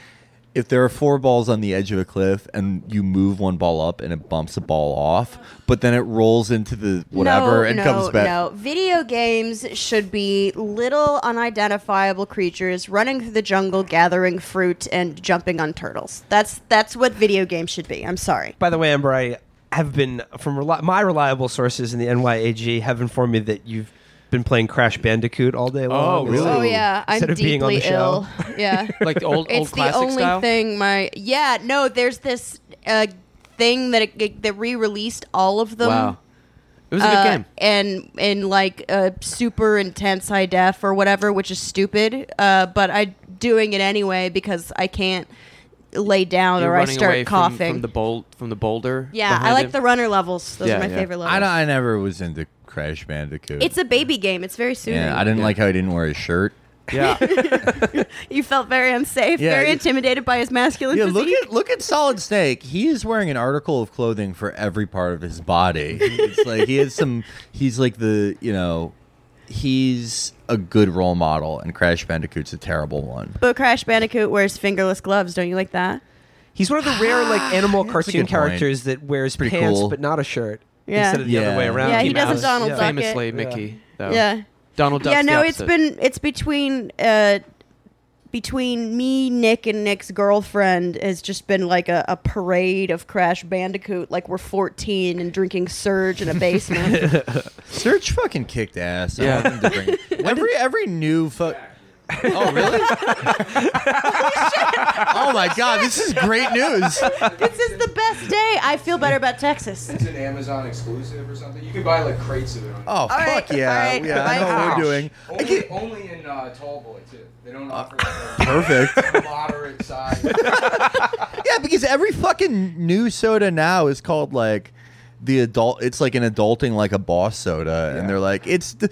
[0.54, 3.58] if there are four balls on the edge of a cliff and you move one
[3.58, 7.64] ball up and it bumps a ball off, but then it rolls into the whatever
[7.64, 8.26] no, and no, comes back.
[8.26, 15.22] No, video games should be little unidentifiable creatures running through the jungle, gathering fruit and
[15.22, 16.24] jumping on turtles.
[16.30, 18.06] That's that's what video games should be.
[18.06, 18.56] I'm sorry.
[18.60, 19.38] By the way, Amber, I
[19.72, 23.92] have been from reli- my reliable sources in the NYAG have informed me that you've
[24.32, 26.28] been playing Crash Bandicoot all day long.
[26.28, 26.50] Oh, really?
[26.50, 28.24] Oh yeah, I'm Instead of being on deeply the ill.
[28.24, 28.54] show.
[28.58, 28.88] Yeah.
[29.02, 30.42] Like the old old it's the classic only style.
[30.42, 33.08] thing my yeah no there's this uh,
[33.58, 36.18] thing that it, that re-released all of them Wow,
[36.90, 37.46] it was a good uh, game.
[37.58, 42.90] and in like a super intense high def or whatever which is stupid uh, but
[42.90, 45.28] i'm doing it anyway because i can't
[45.94, 48.56] lay down You're or i running start away from- coughing from, the bol- from the
[48.56, 49.10] boulder.
[49.14, 49.72] yeah i behind like him.
[49.72, 50.96] the runner levels those Yeah, are my yeah.
[50.96, 53.62] favorite levels I, don't, I never was into Crash Bandicoot.
[53.62, 55.44] it's a baby game it's very soothing yeah, I didn't Yeah.
[55.44, 56.54] like how he didn't wear his shirt.
[56.92, 57.16] Yeah,
[58.30, 61.52] you felt very unsafe Yeah, very it- intimidated by his masculine Yeah, physique look at
[61.54, 62.64] look at Solid Snake.
[62.64, 66.00] He is wearing an article of clothing for every part of his body.
[66.02, 67.24] It's like he has some.
[67.54, 68.94] He's like the you know,
[69.48, 73.34] he's a good role model, and Crash Bandicoot's a terrible one.
[73.40, 76.02] but crash bandicoot wears fingerless gloves don't you like that
[76.54, 78.30] He's one of the rare like animal That's a cartoon good point.
[78.30, 79.90] characters that wears Pretty pants cool.
[79.90, 80.62] but not a shirt.
[80.92, 81.04] Yeah.
[81.10, 81.42] Instead of the Yeah.
[81.42, 81.90] other way around.
[81.90, 82.42] Yeah, he Mickey doesn't Mouse.
[82.42, 82.84] Donald Duck it.
[82.84, 83.82] famously Mickey.
[83.98, 84.12] Though.
[84.12, 84.42] yeah
[84.76, 85.68] Donald Duck's yeah, the no, it's opposite.
[85.68, 87.40] been it's between uh,
[88.32, 93.44] between me, Nick, and Nick's girlfriend has just been like a, a parade of Crash
[93.44, 94.10] Bandicoot.
[94.10, 97.24] Like we're 14 and drinking Surge in a basement.
[97.66, 99.20] Surge fucking kicked ass.
[99.20, 99.44] I Yeah.
[99.50, 101.58] want them to bring every every new fuck.
[102.24, 102.80] Oh really?
[105.16, 107.00] oh my god, this is great news.
[107.40, 108.58] this is the best day.
[108.62, 109.90] I feel better about Texas.
[109.90, 111.64] It's an Amazon exclusive or something.
[111.64, 112.74] You can buy like crates of it.
[112.76, 114.26] On Oh fuck right, yeah, all right, yeah!
[114.26, 114.76] I know what bye.
[114.78, 115.12] we're doing.
[115.30, 117.20] I Only, get- only in uh, Tallboy too.
[117.46, 118.08] They don't offer like
[118.40, 119.24] a Perfect.
[119.26, 120.24] moderate size.
[121.46, 124.74] Yeah, because every fucking new soda now is called like
[125.22, 125.82] the adult.
[125.84, 128.90] It's like an adulting like a boss soda, and they're like it's the,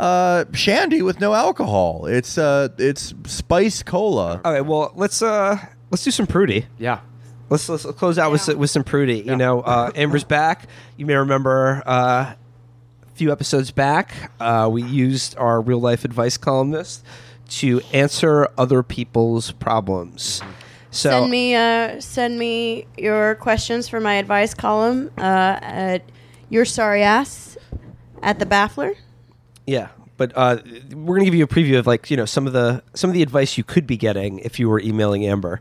[0.00, 2.06] uh, shandy with no alcohol.
[2.06, 4.40] It's uh, it's spice cola.
[4.44, 5.58] Okay, well let's uh
[5.90, 6.66] let's do some Prudie.
[6.78, 7.00] Yeah.
[7.48, 8.54] Let's, let's close out with Yeah.
[8.54, 9.24] with some Prudie.
[9.24, 10.66] You know, uh, Amber's back.
[10.96, 12.34] You may remember uh,
[13.04, 17.04] a few episodes back, uh, we used our real life advice columnist
[17.48, 20.42] to answer other people's problems.
[20.90, 26.02] So Send me uh, send me your questions for my advice column uh, at
[26.48, 27.56] your sorry ass
[28.22, 28.96] at the Baffler.
[29.66, 30.58] Yeah, but uh,
[30.92, 33.14] we're gonna give you a preview of like you know some of the some of
[33.14, 35.60] the advice you could be getting if you were emailing Amber.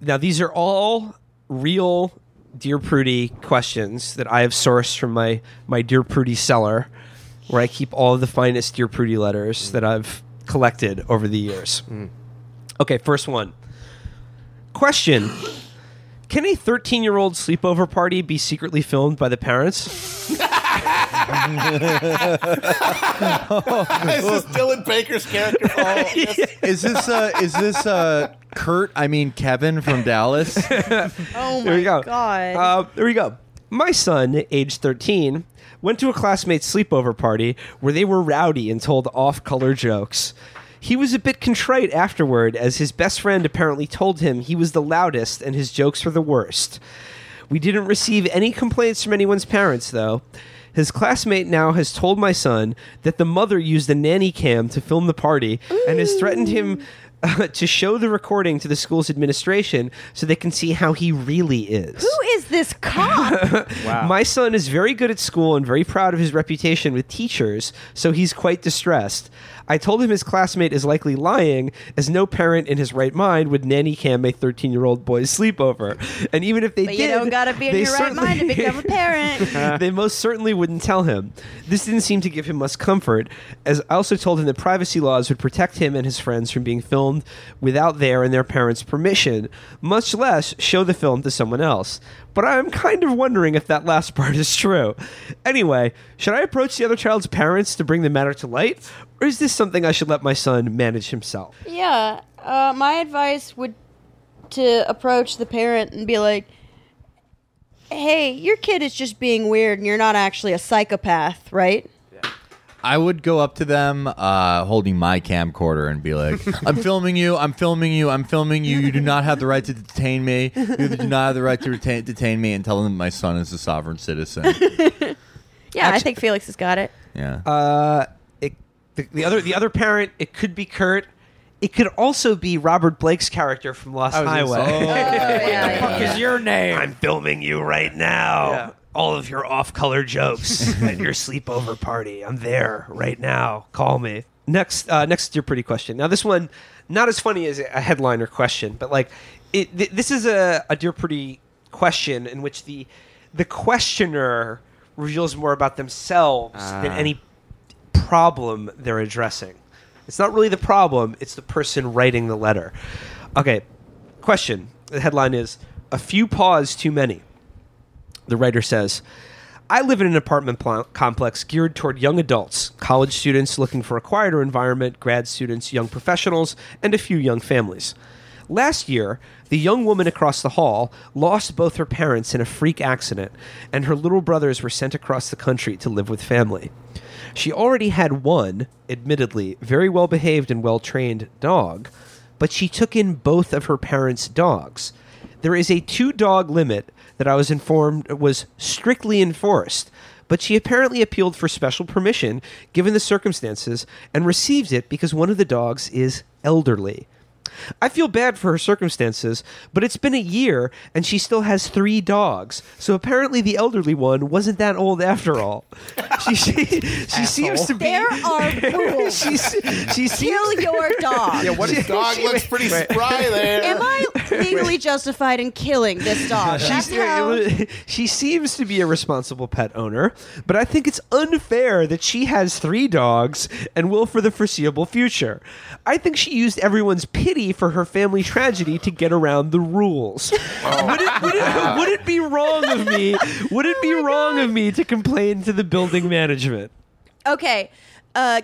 [0.00, 1.14] Now these are all
[1.48, 2.12] real
[2.56, 6.88] Dear Prudie questions that I have sourced from my my Dear Prudie cellar,
[7.48, 11.38] where I keep all of the finest Dear Prudie letters that I've collected over the
[11.38, 11.82] years.
[12.80, 13.52] Okay, first one.
[14.72, 15.30] Question.
[16.28, 20.30] Can a 13 year old sleepover party be secretly filmed by the parents?
[21.32, 21.40] is
[24.24, 25.68] this Dylan Baker's character?
[25.84, 26.38] Oh, yes.
[26.62, 28.92] Is this uh, is this uh, Kurt?
[28.94, 30.56] I mean Kevin from Dallas.
[31.34, 32.02] Oh my There we go.
[32.02, 32.56] god!
[32.56, 33.36] Uh, there we go.
[33.70, 35.44] My son, age 13,
[35.80, 40.34] went to a classmate's sleepover party where they were rowdy and told off color jokes.
[40.78, 44.72] He was a bit contrite afterward, as his best friend apparently told him he was
[44.72, 46.80] the loudest and his jokes were the worst.
[47.48, 50.22] We didn't receive any complaints from anyone's parents, though.
[50.72, 54.80] His classmate now has told my son that the mother used a nanny cam to
[54.80, 56.80] film the party and has threatened him
[57.22, 61.12] uh, to show the recording to the school's administration so they can see how he
[61.12, 62.02] really is.
[62.02, 63.70] Who is this cop?
[63.84, 67.72] My son is very good at school and very proud of his reputation with teachers,
[67.94, 69.30] so he's quite distressed.
[69.72, 73.48] I told him his classmate is likely lying, as no parent in his right mind
[73.48, 75.98] would nanny cam a 13 year old boy's sleepover.
[76.30, 78.48] And even if they but did, you don't gotta be in your right mind to
[78.48, 79.80] become a parent.
[79.80, 81.32] they most certainly wouldn't tell him.
[81.66, 83.30] This didn't seem to give him much comfort,
[83.64, 86.64] as I also told him that privacy laws would protect him and his friends from
[86.64, 87.24] being filmed
[87.62, 89.48] without their and their parents' permission,
[89.80, 91.98] much less show the film to someone else.
[92.34, 94.94] But I'm kind of wondering if that last part is true.
[95.44, 99.26] Anyway, should I approach the other child's parents to bring the matter to light, or
[99.26, 101.56] is this something I should let my son manage himself?
[101.66, 103.74] yeah, uh, my advice would
[104.50, 106.46] to approach the parent and be like,
[107.90, 111.88] "Hey, your kid is just being weird, and you're not actually a psychopath, right?"
[112.84, 117.16] I would go up to them, uh, holding my camcorder, and be like, "I'm filming
[117.16, 117.36] you.
[117.36, 118.10] I'm filming you.
[118.10, 118.78] I'm filming you.
[118.78, 120.52] You do not have the right to detain me.
[120.56, 123.36] You do not have the right to retain, detain me." And tell them my son
[123.36, 124.54] is a sovereign citizen.
[125.74, 126.90] Yeah, I think Felix has got it.
[127.14, 127.36] Yeah.
[127.46, 128.04] Uh,
[128.42, 128.52] it,
[128.94, 131.06] the, the other the other parent, it could be Kurt.
[131.62, 134.56] It could also be Robert Blake's character from Lost I was Highway.
[134.58, 136.12] gonna say- Oh, yeah, Fuck yeah.
[136.12, 136.76] is your name?
[136.76, 138.74] I'm filming you right now.
[138.94, 139.00] Yeah.
[139.00, 142.24] All of your off-color jokes at your sleepover party.
[142.24, 143.66] I'm there right now.
[143.72, 144.24] Call me.
[144.46, 145.96] Next, uh, next, your pretty question.
[145.96, 146.50] Now, this one,
[146.88, 149.08] not as funny as a headline or question, but like,
[149.52, 151.38] it, th- this is a, a dear Prudie
[151.70, 152.86] question in which the
[153.34, 154.60] the questioner
[154.96, 156.96] reveals more about themselves than Ah.
[156.96, 157.18] any
[157.94, 159.54] problem they're addressing.
[160.08, 162.72] It's not really the problem; it's the person writing the letter.
[163.36, 163.62] Okay,
[164.20, 164.68] question.
[164.86, 165.58] The headline is
[165.90, 167.22] "A few paws too many."
[168.26, 169.02] The writer says,
[169.70, 173.96] I live in an apartment pl- complex geared toward young adults, college students looking for
[173.96, 177.94] a quieter environment, grad students, young professionals, and a few young families.
[178.48, 179.18] Last year,
[179.48, 183.32] the young woman across the hall lost both her parents in a freak accident,
[183.72, 186.70] and her little brothers were sent across the country to live with family.
[187.34, 191.88] She already had one, admittedly, very well behaved and well trained dog,
[192.38, 194.92] but she took in both of her parents' dogs.
[195.40, 199.90] There is a two dog limit that I was informed was strictly enforced,
[200.28, 202.42] but she apparently appealed for special permission
[202.72, 207.06] given the circumstances and received it because one of the dogs is elderly.
[207.80, 211.68] I feel bad for her circumstances, but it's been a year and she still has
[211.68, 212.62] three dogs.
[212.78, 215.64] So apparently the elderly one wasn't that old after all.
[216.22, 219.18] She she, she seems to be There are rules.
[219.18, 221.42] she she seems Kill your dog.
[221.44, 223.62] Yeah, what She- dog she- looks pretty spry there.
[223.64, 226.60] Am I legally justified in killing this dog?
[226.60, 227.38] That's She's, how.
[227.86, 230.12] she seems to be a responsible pet owner,
[230.46, 234.86] but I think it's unfair that she has three dogs and will for the foreseeable
[234.86, 235.40] future.
[235.84, 240.30] I think she used everyone's pity for her family tragedy to get around the rules.
[240.32, 240.40] Would,
[241.00, 243.16] it, would, it, would it be wrong of me?
[243.50, 246.70] Would it be wrong of me to complain to the building management?
[247.26, 247.70] Okay.
[248.14, 248.42] Uh,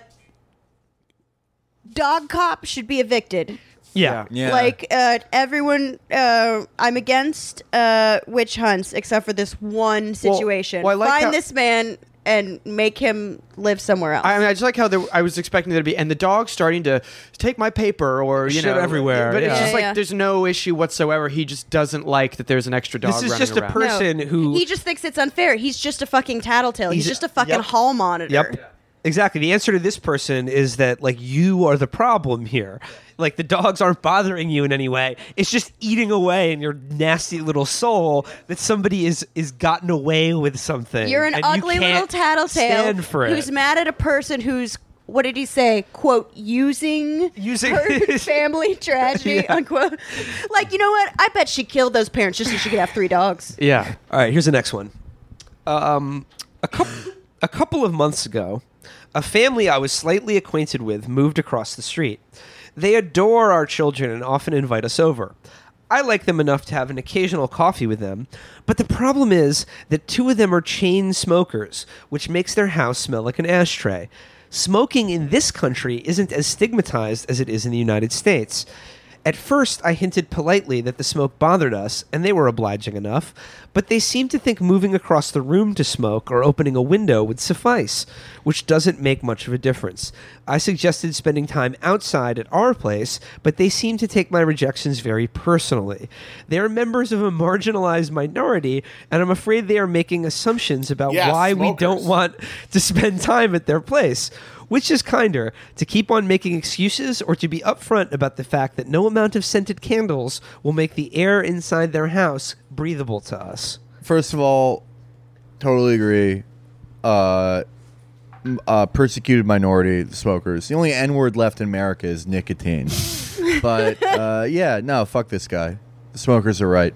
[1.93, 3.59] dog cop should be evicted.
[3.93, 4.25] Yeah.
[4.29, 4.51] Yeah.
[4.51, 10.83] Like uh, everyone, uh, I'm against uh, witch hunts except for this one situation.
[10.83, 11.97] well, I like Find how- this man
[12.29, 14.23] and make him live somewhere else.
[14.25, 16.15] I mean, I just like how there, I was expecting there to be, and the
[16.15, 17.01] dog's starting to
[17.39, 19.93] take my paper or you Shit know everywhere, But it's just Yeah, like yeah.
[19.93, 21.27] there's no issue whatsoever.
[21.27, 23.13] He just doesn't like that there's an extra dog.
[23.13, 24.25] This is running just a person No.
[24.25, 25.55] who he just thinks it's unfair.
[25.55, 26.91] He's just a fucking tattletale.
[26.91, 27.65] He's, He's- just a fucking yep.
[27.65, 28.31] hall monitor.
[28.31, 28.75] Yep.
[29.03, 29.39] Exactly.
[29.41, 32.81] The answer to this person is that like you are the problem here.
[33.17, 35.15] Like the dogs aren't bothering you in any way.
[35.37, 40.33] It's just eating away in your nasty little soul that somebody is is gotten away
[40.33, 41.07] with something.
[41.07, 43.31] You're an and you ugly little tattletale stand for it.
[43.31, 45.85] who's mad at a person who's what did he say?
[45.93, 49.35] Quote using Using- her family tragedy.
[49.45, 49.55] Yeah.
[49.55, 49.97] Unquote.
[50.51, 51.13] Like you know what?
[51.19, 53.55] I bet she killed those parents just so she could have three dogs.
[53.59, 53.95] Yeah.
[54.11, 54.91] All right, here's the next one.
[55.65, 56.25] Um,
[56.63, 58.61] a couple a couple of months ago,
[59.15, 62.19] a family I was slightly acquainted with moved across the street.
[62.75, 65.35] They adore our children and often invite us over.
[65.91, 68.27] I like them enough to have an occasional coffee with them,
[68.67, 72.99] but the problem is that two of them are chain smokers, which makes their house
[72.99, 74.07] smell like an ashtray.
[74.51, 78.67] Smoking in this country isn't as stigmatized as it is in the United States.
[79.25, 83.33] At first, I hinted politely that the smoke bothered us, and they were obliging enough,
[83.73, 87.23] but they seemed to think moving across the room to smoke or opening a window
[87.23, 88.05] would suffice,
[88.43, 90.11] which doesn't make much of a difference.
[90.47, 95.01] I suggested spending time outside at our place, but they seemed to take my rejections
[95.01, 96.09] very personally.
[96.47, 101.13] They are members of a marginalized minority, and I'm afraid they are making assumptions about
[101.13, 102.35] Yeah, why we don't want
[102.71, 104.31] to spend time at their place.
[104.69, 108.77] Which is kinder, to keep on making excuses or to be upfront about the fact
[108.77, 113.39] that no amount of scented candles will make the air inside their house breathable to
[113.39, 113.79] us?
[114.01, 114.83] First of all,
[115.59, 116.43] totally agree.
[117.03, 117.63] Uh,
[118.67, 120.67] uh, persecuted minority the smokers.
[120.67, 122.89] The only N word left in America is nicotine.
[123.61, 125.77] but uh, yeah, no, fuck this guy.
[126.13, 126.93] The smokers are right.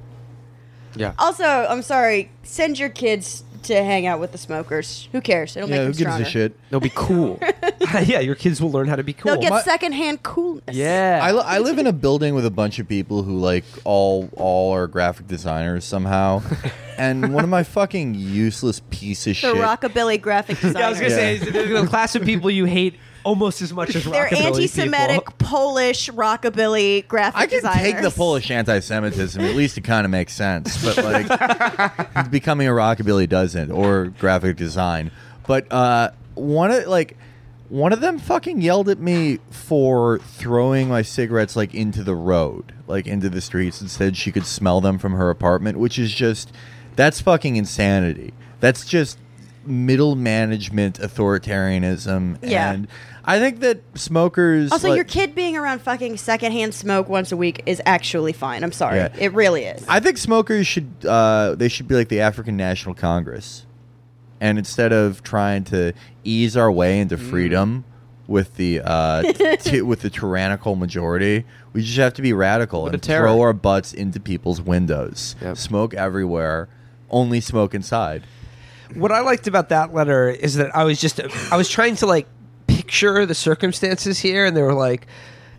[0.96, 1.14] Yeah.
[1.18, 2.32] Also, I'm sorry.
[2.44, 5.08] Send your kids to hang out with the smokers.
[5.12, 5.56] Who cares?
[5.58, 6.56] It'll Yeah, who make gives them a shit?
[6.70, 7.40] They'll be cool.
[8.04, 9.32] yeah, your kids will learn how to be cool.
[9.32, 10.76] They'll get My- secondhand coolness.
[10.76, 11.20] yeah.
[11.22, 14.30] I, li- I live in a building with a bunch of people who like all
[14.38, 16.42] all are graphic designers somehow,
[16.98, 19.56] and one of my fucking useless piece of The shit.
[19.56, 20.80] rockabilly graphic designers.
[20.80, 21.16] yeah, I was gonna Yeah.
[21.18, 21.38] say
[21.68, 25.34] the, the class of people you hate almost as much as They're rockabilly anti-Semitic people.
[25.38, 27.72] Polish rockabilly graphic design.
[27.72, 27.94] I can designers.
[27.94, 29.42] take the Polish anti-Semitism.
[29.42, 30.84] At least it kind of makes sense.
[30.84, 35.12] But like, becoming a rockabilly doesn't, or graphic design.
[35.48, 37.18] But uh, one of like
[37.70, 42.74] one of them fucking yelled at me for throwing my cigarettes like into the road,
[42.88, 46.14] like into the streets, and said she could smell them from her apartment, which is
[46.14, 46.52] just
[46.96, 48.34] that's fucking insanity.
[48.60, 49.18] That's just
[49.66, 52.38] middle management authoritarianism.
[52.42, 52.74] Yeah.
[52.74, 52.88] And
[53.26, 57.38] I think that smokers Also, like- your kid being around fucking secondhand smoke once a
[57.38, 58.64] week is actually fine.
[58.64, 58.98] I'm sorry.
[58.98, 59.10] Yeah.
[59.18, 59.86] It really is.
[59.88, 63.66] I think smokers should uh, they should be like the African National Congress,
[64.42, 65.94] and instead of trying to
[66.24, 67.30] ease our way into Mm.
[67.30, 67.84] freedom
[68.28, 69.22] with the uh,
[69.62, 73.54] t- with the tyrannical majority, we just have to be radical With and throw our
[73.54, 75.36] butts into people's windows.
[75.42, 75.58] Yep.
[75.58, 76.68] Smoke everywhere,
[77.10, 78.24] only smoke inside.
[78.96, 81.20] what I liked about that letter is that I was just
[81.52, 82.28] I was trying to like
[82.84, 85.08] picture the circumstances here, and they were like.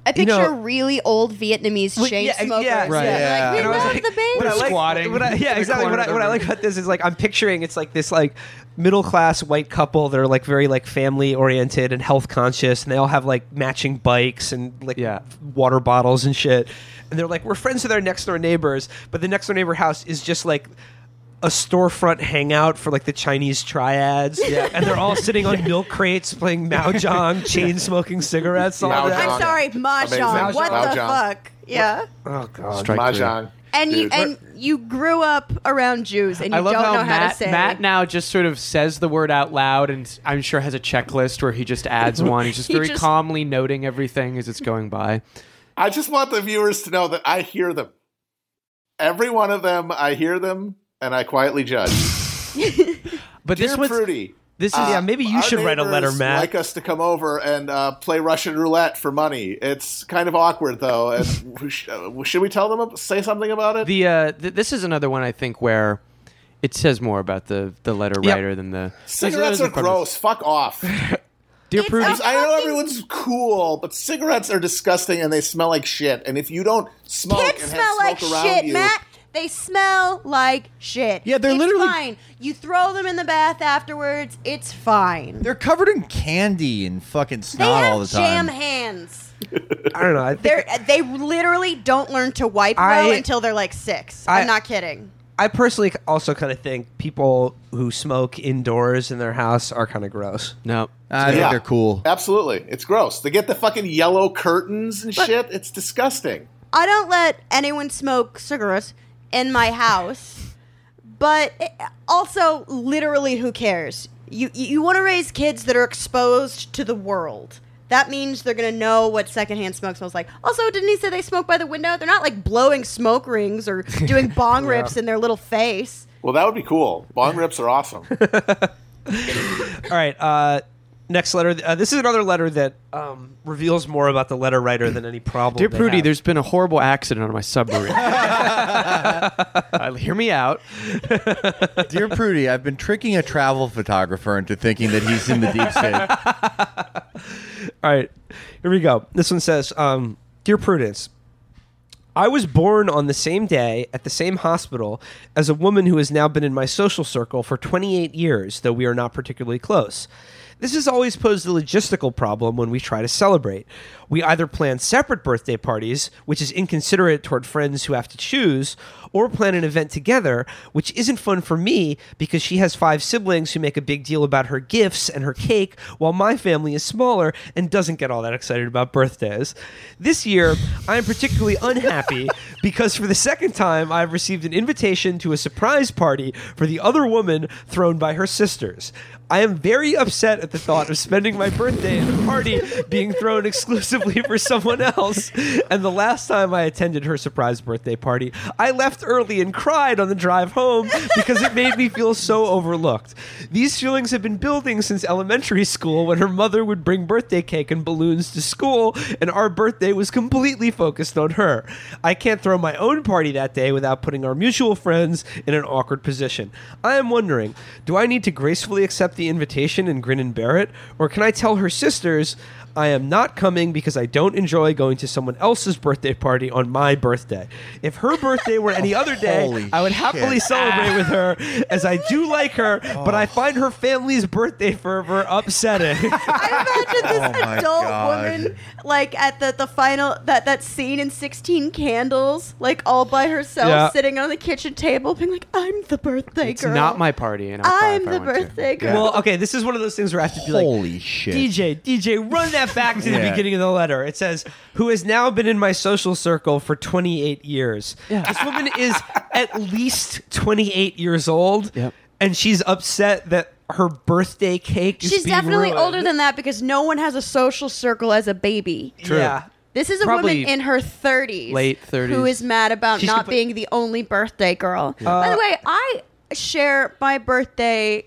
[0.06, 2.66] I you picture know- really old Vietnamese Well, chain yeah, smokers.
[2.66, 3.40] yeah, right, yeah.
[3.46, 4.36] Like, we And I was love like- the baby.
[4.36, 5.86] what I like, Squatting what I- yeah, exactly.
[5.90, 8.34] What I, what I like about this is like I'm picturing it's like this like
[8.76, 12.92] middle class white couple that are like very like family oriented and health conscious, and
[12.92, 15.20] they all have like matching bikes and like Yeah.
[15.54, 16.68] water bottles and shit.
[17.10, 19.72] And they're like, we're friends with our next door neighbors, but the next door neighbor
[19.72, 20.68] house is just like
[21.44, 24.40] a storefront hangout for like the Chinese triads.
[24.42, 24.68] Yeah.
[24.72, 28.82] And they're all sitting on milk crates playing Mahjong, chain smoking cigarettes.
[28.82, 29.08] All Mahjong.
[29.10, 29.28] that.
[29.28, 30.06] I'm sorry, mahjong.
[30.06, 30.54] Amazing.
[30.54, 31.06] What the Mahjong.
[31.08, 31.52] fuck?
[31.66, 32.06] Yeah.
[32.26, 32.78] Oh god.
[32.80, 33.20] Strike three.
[33.24, 33.50] Mahjong.
[33.72, 34.12] And you Dude.
[34.12, 37.36] and you grew up around Jews and you I don't how know how Matt, to
[37.38, 37.48] say.
[37.48, 37.50] It.
[37.50, 40.78] Matt now just sort of says the word out loud, and I'm sure has a
[40.80, 42.46] checklist where he just adds one.
[42.46, 45.22] He's just He very just- calmly noting everything as it's going by.
[45.76, 47.88] I just want the viewers to know that I hear them.
[49.00, 51.90] Every one of them, I hear them, and I quietly judge.
[53.46, 54.34] But Dear this was Fruity.
[54.56, 55.00] this is uh, yeah.
[55.00, 56.40] Maybe you should write a letter, neighbors Matt.
[56.40, 59.50] Like us to come over and uh, play Russian roulette for money.
[59.50, 61.10] It's kind of awkward though.
[61.10, 63.86] And we sh- uh, should we tell them say something about it?
[63.86, 66.00] The uh, th- this is another one I think where
[66.62, 68.34] it says more about the the letter Yep.
[68.34, 70.16] writer than the Cigarettes are gross.
[70.16, 70.80] Fuck off.
[71.70, 75.68] Dear It's Prudence, a I know everyone's cool, but cigarettes are disgusting and they smell
[75.68, 76.22] like shit.
[76.24, 79.04] And if you don't smoke Kids and smell have like around shit, you, Matt.
[79.34, 81.22] They smell like shit.
[81.24, 82.16] Yeah, they're It's literally- fine.
[82.38, 84.38] You throw them in the bath afterwards.
[84.44, 85.42] It's fine.
[85.42, 88.22] They're covered in candy and fucking They snot have all the time.
[88.22, 88.54] jam time.
[88.56, 89.32] hands.
[89.94, 90.22] I don't know.
[90.24, 94.24] I think They're they literally don't learn to wipe well I- until they're like six.
[94.28, 95.10] I- I'm not kidding.
[95.36, 100.04] I personally also kind of think people who smoke indoors in their house are kind
[100.04, 100.54] of gross.
[100.64, 100.88] no.
[101.10, 101.50] I think Yeah.
[101.50, 102.02] they're cool.
[102.06, 102.64] Absolutely.
[102.68, 103.20] It's gross.
[103.20, 105.46] They get the fucking yellow curtains and shit.
[105.50, 106.48] It's disgusting.
[106.72, 108.94] I don't let anyone smoke cigarettes
[109.34, 110.54] in my house,
[111.18, 111.72] but it-
[112.08, 114.08] also literally, who cares?
[114.30, 117.60] You you, you want to raise kids that are exposed to the world.
[117.88, 120.26] That means they're gonna know what secondhand smoke smells like.
[120.42, 121.96] Also, didn't he say they smoke by the window?
[121.98, 126.06] They're not like blowing smoke rings or doing bong rips in their little face.
[126.22, 127.06] Well, that would be cool.
[127.14, 128.04] Bong rips are awesome.
[129.06, 130.16] All right.
[130.18, 130.60] Uh,
[131.08, 131.54] next letter.
[131.64, 135.20] Uh, this is another letter that um, reveals more about the letter writer than any
[135.20, 135.58] problem.
[135.58, 136.04] Dear they Prudie, have.
[136.04, 137.92] there's been a horrible accident on my submarine.
[137.96, 140.60] uh, hear me out.
[141.88, 145.70] Dear Prudie, I've been tricking a travel photographer into thinking that he's in the deep
[145.72, 147.70] state.
[147.82, 148.10] All right,
[148.62, 149.06] here we go.
[149.12, 151.10] This one says, um, "Dear Prudence,
[152.16, 155.02] I was born on the same day at the same hospital
[155.36, 158.72] as a woman who has now been in my social circle for 28 years, though
[158.72, 160.08] we are not particularly close."
[160.64, 163.66] This has always posed a logistical problem when we try to celebrate.
[164.08, 168.74] We either plan separate birthday parties, which is inconsiderate toward friends who have to choose,
[169.12, 173.52] or plan an event together, which isn't fun for me because she has five siblings
[173.52, 176.82] who make a big deal about her gifts and her cake, while my family is
[176.82, 179.54] smaller and doesn't get all that excited about birthdays.
[180.00, 180.54] This year,
[180.88, 182.28] I am particularly unhappy
[182.62, 186.80] because for the second time, I've received an invitation to a surprise party for the
[186.80, 188.92] other woman thrown by her sisters.
[189.30, 192.60] I am very upset at the thought of spending my birthday at a party
[192.90, 195.32] being thrown exclusively for someone else.
[195.70, 199.98] And the last time I attended her surprise birthday party, I left early and cried
[199.98, 203.14] on the drive home because it made me feel so overlooked.
[203.50, 207.70] These feelings have been building since elementary school when her mother would bring birthday cake
[207.70, 211.64] and balloons to school, and our birthday was completely focused on her.
[212.02, 215.64] I can't throw my own party that day without putting our mutual friends in an
[215.64, 216.50] awkward position.
[216.82, 217.54] I am wondering
[217.86, 220.70] do I need to gracefully accept the invitation and grin and bear it?
[220.98, 222.36] Or can I tell her sisters,
[222.76, 226.70] I am not coming because I don't enjoy going to someone else's birthday party on
[226.70, 227.48] my birthday.
[227.82, 230.44] If her birthday were any other day, Holy I would happily shit.
[230.44, 231.62] celebrate with her ah.
[231.70, 233.26] as I do like her, but I oh.
[233.26, 235.96] find her family's birthday fervor upsetting.
[236.12, 238.24] I imagine this Oh my adult God.
[238.24, 243.28] woman like at the the final that that scene in Sixteen Candles, like all by
[243.28, 243.90] herself, Yeah.
[243.90, 246.50] sitting on the kitchen table, being like, "I'm the birthday girl.
[246.50, 246.74] It's girl.
[246.74, 248.42] not my party, and I'll cry I'm if I the want to.
[248.42, 250.52] birthday girl." well, okay, this is one of those things where I have to be
[250.52, 251.34] like, Holy shit.
[251.34, 253.30] DJ, DJ, run that back to the Yeah.
[253.30, 254.04] beginning of the letter.
[254.04, 254.44] It says,
[254.74, 258.94] "Who has now been in my social circle for 28 years." This woman is
[259.32, 261.92] at least 28 years old, Yep.
[262.20, 265.78] and she's upset that her birthday cake is She's being definitely ruined.
[265.84, 268.94] older than that because no one has a social circle as a baby.
[269.02, 269.16] True.
[269.18, 269.44] Yeah.
[269.72, 271.52] This is a Probably woman in her 30s.
[271.52, 272.14] late 30s.
[272.14, 274.94] Who is mad about She's not compl- being the only birthday girl.
[275.02, 276.02] By the Uh, way, I
[276.32, 278.04] share my birthday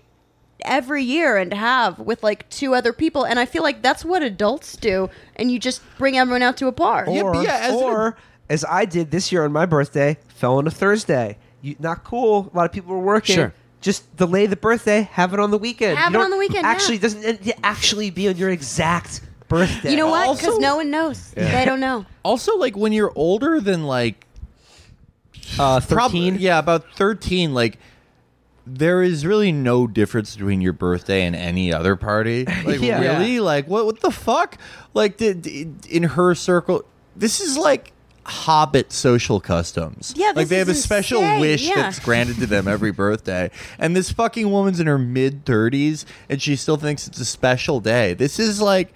[0.64, 4.22] every year and have with like two other people and I feel like that's what
[4.22, 7.04] adults do and you just bring everyone out to a bar.
[7.08, 8.16] Or, but yeah, as an- or
[8.50, 11.38] as I did this year on my birthday, fell on a Thursday.
[11.62, 12.50] You, not cool.
[12.52, 13.34] A lot of people were working.
[13.36, 13.54] Sure.
[13.80, 15.02] Just delay the birthday.
[15.12, 15.98] Have it on the weekend.
[15.98, 16.70] Have You it on the weekend, yeah.
[16.70, 19.90] Actually, doesn't it actually be on your exact birthday?
[19.92, 20.36] You know what?
[20.36, 21.30] Because no one knows.
[21.32, 22.04] They don't know.
[22.24, 24.26] Also, like when you're older than like
[25.58, 26.36] Uh, prob- thirteen.
[26.38, 27.78] yeah, about thirteen, like
[28.74, 32.46] there is really no difference between your birthday and any other party.
[32.64, 33.00] Like Yeah.
[33.18, 33.86] really, like what?
[33.86, 34.58] What the fuck?
[34.92, 35.46] Like did,
[35.86, 36.84] in her circle,
[37.16, 37.92] this is like
[38.28, 40.12] Hobbit social customs.
[40.14, 41.76] Yeah, like they have a special insane, wish yeah.
[41.76, 46.42] that's granted to them every birthday, and this fucking woman's in her mid thirties and
[46.42, 48.12] she still thinks it's a special day.
[48.12, 48.92] This is like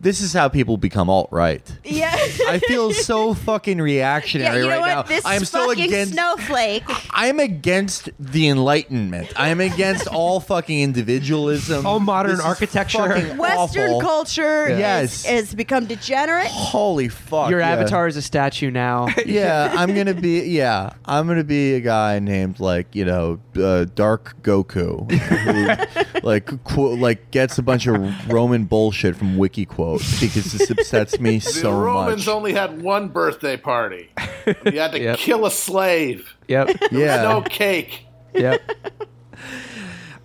[0.00, 1.60] This is how people become alt right.
[1.84, 2.14] Yeah.
[2.46, 4.86] I feel so fucking yeah, reactionary you know right what?
[4.88, 5.02] now.
[5.02, 6.12] This I am so fucking against.
[6.12, 6.84] snowflake.
[7.12, 9.32] I am against the Enlightenment.
[9.36, 11.84] I am against all fucking individualism.
[11.86, 12.98] All modern This is architecture.
[12.98, 14.00] fucking Western awful.
[14.00, 15.24] culture Yes.
[15.24, 16.46] is, has become degenerate.
[16.46, 17.50] Holy fuck!
[17.50, 17.70] Your yeah.
[17.70, 19.08] avatar is a statue now.
[19.26, 20.40] Yeah, I'm gonna be.
[20.48, 26.64] Yeah, I'm gonna be a guy named like you know uh, Dark Goku, who like
[26.64, 28.00] qu- like gets a bunch of
[28.32, 32.34] Roman bullshit from wiki quotes because this upsets me The so Romans much.
[32.34, 34.10] only had one birthday party.
[34.64, 35.18] You had to Yep.
[35.18, 36.34] kill a slave.
[36.48, 36.68] yep.
[36.90, 38.04] yeah, No cake.
[38.34, 38.60] Yep.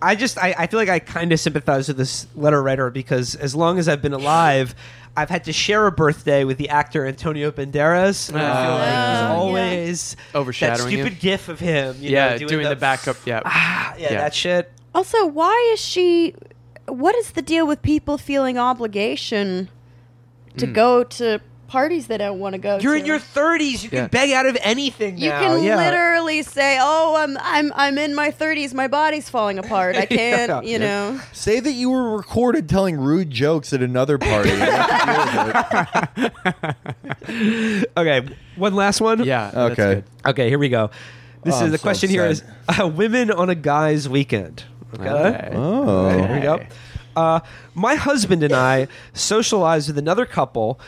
[0.02, 3.34] I just I, I feel like I kind of sympathize with this letter writer because
[3.36, 4.74] as long as I've been alive,
[5.16, 8.28] I've had to share a birthday with the actor Antonio Banderas.
[8.28, 11.04] And I feel like he's Oh, always Overshadowing that you.
[11.04, 11.96] stupid gif of him.
[12.00, 13.16] You yeah, know, doing, doing, the, backup.
[13.24, 13.40] Yeah.
[13.46, 14.18] Ah, yeah, Yeah.
[14.18, 14.70] that shit.
[14.94, 16.34] Also, why is she?
[16.86, 19.68] What is the deal with people feeling obligation
[20.58, 22.82] to go to parties they don't want to go to?
[22.84, 23.00] You're to?
[23.00, 23.82] in your 30s.
[23.82, 25.76] You can beg out of anything You can yeah.
[25.76, 28.74] literally say, "Oh, I'm I'm I'm in my 30s.
[28.74, 29.96] My body's falling apart.
[29.96, 30.72] I can't." Yeah.
[30.72, 31.20] You know.
[31.32, 34.50] say that you were recorded telling rude jokes at another party.
[34.50, 36.54] You have to deal with
[37.26, 37.88] it.
[37.96, 39.24] Okay, one last one.
[39.24, 39.50] Yeah.
[39.54, 40.04] Okay.
[40.26, 40.90] Okay, here we go.
[41.42, 42.42] This Oh, is I'm the so question here is
[42.80, 44.64] uh, women on a guy's weekend.
[44.94, 45.08] Okay.
[45.08, 45.50] Okay.
[45.54, 46.60] Oh, Here we go.
[47.16, 47.40] Uh,
[47.74, 50.80] my husband and I socialized with another couple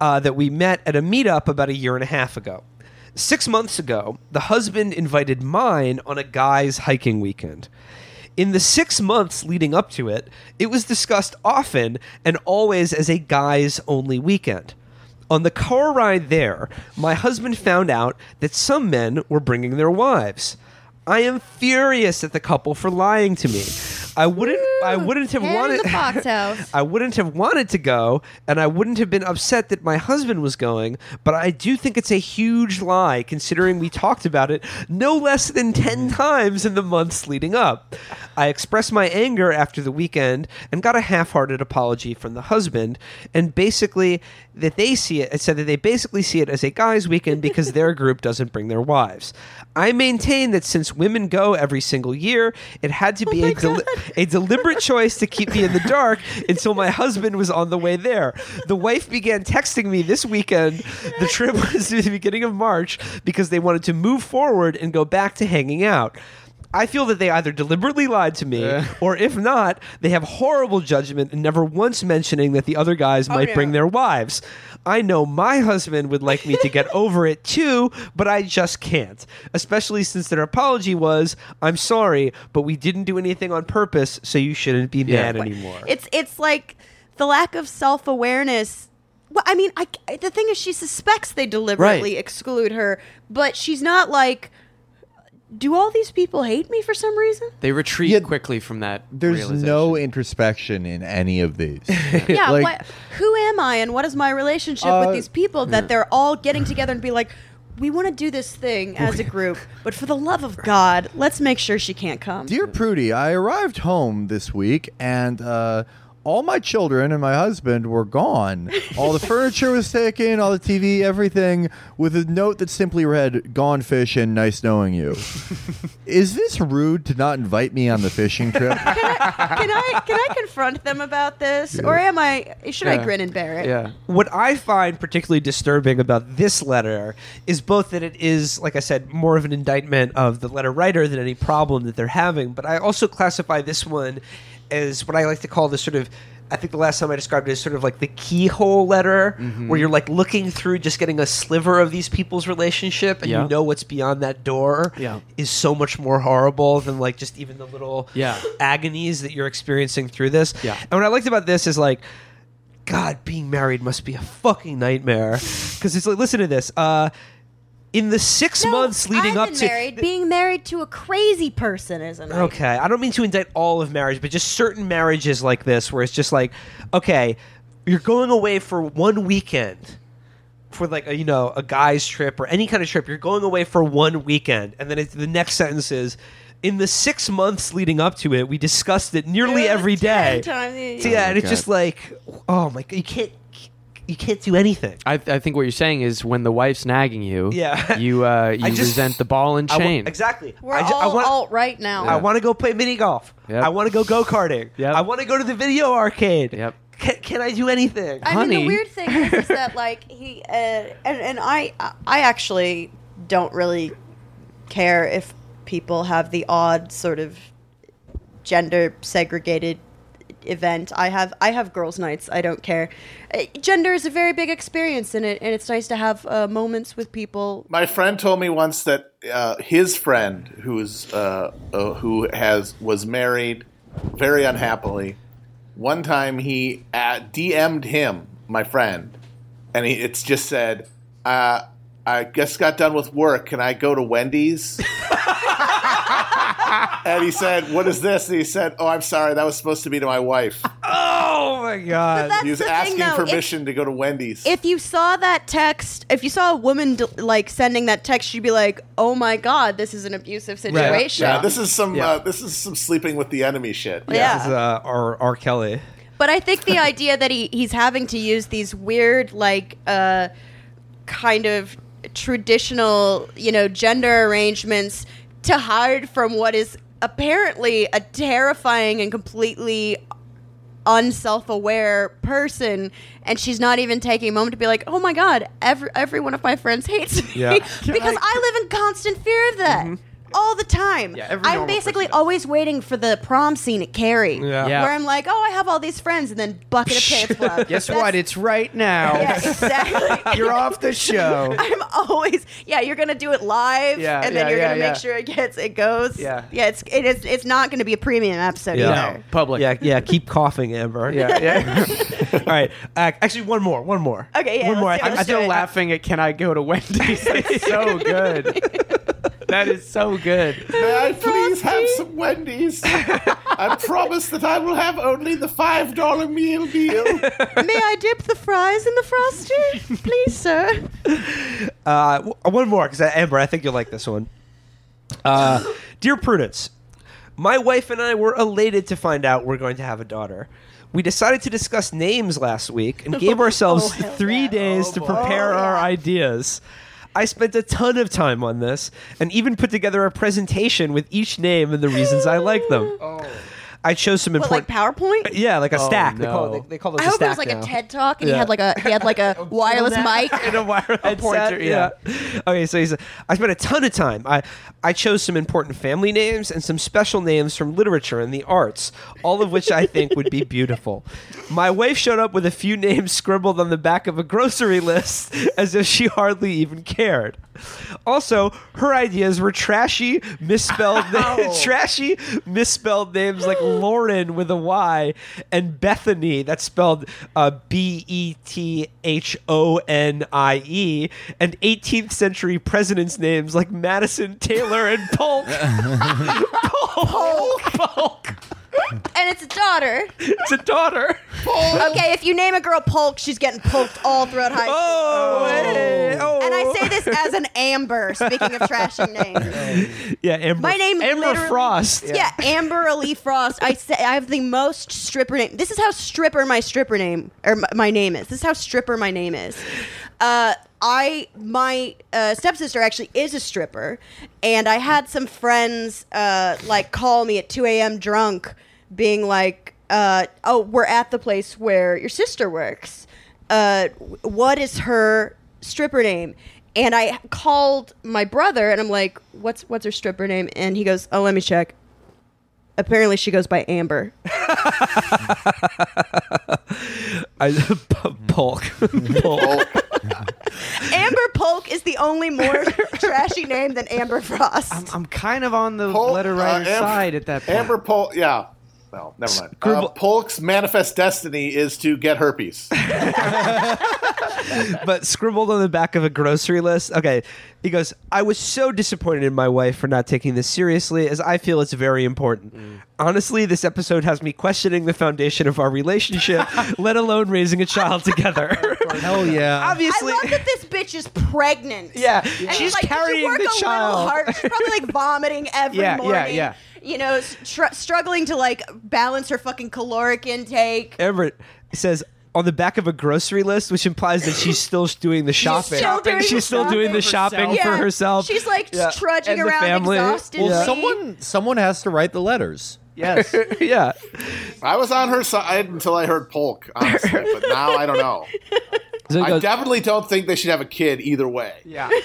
[0.00, 2.64] uh, that we met at a meetup about a year and a half ago.
[3.14, 7.68] Six months ago, the husband invited mine on a guy's hiking weekend.
[8.36, 10.28] In the six months leading up to it,
[10.58, 14.74] it was discussed often and always as a guys only weekend.
[15.30, 19.90] On the car ride there, my husband found out that some men were bringing their
[19.90, 20.56] wives.
[21.10, 23.64] I am furious at the couple for lying to me.
[24.20, 24.60] I wouldn't.
[24.84, 25.80] I wouldn't have Hand in wanted.
[25.80, 26.70] the box house.
[26.74, 30.42] I wouldn't have wanted to go, and I wouldn't have been upset that my husband
[30.42, 34.62] was going, but I do think it's a huge lie considering we talked about it
[34.90, 36.14] no less than 10 mm.
[36.14, 37.96] times in the months leading up.
[38.36, 42.42] I expressed my anger after the weekend and got a half hearted apology from the
[42.42, 42.98] husband,
[43.32, 44.20] and basically,
[44.54, 47.40] that they see it, it said that they basically see it as a guy's weekend
[47.40, 49.32] because their group doesn't bring their wives.
[49.76, 53.54] I maintain that since women go every single year, it had to oh be a,
[53.54, 53.84] deli-
[54.16, 57.78] a deliberate choice to keep me in the dark until my husband was on the
[57.78, 58.34] way there.
[58.66, 60.78] The wife began texting me this weekend.
[61.18, 65.04] The trip was the beginning of March because they wanted to move forward and go
[65.04, 66.16] back to hanging out.
[66.72, 70.80] I feel that they either deliberately lied to me, or if not, they have horrible
[70.80, 73.54] judgment and never once mentioning that the other guys oh, might no.
[73.54, 74.40] bring their wives.
[74.86, 78.80] I know my husband would like me to get over it too, but I just
[78.80, 79.26] can't.
[79.52, 84.38] Especially since their apology was, "I'm sorry, but we didn't do anything on purpose, so
[84.38, 85.32] you shouldn't be Yeah.
[85.32, 86.76] mad anymore." It's it's like
[87.16, 88.88] the lack of self awareness.
[89.28, 89.86] Well, I mean, I,
[90.20, 92.18] the thing is, she suspects they deliberately Right.
[92.18, 94.50] exclude her, but she's not like.
[95.56, 97.48] Do all these people hate me for some reason?
[97.60, 99.04] They retreat Yeah, quickly from that.
[99.10, 99.66] There's realization.
[99.66, 101.80] no introspection in any of these.
[102.28, 102.86] Yeah, Like- what,
[103.18, 106.36] who am I and what is my relationship Uh, with these people that they're all
[106.36, 107.30] getting together and be like,
[107.78, 111.08] we want to do this thing as a group, but for the love of God,
[111.14, 112.44] let's make sure she can't come.
[112.46, 115.84] Dear Prudie, I arrived home this week and uh,
[116.22, 118.70] all my children and my husband were gone.
[118.98, 123.54] All the furniture was taken, all the TV, everything, with a note that simply read,
[123.54, 125.16] Gone fishing, nice knowing you.
[126.06, 128.76] Is this rude to not invite me on the fishing trip?
[128.76, 132.54] can I can I confront them about this, or am I?
[132.70, 133.66] Should I grin and bear it?
[133.66, 133.92] Yeah.
[134.06, 137.14] What I find particularly disturbing about this letter
[137.46, 140.72] is both that it is, like I said, more of an indictment of the letter
[140.72, 144.20] writer than any problem that they're having, but I also classify this one
[144.70, 146.08] as what I like to call the sort of
[146.52, 149.36] I think the last time I described it as sort of like the keyhole letter,
[149.68, 153.42] where you're like looking through, just getting a sliver of these people's relationship, and Yeah.
[153.44, 155.20] you know what's beyond that door Yeah.
[155.36, 158.36] is so much more horrible than like just even the little Yeah.
[158.58, 160.52] agonies that you're experiencing through this.
[160.64, 160.76] Yeah.
[160.90, 162.00] And what I liked about this is like,
[162.84, 165.34] God, being married must be a fucking nightmare.
[165.76, 166.72] Because it's like, listen to this.
[166.76, 167.10] Uh,
[167.92, 169.96] in the six No, months leading I've up been to married.
[169.96, 172.44] Being married to a crazy person isn't nightmare.
[172.44, 175.92] Okay, I don't mean to indict all of marriage, but just certain marriages like this,
[175.92, 176.52] where it's just like,
[176.94, 177.36] okay,
[177.86, 179.96] you're going away for one weekend
[180.70, 183.08] for like a, you know a guy's trip or any kind of trip.
[183.08, 186.16] You're going away for one weekend, and then it, the next sentence is.
[186.62, 190.34] In the six months leading up to it, we discussed it nearly Yeah, every ten
[190.36, 190.42] day.
[190.42, 191.50] times- So yeah, oh and it's God.
[191.50, 191.96] just like,
[192.50, 193.32] oh my god, you can't,
[194.10, 194.96] you can't do anything.
[195.06, 197.96] I, I think what you're saying is when the wife's nagging you, Yeah.
[197.98, 200.06] you uh, you I just- resent the ball and I wa- chain.
[200.06, 200.54] exactly.
[200.60, 202.04] We're I, ju- I all want, alt right now.
[202.06, 203.32] I want to go play mini golf.
[203.48, 203.62] Yep.
[203.64, 204.70] I want to go go karting.
[204.76, 204.94] Yep.
[204.94, 206.52] I want to go to the video arcade.
[206.52, 206.74] Yep.
[206.98, 208.20] can, can I do anything?
[208.22, 208.56] I mean, Honey.
[208.58, 211.72] the weird thing is, is that like he uh, and and I
[212.06, 212.90] I actually
[213.28, 213.92] don't really
[214.68, 215.32] care if
[215.64, 217.38] people have the odd sort of
[218.42, 219.78] gender segregated
[220.46, 220.92] event.
[220.94, 222.28] I have I have girls' nights.
[222.32, 222.90] I don't care.
[223.32, 226.48] Uh, Gender is a very big experience in it, and it's nice to have uh,
[226.48, 227.66] moments with people.
[227.68, 233.06] My friend told me once that uh, his friend, who's uh, uh, who has was
[233.06, 233.64] married
[234.14, 235.16] very unhappily,
[235.74, 239.16] one time he DM'd him, my friend,
[239.74, 240.88] and he, it's just said,
[242.06, 243.46] "I just got done with work.
[243.46, 244.80] Can I go to Wendy's?"
[247.04, 249.34] and he said, "What is this?" And he said, "Oh, I'm sorry.
[249.34, 252.30] That was supposed to be to my wife." oh my god!
[252.30, 253.06] That's He was the thing, asking though.
[253.10, 254.46] If- permission to go to Wendy's.
[254.46, 258.42] If you saw that text, if you saw a woman like sending that text, you'd
[258.42, 262.06] be like, "Oh my god, this is an abusive situation." yeah, this is some Yeah.
[262.12, 264.04] uh, this is some sleeping with the enemy shit.
[264.08, 264.38] Yeah.
[264.38, 265.16] This is, uh, R.
[265.20, 265.36] R.
[265.36, 265.80] Kelly.
[266.18, 270.28] But I think the idea that he, he's having to use these weird, like, uh,
[271.06, 271.76] kind of
[272.14, 275.06] traditional, you know, gender arrangements
[275.42, 279.96] to hide from what is apparently a terrifying and completely
[280.86, 282.90] unself-aware person.
[283.22, 286.20] And she's not even taking a moment to be like oh my god every every
[286.20, 287.52] one of my friends hates me Yeah.
[287.52, 289.94] because I, live in constant fear of that mm-hmm.
[290.34, 292.18] All the time Yeah, every i'm normal basically person does.
[292.18, 294.66] always waiting for the prom scene at carrie Yeah.
[294.66, 294.82] Yeah.
[294.82, 297.68] where I'm like, oh, I have all these friends, and then bucket of pants flop.
[297.68, 298.14] Guess That's- what?
[298.14, 299.14] It's right now.
[299.20, 300.32] yeah, exactly.
[300.36, 301.54] You're off the show.
[301.58, 302.80] I'm always yeah.
[302.80, 304.90] You're gonna do it live, Yeah, and then yeah, you're yeah, gonna yeah.
[304.92, 306.18] make sure it gets it goes.
[306.18, 306.44] Yeah.
[306.52, 306.66] yeah.
[306.66, 308.90] It's it is it's not gonna be a premium episode Yeah.
[309.08, 309.18] either.
[309.18, 309.60] No, public.
[309.60, 310.00] Yeah, yeah.
[310.00, 311.10] Keep coughing, Amber.
[311.12, 311.86] yeah, yeah.
[312.32, 312.70] All right.
[312.96, 313.82] Uh, actually, one more.
[313.82, 314.28] One more.
[314.36, 314.90] Okay, yeah, One more.
[314.90, 315.48] let's do it, I- I'm let's still it.
[315.48, 318.86] laughing at "Can I go to Wendy's?" That's so good.
[319.50, 320.64] That is so good.
[320.70, 322.80] May I please have some Wendy's?
[322.84, 327.04] I promise that I will have only the five dollar meal deal.
[327.04, 327.20] May
[327.76, 330.88] I dip the fries in the frosty, please, sir?
[331.84, 334.28] Uh, w- one more, because Amber, I think you'll like this one.
[335.24, 335.62] Uh,
[336.00, 336.70] Dear Prudence,
[337.36, 340.48] my wife and I were elated to find out we're going to have a daughter.
[340.92, 344.48] We decided to discuss names last week and gave ourselves Oh, hell three yeah.
[344.48, 346.60] days to prepare Oh, our ideas.
[347.14, 351.06] I spent a ton of time on this and even put together a presentation with
[351.10, 352.96] each name and the reasons I like them.
[353.10, 353.26] Oh.
[353.82, 354.96] I chose some What, like important.
[354.98, 355.26] PowerPoint?
[355.28, 356.18] Uh, yeah, like a Oh, stack.
[356.18, 356.54] They, call no.
[356.54, 357.60] it, they, they call those I a hope it stack was like now.
[357.60, 358.34] a TED talk, and Yeah.
[358.34, 360.32] he had like a he had like a wireless mic.
[360.44, 362.40] and a wireless A pointer, headset, yeah.
[362.46, 362.94] Okay, so he's.
[363.28, 364.22] I spent a ton of time.
[364.26, 364.42] I
[364.84, 368.92] I chose some important family names and some special names from literature and the arts,
[369.22, 371.04] all of which I think would be beautiful.
[371.50, 374.80] My wife showed up with a few names scribbled on the back of a grocery
[374.80, 377.36] list, as if she hardly even cared.
[378.06, 381.04] Also, her ideas were trashy, misspelled,
[381.62, 382.16] trashy,
[382.46, 385.14] misspelled names like Lauren with a Y
[385.52, 386.42] and Bethany.
[386.42, 387.06] That's spelled
[387.36, 393.70] uh, B E T H O N I E, and 18th century presidents' names like
[393.70, 395.46] Madison, Taylor, and Polk.
[396.64, 397.62] Polk.
[397.62, 398.34] Polk.
[398.92, 400.06] and it's a daughter.
[400.18, 401.18] It's a daughter.
[401.46, 404.74] Okay, if you name a girl Polk, she's getting poked all throughout high school.
[404.76, 406.40] Oh, hey, oh.
[406.42, 408.14] And I say this as an Amber.
[408.14, 410.60] Speaking of trashing names, yeah, Amber.
[410.60, 412.06] my name Amber Frost.
[412.06, 413.62] Yeah, Amber Ali Frost.
[413.62, 415.56] I say I have the most stripper name.
[415.56, 418.28] This is how stripper my stripper name or my name is.
[418.28, 419.56] This is how stripper my name is.
[420.20, 423.98] Uh, I my uh, stepsister actually is a stripper,
[424.42, 427.98] and I had some friends uh, like call me at two a.m.
[427.98, 428.54] drunk,
[428.94, 433.06] being like, uh, "Oh, we're at the place where your sister works.
[433.48, 433.88] Uh,
[434.22, 436.34] what is her stripper name?"
[436.76, 440.84] And I called my brother, and I'm like, "What's what's her stripper name?" And he
[440.84, 441.74] goes, "Oh, let me check."
[442.78, 444.12] Apparently, she goes by Amber.
[447.40, 447.52] I,
[448.28, 448.62] Polk.
[449.22, 449.68] Polk.
[450.92, 452.64] Amber Polk is the only more
[452.94, 454.72] trashy name than Amber Frost.
[454.72, 457.58] I'm, I'm kind of on the Polk, letter writer uh, Am- side at that point.
[457.58, 458.46] Amber Polk, yeah.
[458.92, 459.56] Well, never mind.
[459.62, 462.68] Uh, Polk's manifest destiny is to get herpes.
[464.84, 466.92] but scribbled on the back of a grocery list.
[466.92, 467.22] Okay,
[467.62, 471.20] he goes, I was so disappointed in my wife for not taking this seriously, as
[471.20, 472.54] I feel it's very important.
[472.98, 476.46] Honestly, this episode has me questioning the foundation of our relationship,
[476.78, 478.56] let alone raising a child together.
[479.00, 479.60] Hell yeah.
[479.70, 480.12] Obviously.
[480.12, 481.92] I Obviously, love that this bitch is pregnant.
[481.94, 484.08] yeah, And she's like, carrying work the a little child.
[484.10, 484.26] hard?
[484.34, 486.34] She's probably like vomiting every Yeah, yeah, morning.
[486.34, 486.54] yeah.
[486.82, 490.96] You know, str- struggling to like balance her fucking caloric intake.
[490.98, 491.38] Everett
[491.72, 492.02] says
[492.34, 495.78] on the back of a grocery list, which implies that she's still doing the shopping.
[495.78, 497.60] still doing she's the still doing the shopping herself.
[497.62, 498.26] for herself.
[498.26, 498.90] She's like Yeah.
[498.90, 499.96] trudging And the around family.
[499.96, 500.40] exhausted.
[500.42, 500.64] well, Yeah.
[500.64, 502.78] someone someone has to write the letters.
[502.94, 503.34] Yes.
[503.60, 503.92] yeah.
[504.62, 508.26] I was on her side until I heard Polk, honestly, but now I don't know.
[509.10, 511.52] So he I goes, definitely don't think they should have a kid either way.
[511.64, 511.90] yeah.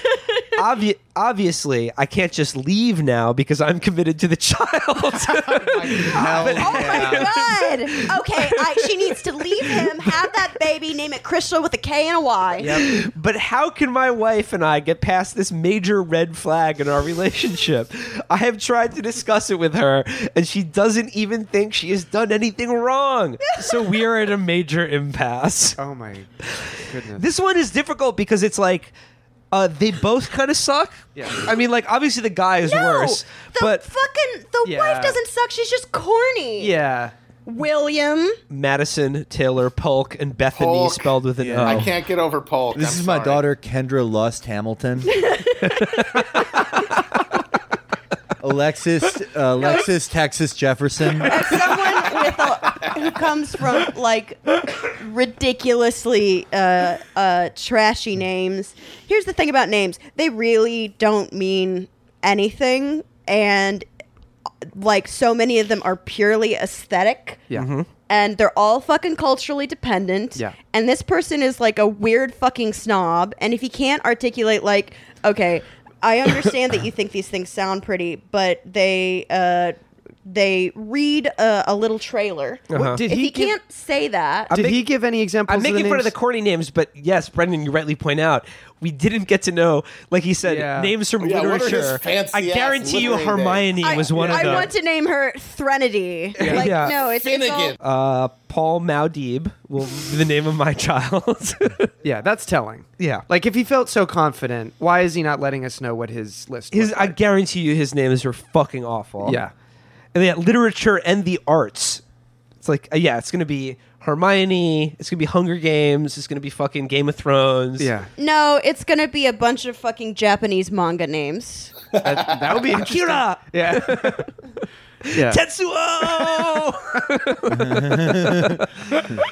[0.55, 4.69] Obvi- obviously, I can't just leave now because I'm committed to the child.
[4.97, 5.11] Oh
[6.13, 7.11] hell Oh yeah.
[7.11, 8.19] my god!
[8.19, 11.77] Okay, I, she needs to leave him, have that baby, name it Crystal with a
[11.77, 12.57] K and a Y.
[12.63, 13.13] Yep.
[13.15, 17.01] but how can my wife and I get past this major red flag in our
[17.01, 17.91] relationship?
[18.29, 20.03] I have tried to discuss it with her,
[20.35, 23.37] and she doesn't even think she has done anything wrong.
[23.59, 25.75] So we are at a major impasse.
[25.77, 26.17] Oh my
[27.01, 27.21] goodness.
[27.21, 28.91] This one is difficult because it's like
[29.51, 30.91] uh, they both kind of suck.
[31.13, 31.29] Yeah.
[31.47, 33.23] I mean, like obviously the guy is No, worse,
[33.53, 34.79] the but fucking the Yeah.
[34.79, 35.51] wife doesn't suck.
[35.51, 36.65] She's just corny.
[36.67, 37.11] yeah.
[37.45, 38.27] William.
[38.49, 40.93] Madison Taylor Polk and Bethany Polk.
[40.93, 41.61] spelled with an Yeah.
[41.61, 41.65] O.
[41.67, 42.75] I can't get over Polk.
[42.75, 45.03] This I'm is my daughter Kendra Lust Hamilton.
[48.49, 49.03] Alexis
[49.35, 51.21] uh, Alexis Texas Jefferson.
[51.21, 54.37] As someone with a, who comes from like
[55.05, 58.75] ridiculously uh, uh, trashy names,
[59.07, 61.87] here's the thing about names: they really don't mean
[62.23, 63.83] anything, and
[64.75, 67.39] like so many of them are purely aesthetic.
[67.49, 67.83] Yeah.
[68.09, 70.35] and they're all fucking culturally dependent.
[70.37, 70.53] Yeah.
[70.73, 73.33] And this person is like a weird fucking snob.
[73.39, 74.93] And if he can't articulate, like,
[75.23, 75.61] okay,
[76.05, 79.73] I understand that you think these things sound pretty, but they uh,
[80.27, 82.59] they read a, a little trailer.
[82.69, 82.95] Uh-huh.
[82.95, 85.55] Did if he he, give- can't say that, Did make- he give any examples?
[85.55, 86.15] I'm making of the fun of the names?
[86.17, 88.45] corny names, but yes, Brendan, you rightly point out
[88.81, 90.81] we didn't get to know, like he said, Yeah.
[90.81, 91.97] names from Yeah, what are his literature.
[91.99, 94.51] fancy I ass guarantee you, literary Hermione I, was one I of them.
[94.51, 96.35] I want to name her Threnody.
[96.39, 96.87] Like, Yeah.
[96.89, 97.77] no, it's, it's all, Finnegan.
[97.79, 101.55] uh, Paul Muad'Dib will be the name of my child.
[102.03, 102.85] Yeah, that's telling.
[102.99, 106.11] yeah, Like if he felt so confident, why is he not letting us know what
[106.11, 106.71] his list?
[106.71, 106.89] his.
[106.89, 109.31] looked I guarantee you, his names are fucking awful.
[109.33, 109.49] Yeah.
[110.15, 112.01] And they had literature and the arts.
[112.57, 114.95] It's like, uh, yeah, it's gonna be Hermione.
[114.97, 116.17] It's gonna be Hunger Games.
[116.17, 117.81] It's gonna be fucking Game of Thrones.
[117.81, 118.05] Yeah.
[118.17, 121.73] no, it's gonna be a bunch of fucking Japanese manga names.
[121.91, 123.07] That, that would be interesting.
[123.07, 123.79] Kira, Yeah.
[125.15, 125.31] yeah.
[125.31, 126.73] Tetsuo.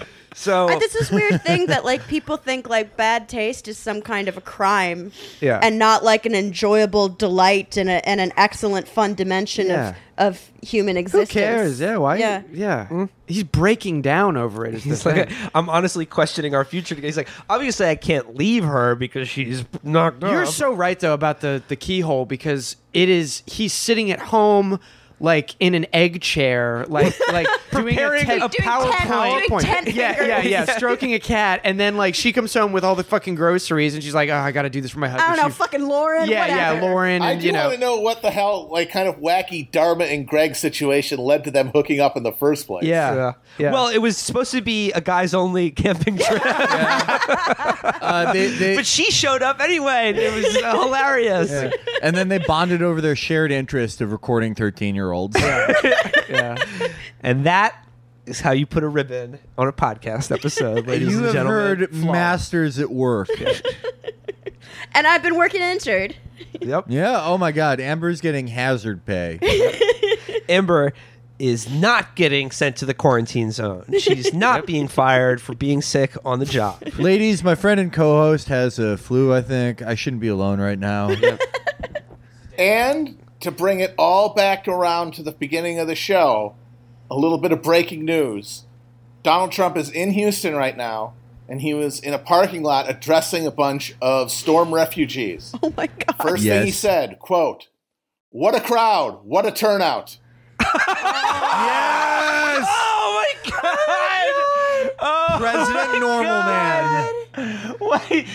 [0.36, 4.02] so Uh, this is weird thing that like people think like bad taste is some
[4.02, 5.12] kind of a crime
[5.42, 5.60] Yeah.
[5.62, 9.90] and not like an enjoyable delight and, a, and an excellent fun dimension Yeah.
[9.90, 9.96] of,
[10.36, 11.34] of human existence.
[11.34, 11.78] Who existence.
[11.78, 11.80] cares?
[11.82, 11.98] Yeah.
[11.98, 12.18] Why?
[12.18, 12.42] Yeah.
[12.52, 13.06] Yeah.
[13.28, 14.76] He's breaking down over it.
[14.76, 15.16] Is the He's thing.
[15.18, 16.94] like, I'm honestly questioning our future.
[16.96, 20.50] He's like, obviously, I can't leave her because she's knocked You're up.
[20.50, 24.80] so right though about the the keyhole because it is he's sitting at home
[25.24, 29.62] like in an egg chair like like doing Preparing a, TED- a Doing PowerPoint.
[29.62, 32.72] ten- doing ten yeah, yeah, yeah, stroking a cat, and then like she comes home
[32.74, 35.00] with all the fucking groceries, and she's like, "Oh, I got to do this for
[35.00, 36.30] my husband." I don't know, She- fucking Lauren.
[36.30, 36.60] yeah, whatever.
[36.76, 39.08] yeah, Lauren, I and do you know, want to know what the hell, like, kind
[39.08, 42.84] of wacky Dharma and Greg situation led to them hooking up in the first place.
[42.84, 43.34] yeah, Yeah.
[43.58, 43.72] yeah.
[43.72, 46.42] Well, it was supposed to be a guys only camping trip,
[48.04, 50.10] Uh, they, they, but she showed up anyway.
[50.10, 51.50] and It was uh, hilarious.
[51.52, 51.72] yeah.
[52.02, 55.40] and then they bonded over their shared interest of recording 13 year olds.
[56.30, 56.58] yeah.
[57.22, 57.88] And that
[58.26, 61.80] is how you put a ribbon on a podcast episode, ladies You and have gentlemen.
[61.80, 63.30] heard masters at work.
[64.96, 66.14] And I've been working intern.
[66.62, 66.86] Yep.
[66.88, 67.24] Yeah.
[67.26, 67.80] Oh my God.
[67.80, 69.40] Amber's getting hazard pay.
[70.50, 70.94] Amber
[71.40, 73.86] is not getting sent to the quarantine zone.
[73.98, 76.82] She's not being fired for being sick on the job.
[77.00, 79.34] Ladies, my friend and co-host has a flu.
[79.34, 81.10] I think I shouldn't be alone right now.
[82.58, 86.56] And to bring it all back around to the beginning of the show,
[87.12, 88.64] a little bit of breaking news.
[89.22, 91.14] Donald Trump is in Houston right now,
[91.48, 95.54] and he was in a parking lot addressing a bunch of storm refugees.
[95.64, 96.16] Oh my god.
[96.22, 97.68] First thing he said, quote,
[98.32, 100.18] What a crowd, what a turnout.
[100.60, 100.74] yes.
[102.66, 104.92] Oh my god!
[105.06, 107.14] Oh President my Normal God.
[107.36, 107.76] Man.
[107.82, 108.28] Wait,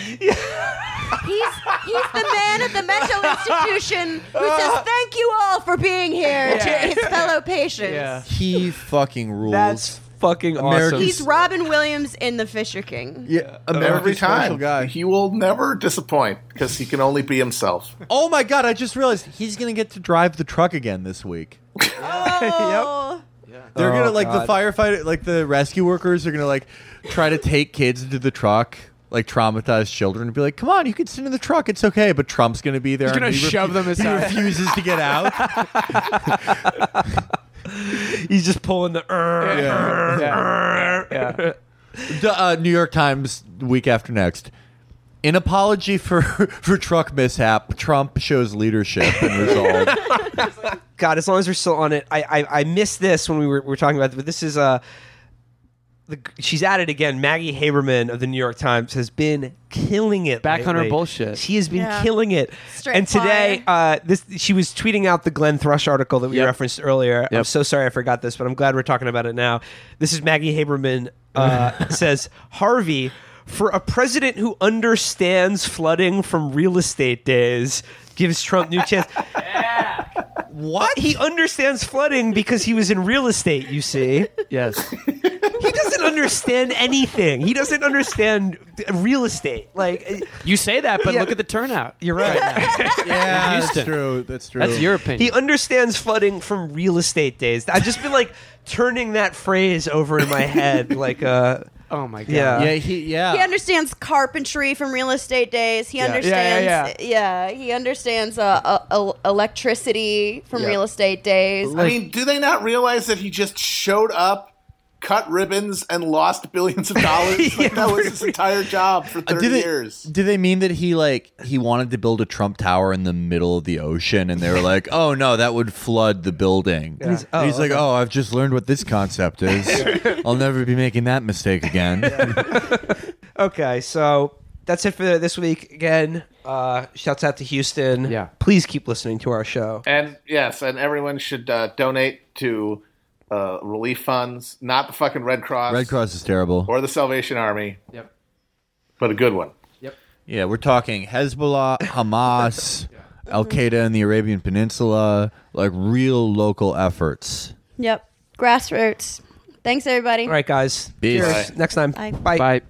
[1.24, 1.54] He's
[1.84, 6.58] he's the man at the mental institution who says thank you all for being here
[6.58, 7.92] to his fellow patients.
[7.92, 8.22] Yeah.
[8.22, 9.52] He fucking rules.
[9.52, 10.66] that's fucking awesome.
[10.66, 13.26] America's- He's Robin Williams in The Fisher King.
[13.28, 14.58] yeah, Every America's special time.
[14.58, 14.86] guy.
[14.86, 17.94] He will never disappoint because he can only be himself.
[18.10, 18.64] Oh my God!
[18.64, 21.60] I just realized he's gonna get to drive the truck again this week.
[22.40, 23.22] Oh.
[23.74, 24.46] They're Oh, gonna like God.
[24.46, 26.66] the firefighter, like the rescue workers are gonna like
[27.10, 28.76] try to take kids into the truck,
[29.10, 31.84] like traumatized children, and be like, "Come on, you can sit in the truck, it's
[31.84, 33.08] okay." But Trump's gonna be there.
[33.08, 35.32] He's gonna he shove them He refuses to get out.
[38.28, 39.04] He's just pulling the.
[39.08, 41.04] Yeah.
[41.10, 41.52] Yeah.
[42.20, 44.50] The, uh, New York Times, week after next.
[45.22, 46.22] In apology for
[46.62, 50.78] for truck mishap, Trump shows leadership and resolve.
[50.96, 53.46] God, as long as we're still on it, I I, I missed this when we
[53.46, 54.14] were, we were talking about.
[54.14, 54.80] But this is uh,
[56.08, 57.20] the, she's at it again.
[57.20, 60.42] Maggie Haberman of the New York Times has been killing it.
[60.42, 61.36] Back on her bullshit.
[61.38, 62.02] She has been Yeah.
[62.02, 62.50] killing it.
[62.74, 66.38] Straight and today, uh, this she was tweeting out the Glenn Thrush article that we
[66.38, 66.46] Yep.
[66.46, 67.28] referenced earlier.
[67.30, 69.60] I'm so sorry I forgot this, but I'm glad we're talking about it now.
[69.98, 73.12] This is Maggie Haberman uh, says Harvey.
[73.44, 77.82] For a president who understands flooding from real estate days,
[78.14, 79.06] gives Trump new chance.
[80.58, 80.98] What?
[80.98, 84.26] He understands flooding because he was in real estate, you see.
[84.50, 84.90] Yes.
[84.90, 87.40] He doesn't understand anything.
[87.40, 88.58] He doesn't understand
[88.92, 89.68] real estate.
[89.74, 91.20] Like, You say that, but Yeah.
[91.20, 91.94] look at the turnout.
[92.00, 92.34] you're right.
[93.06, 93.74] yeah, Houston.
[93.76, 94.22] that's true.
[94.26, 94.60] That's true.
[94.60, 95.20] That's your opinion.
[95.20, 97.68] He understands flooding from real estate days.
[97.68, 98.32] I've just been like
[98.66, 102.32] turning that phrase over in my head, like, uh, oh my god.
[102.32, 102.62] Yeah.
[102.62, 103.32] Yeah, he yeah.
[103.34, 105.88] He understands carpentry from real estate days.
[105.88, 106.04] He Yeah.
[106.06, 110.68] understands, Yeah, yeah, he understands uh, uh, uh, electricity from Yeah.
[110.68, 111.74] real estate days.
[111.74, 114.52] I mean, do they not realize that he just showed up,
[115.00, 117.56] cut ribbons, and lost billions of dollars?
[117.58, 120.02] Like, that was his entire job for Uh, 30 do they, years.
[120.02, 123.12] Do they mean that he like he wanted to build a Trump Tower in the
[123.12, 126.98] middle of the ocean, and they were like, "Oh no, that would flood the building."
[127.02, 129.68] He's- And he's oh, like, "Oh, I've just learned what this concept is.
[130.24, 132.04] I'll never be making that mistake again."
[133.38, 135.72] okay, so that's it for this week.
[135.72, 138.10] Again, uh, shouts out to Houston.
[138.10, 138.28] Yeah.
[138.38, 139.82] Please keep listening to our show.
[139.86, 142.82] And yes, and everyone should uh, donate to
[143.30, 146.64] uh, relief funds, not the fucking Red Cross, Red Cross is terrible.
[146.68, 148.10] or the Salvation Army, Yep.
[148.98, 149.50] but a good one.
[149.80, 149.94] Yep.
[150.26, 152.88] Yeah, we're talking Hezbollah, Hamas,
[153.30, 157.54] Al Qaeda in the Arabian Peninsula, like real local efforts.
[157.78, 159.20] Yep, grassroots.
[159.64, 160.24] Thanks, everybody.
[160.24, 160.92] All right, guys.
[161.00, 161.20] Peace.
[161.20, 161.56] Cheers.
[161.56, 161.90] Next time.
[161.90, 162.12] Bye.
[162.12, 162.38] Bye.
[162.38, 162.62] Bye.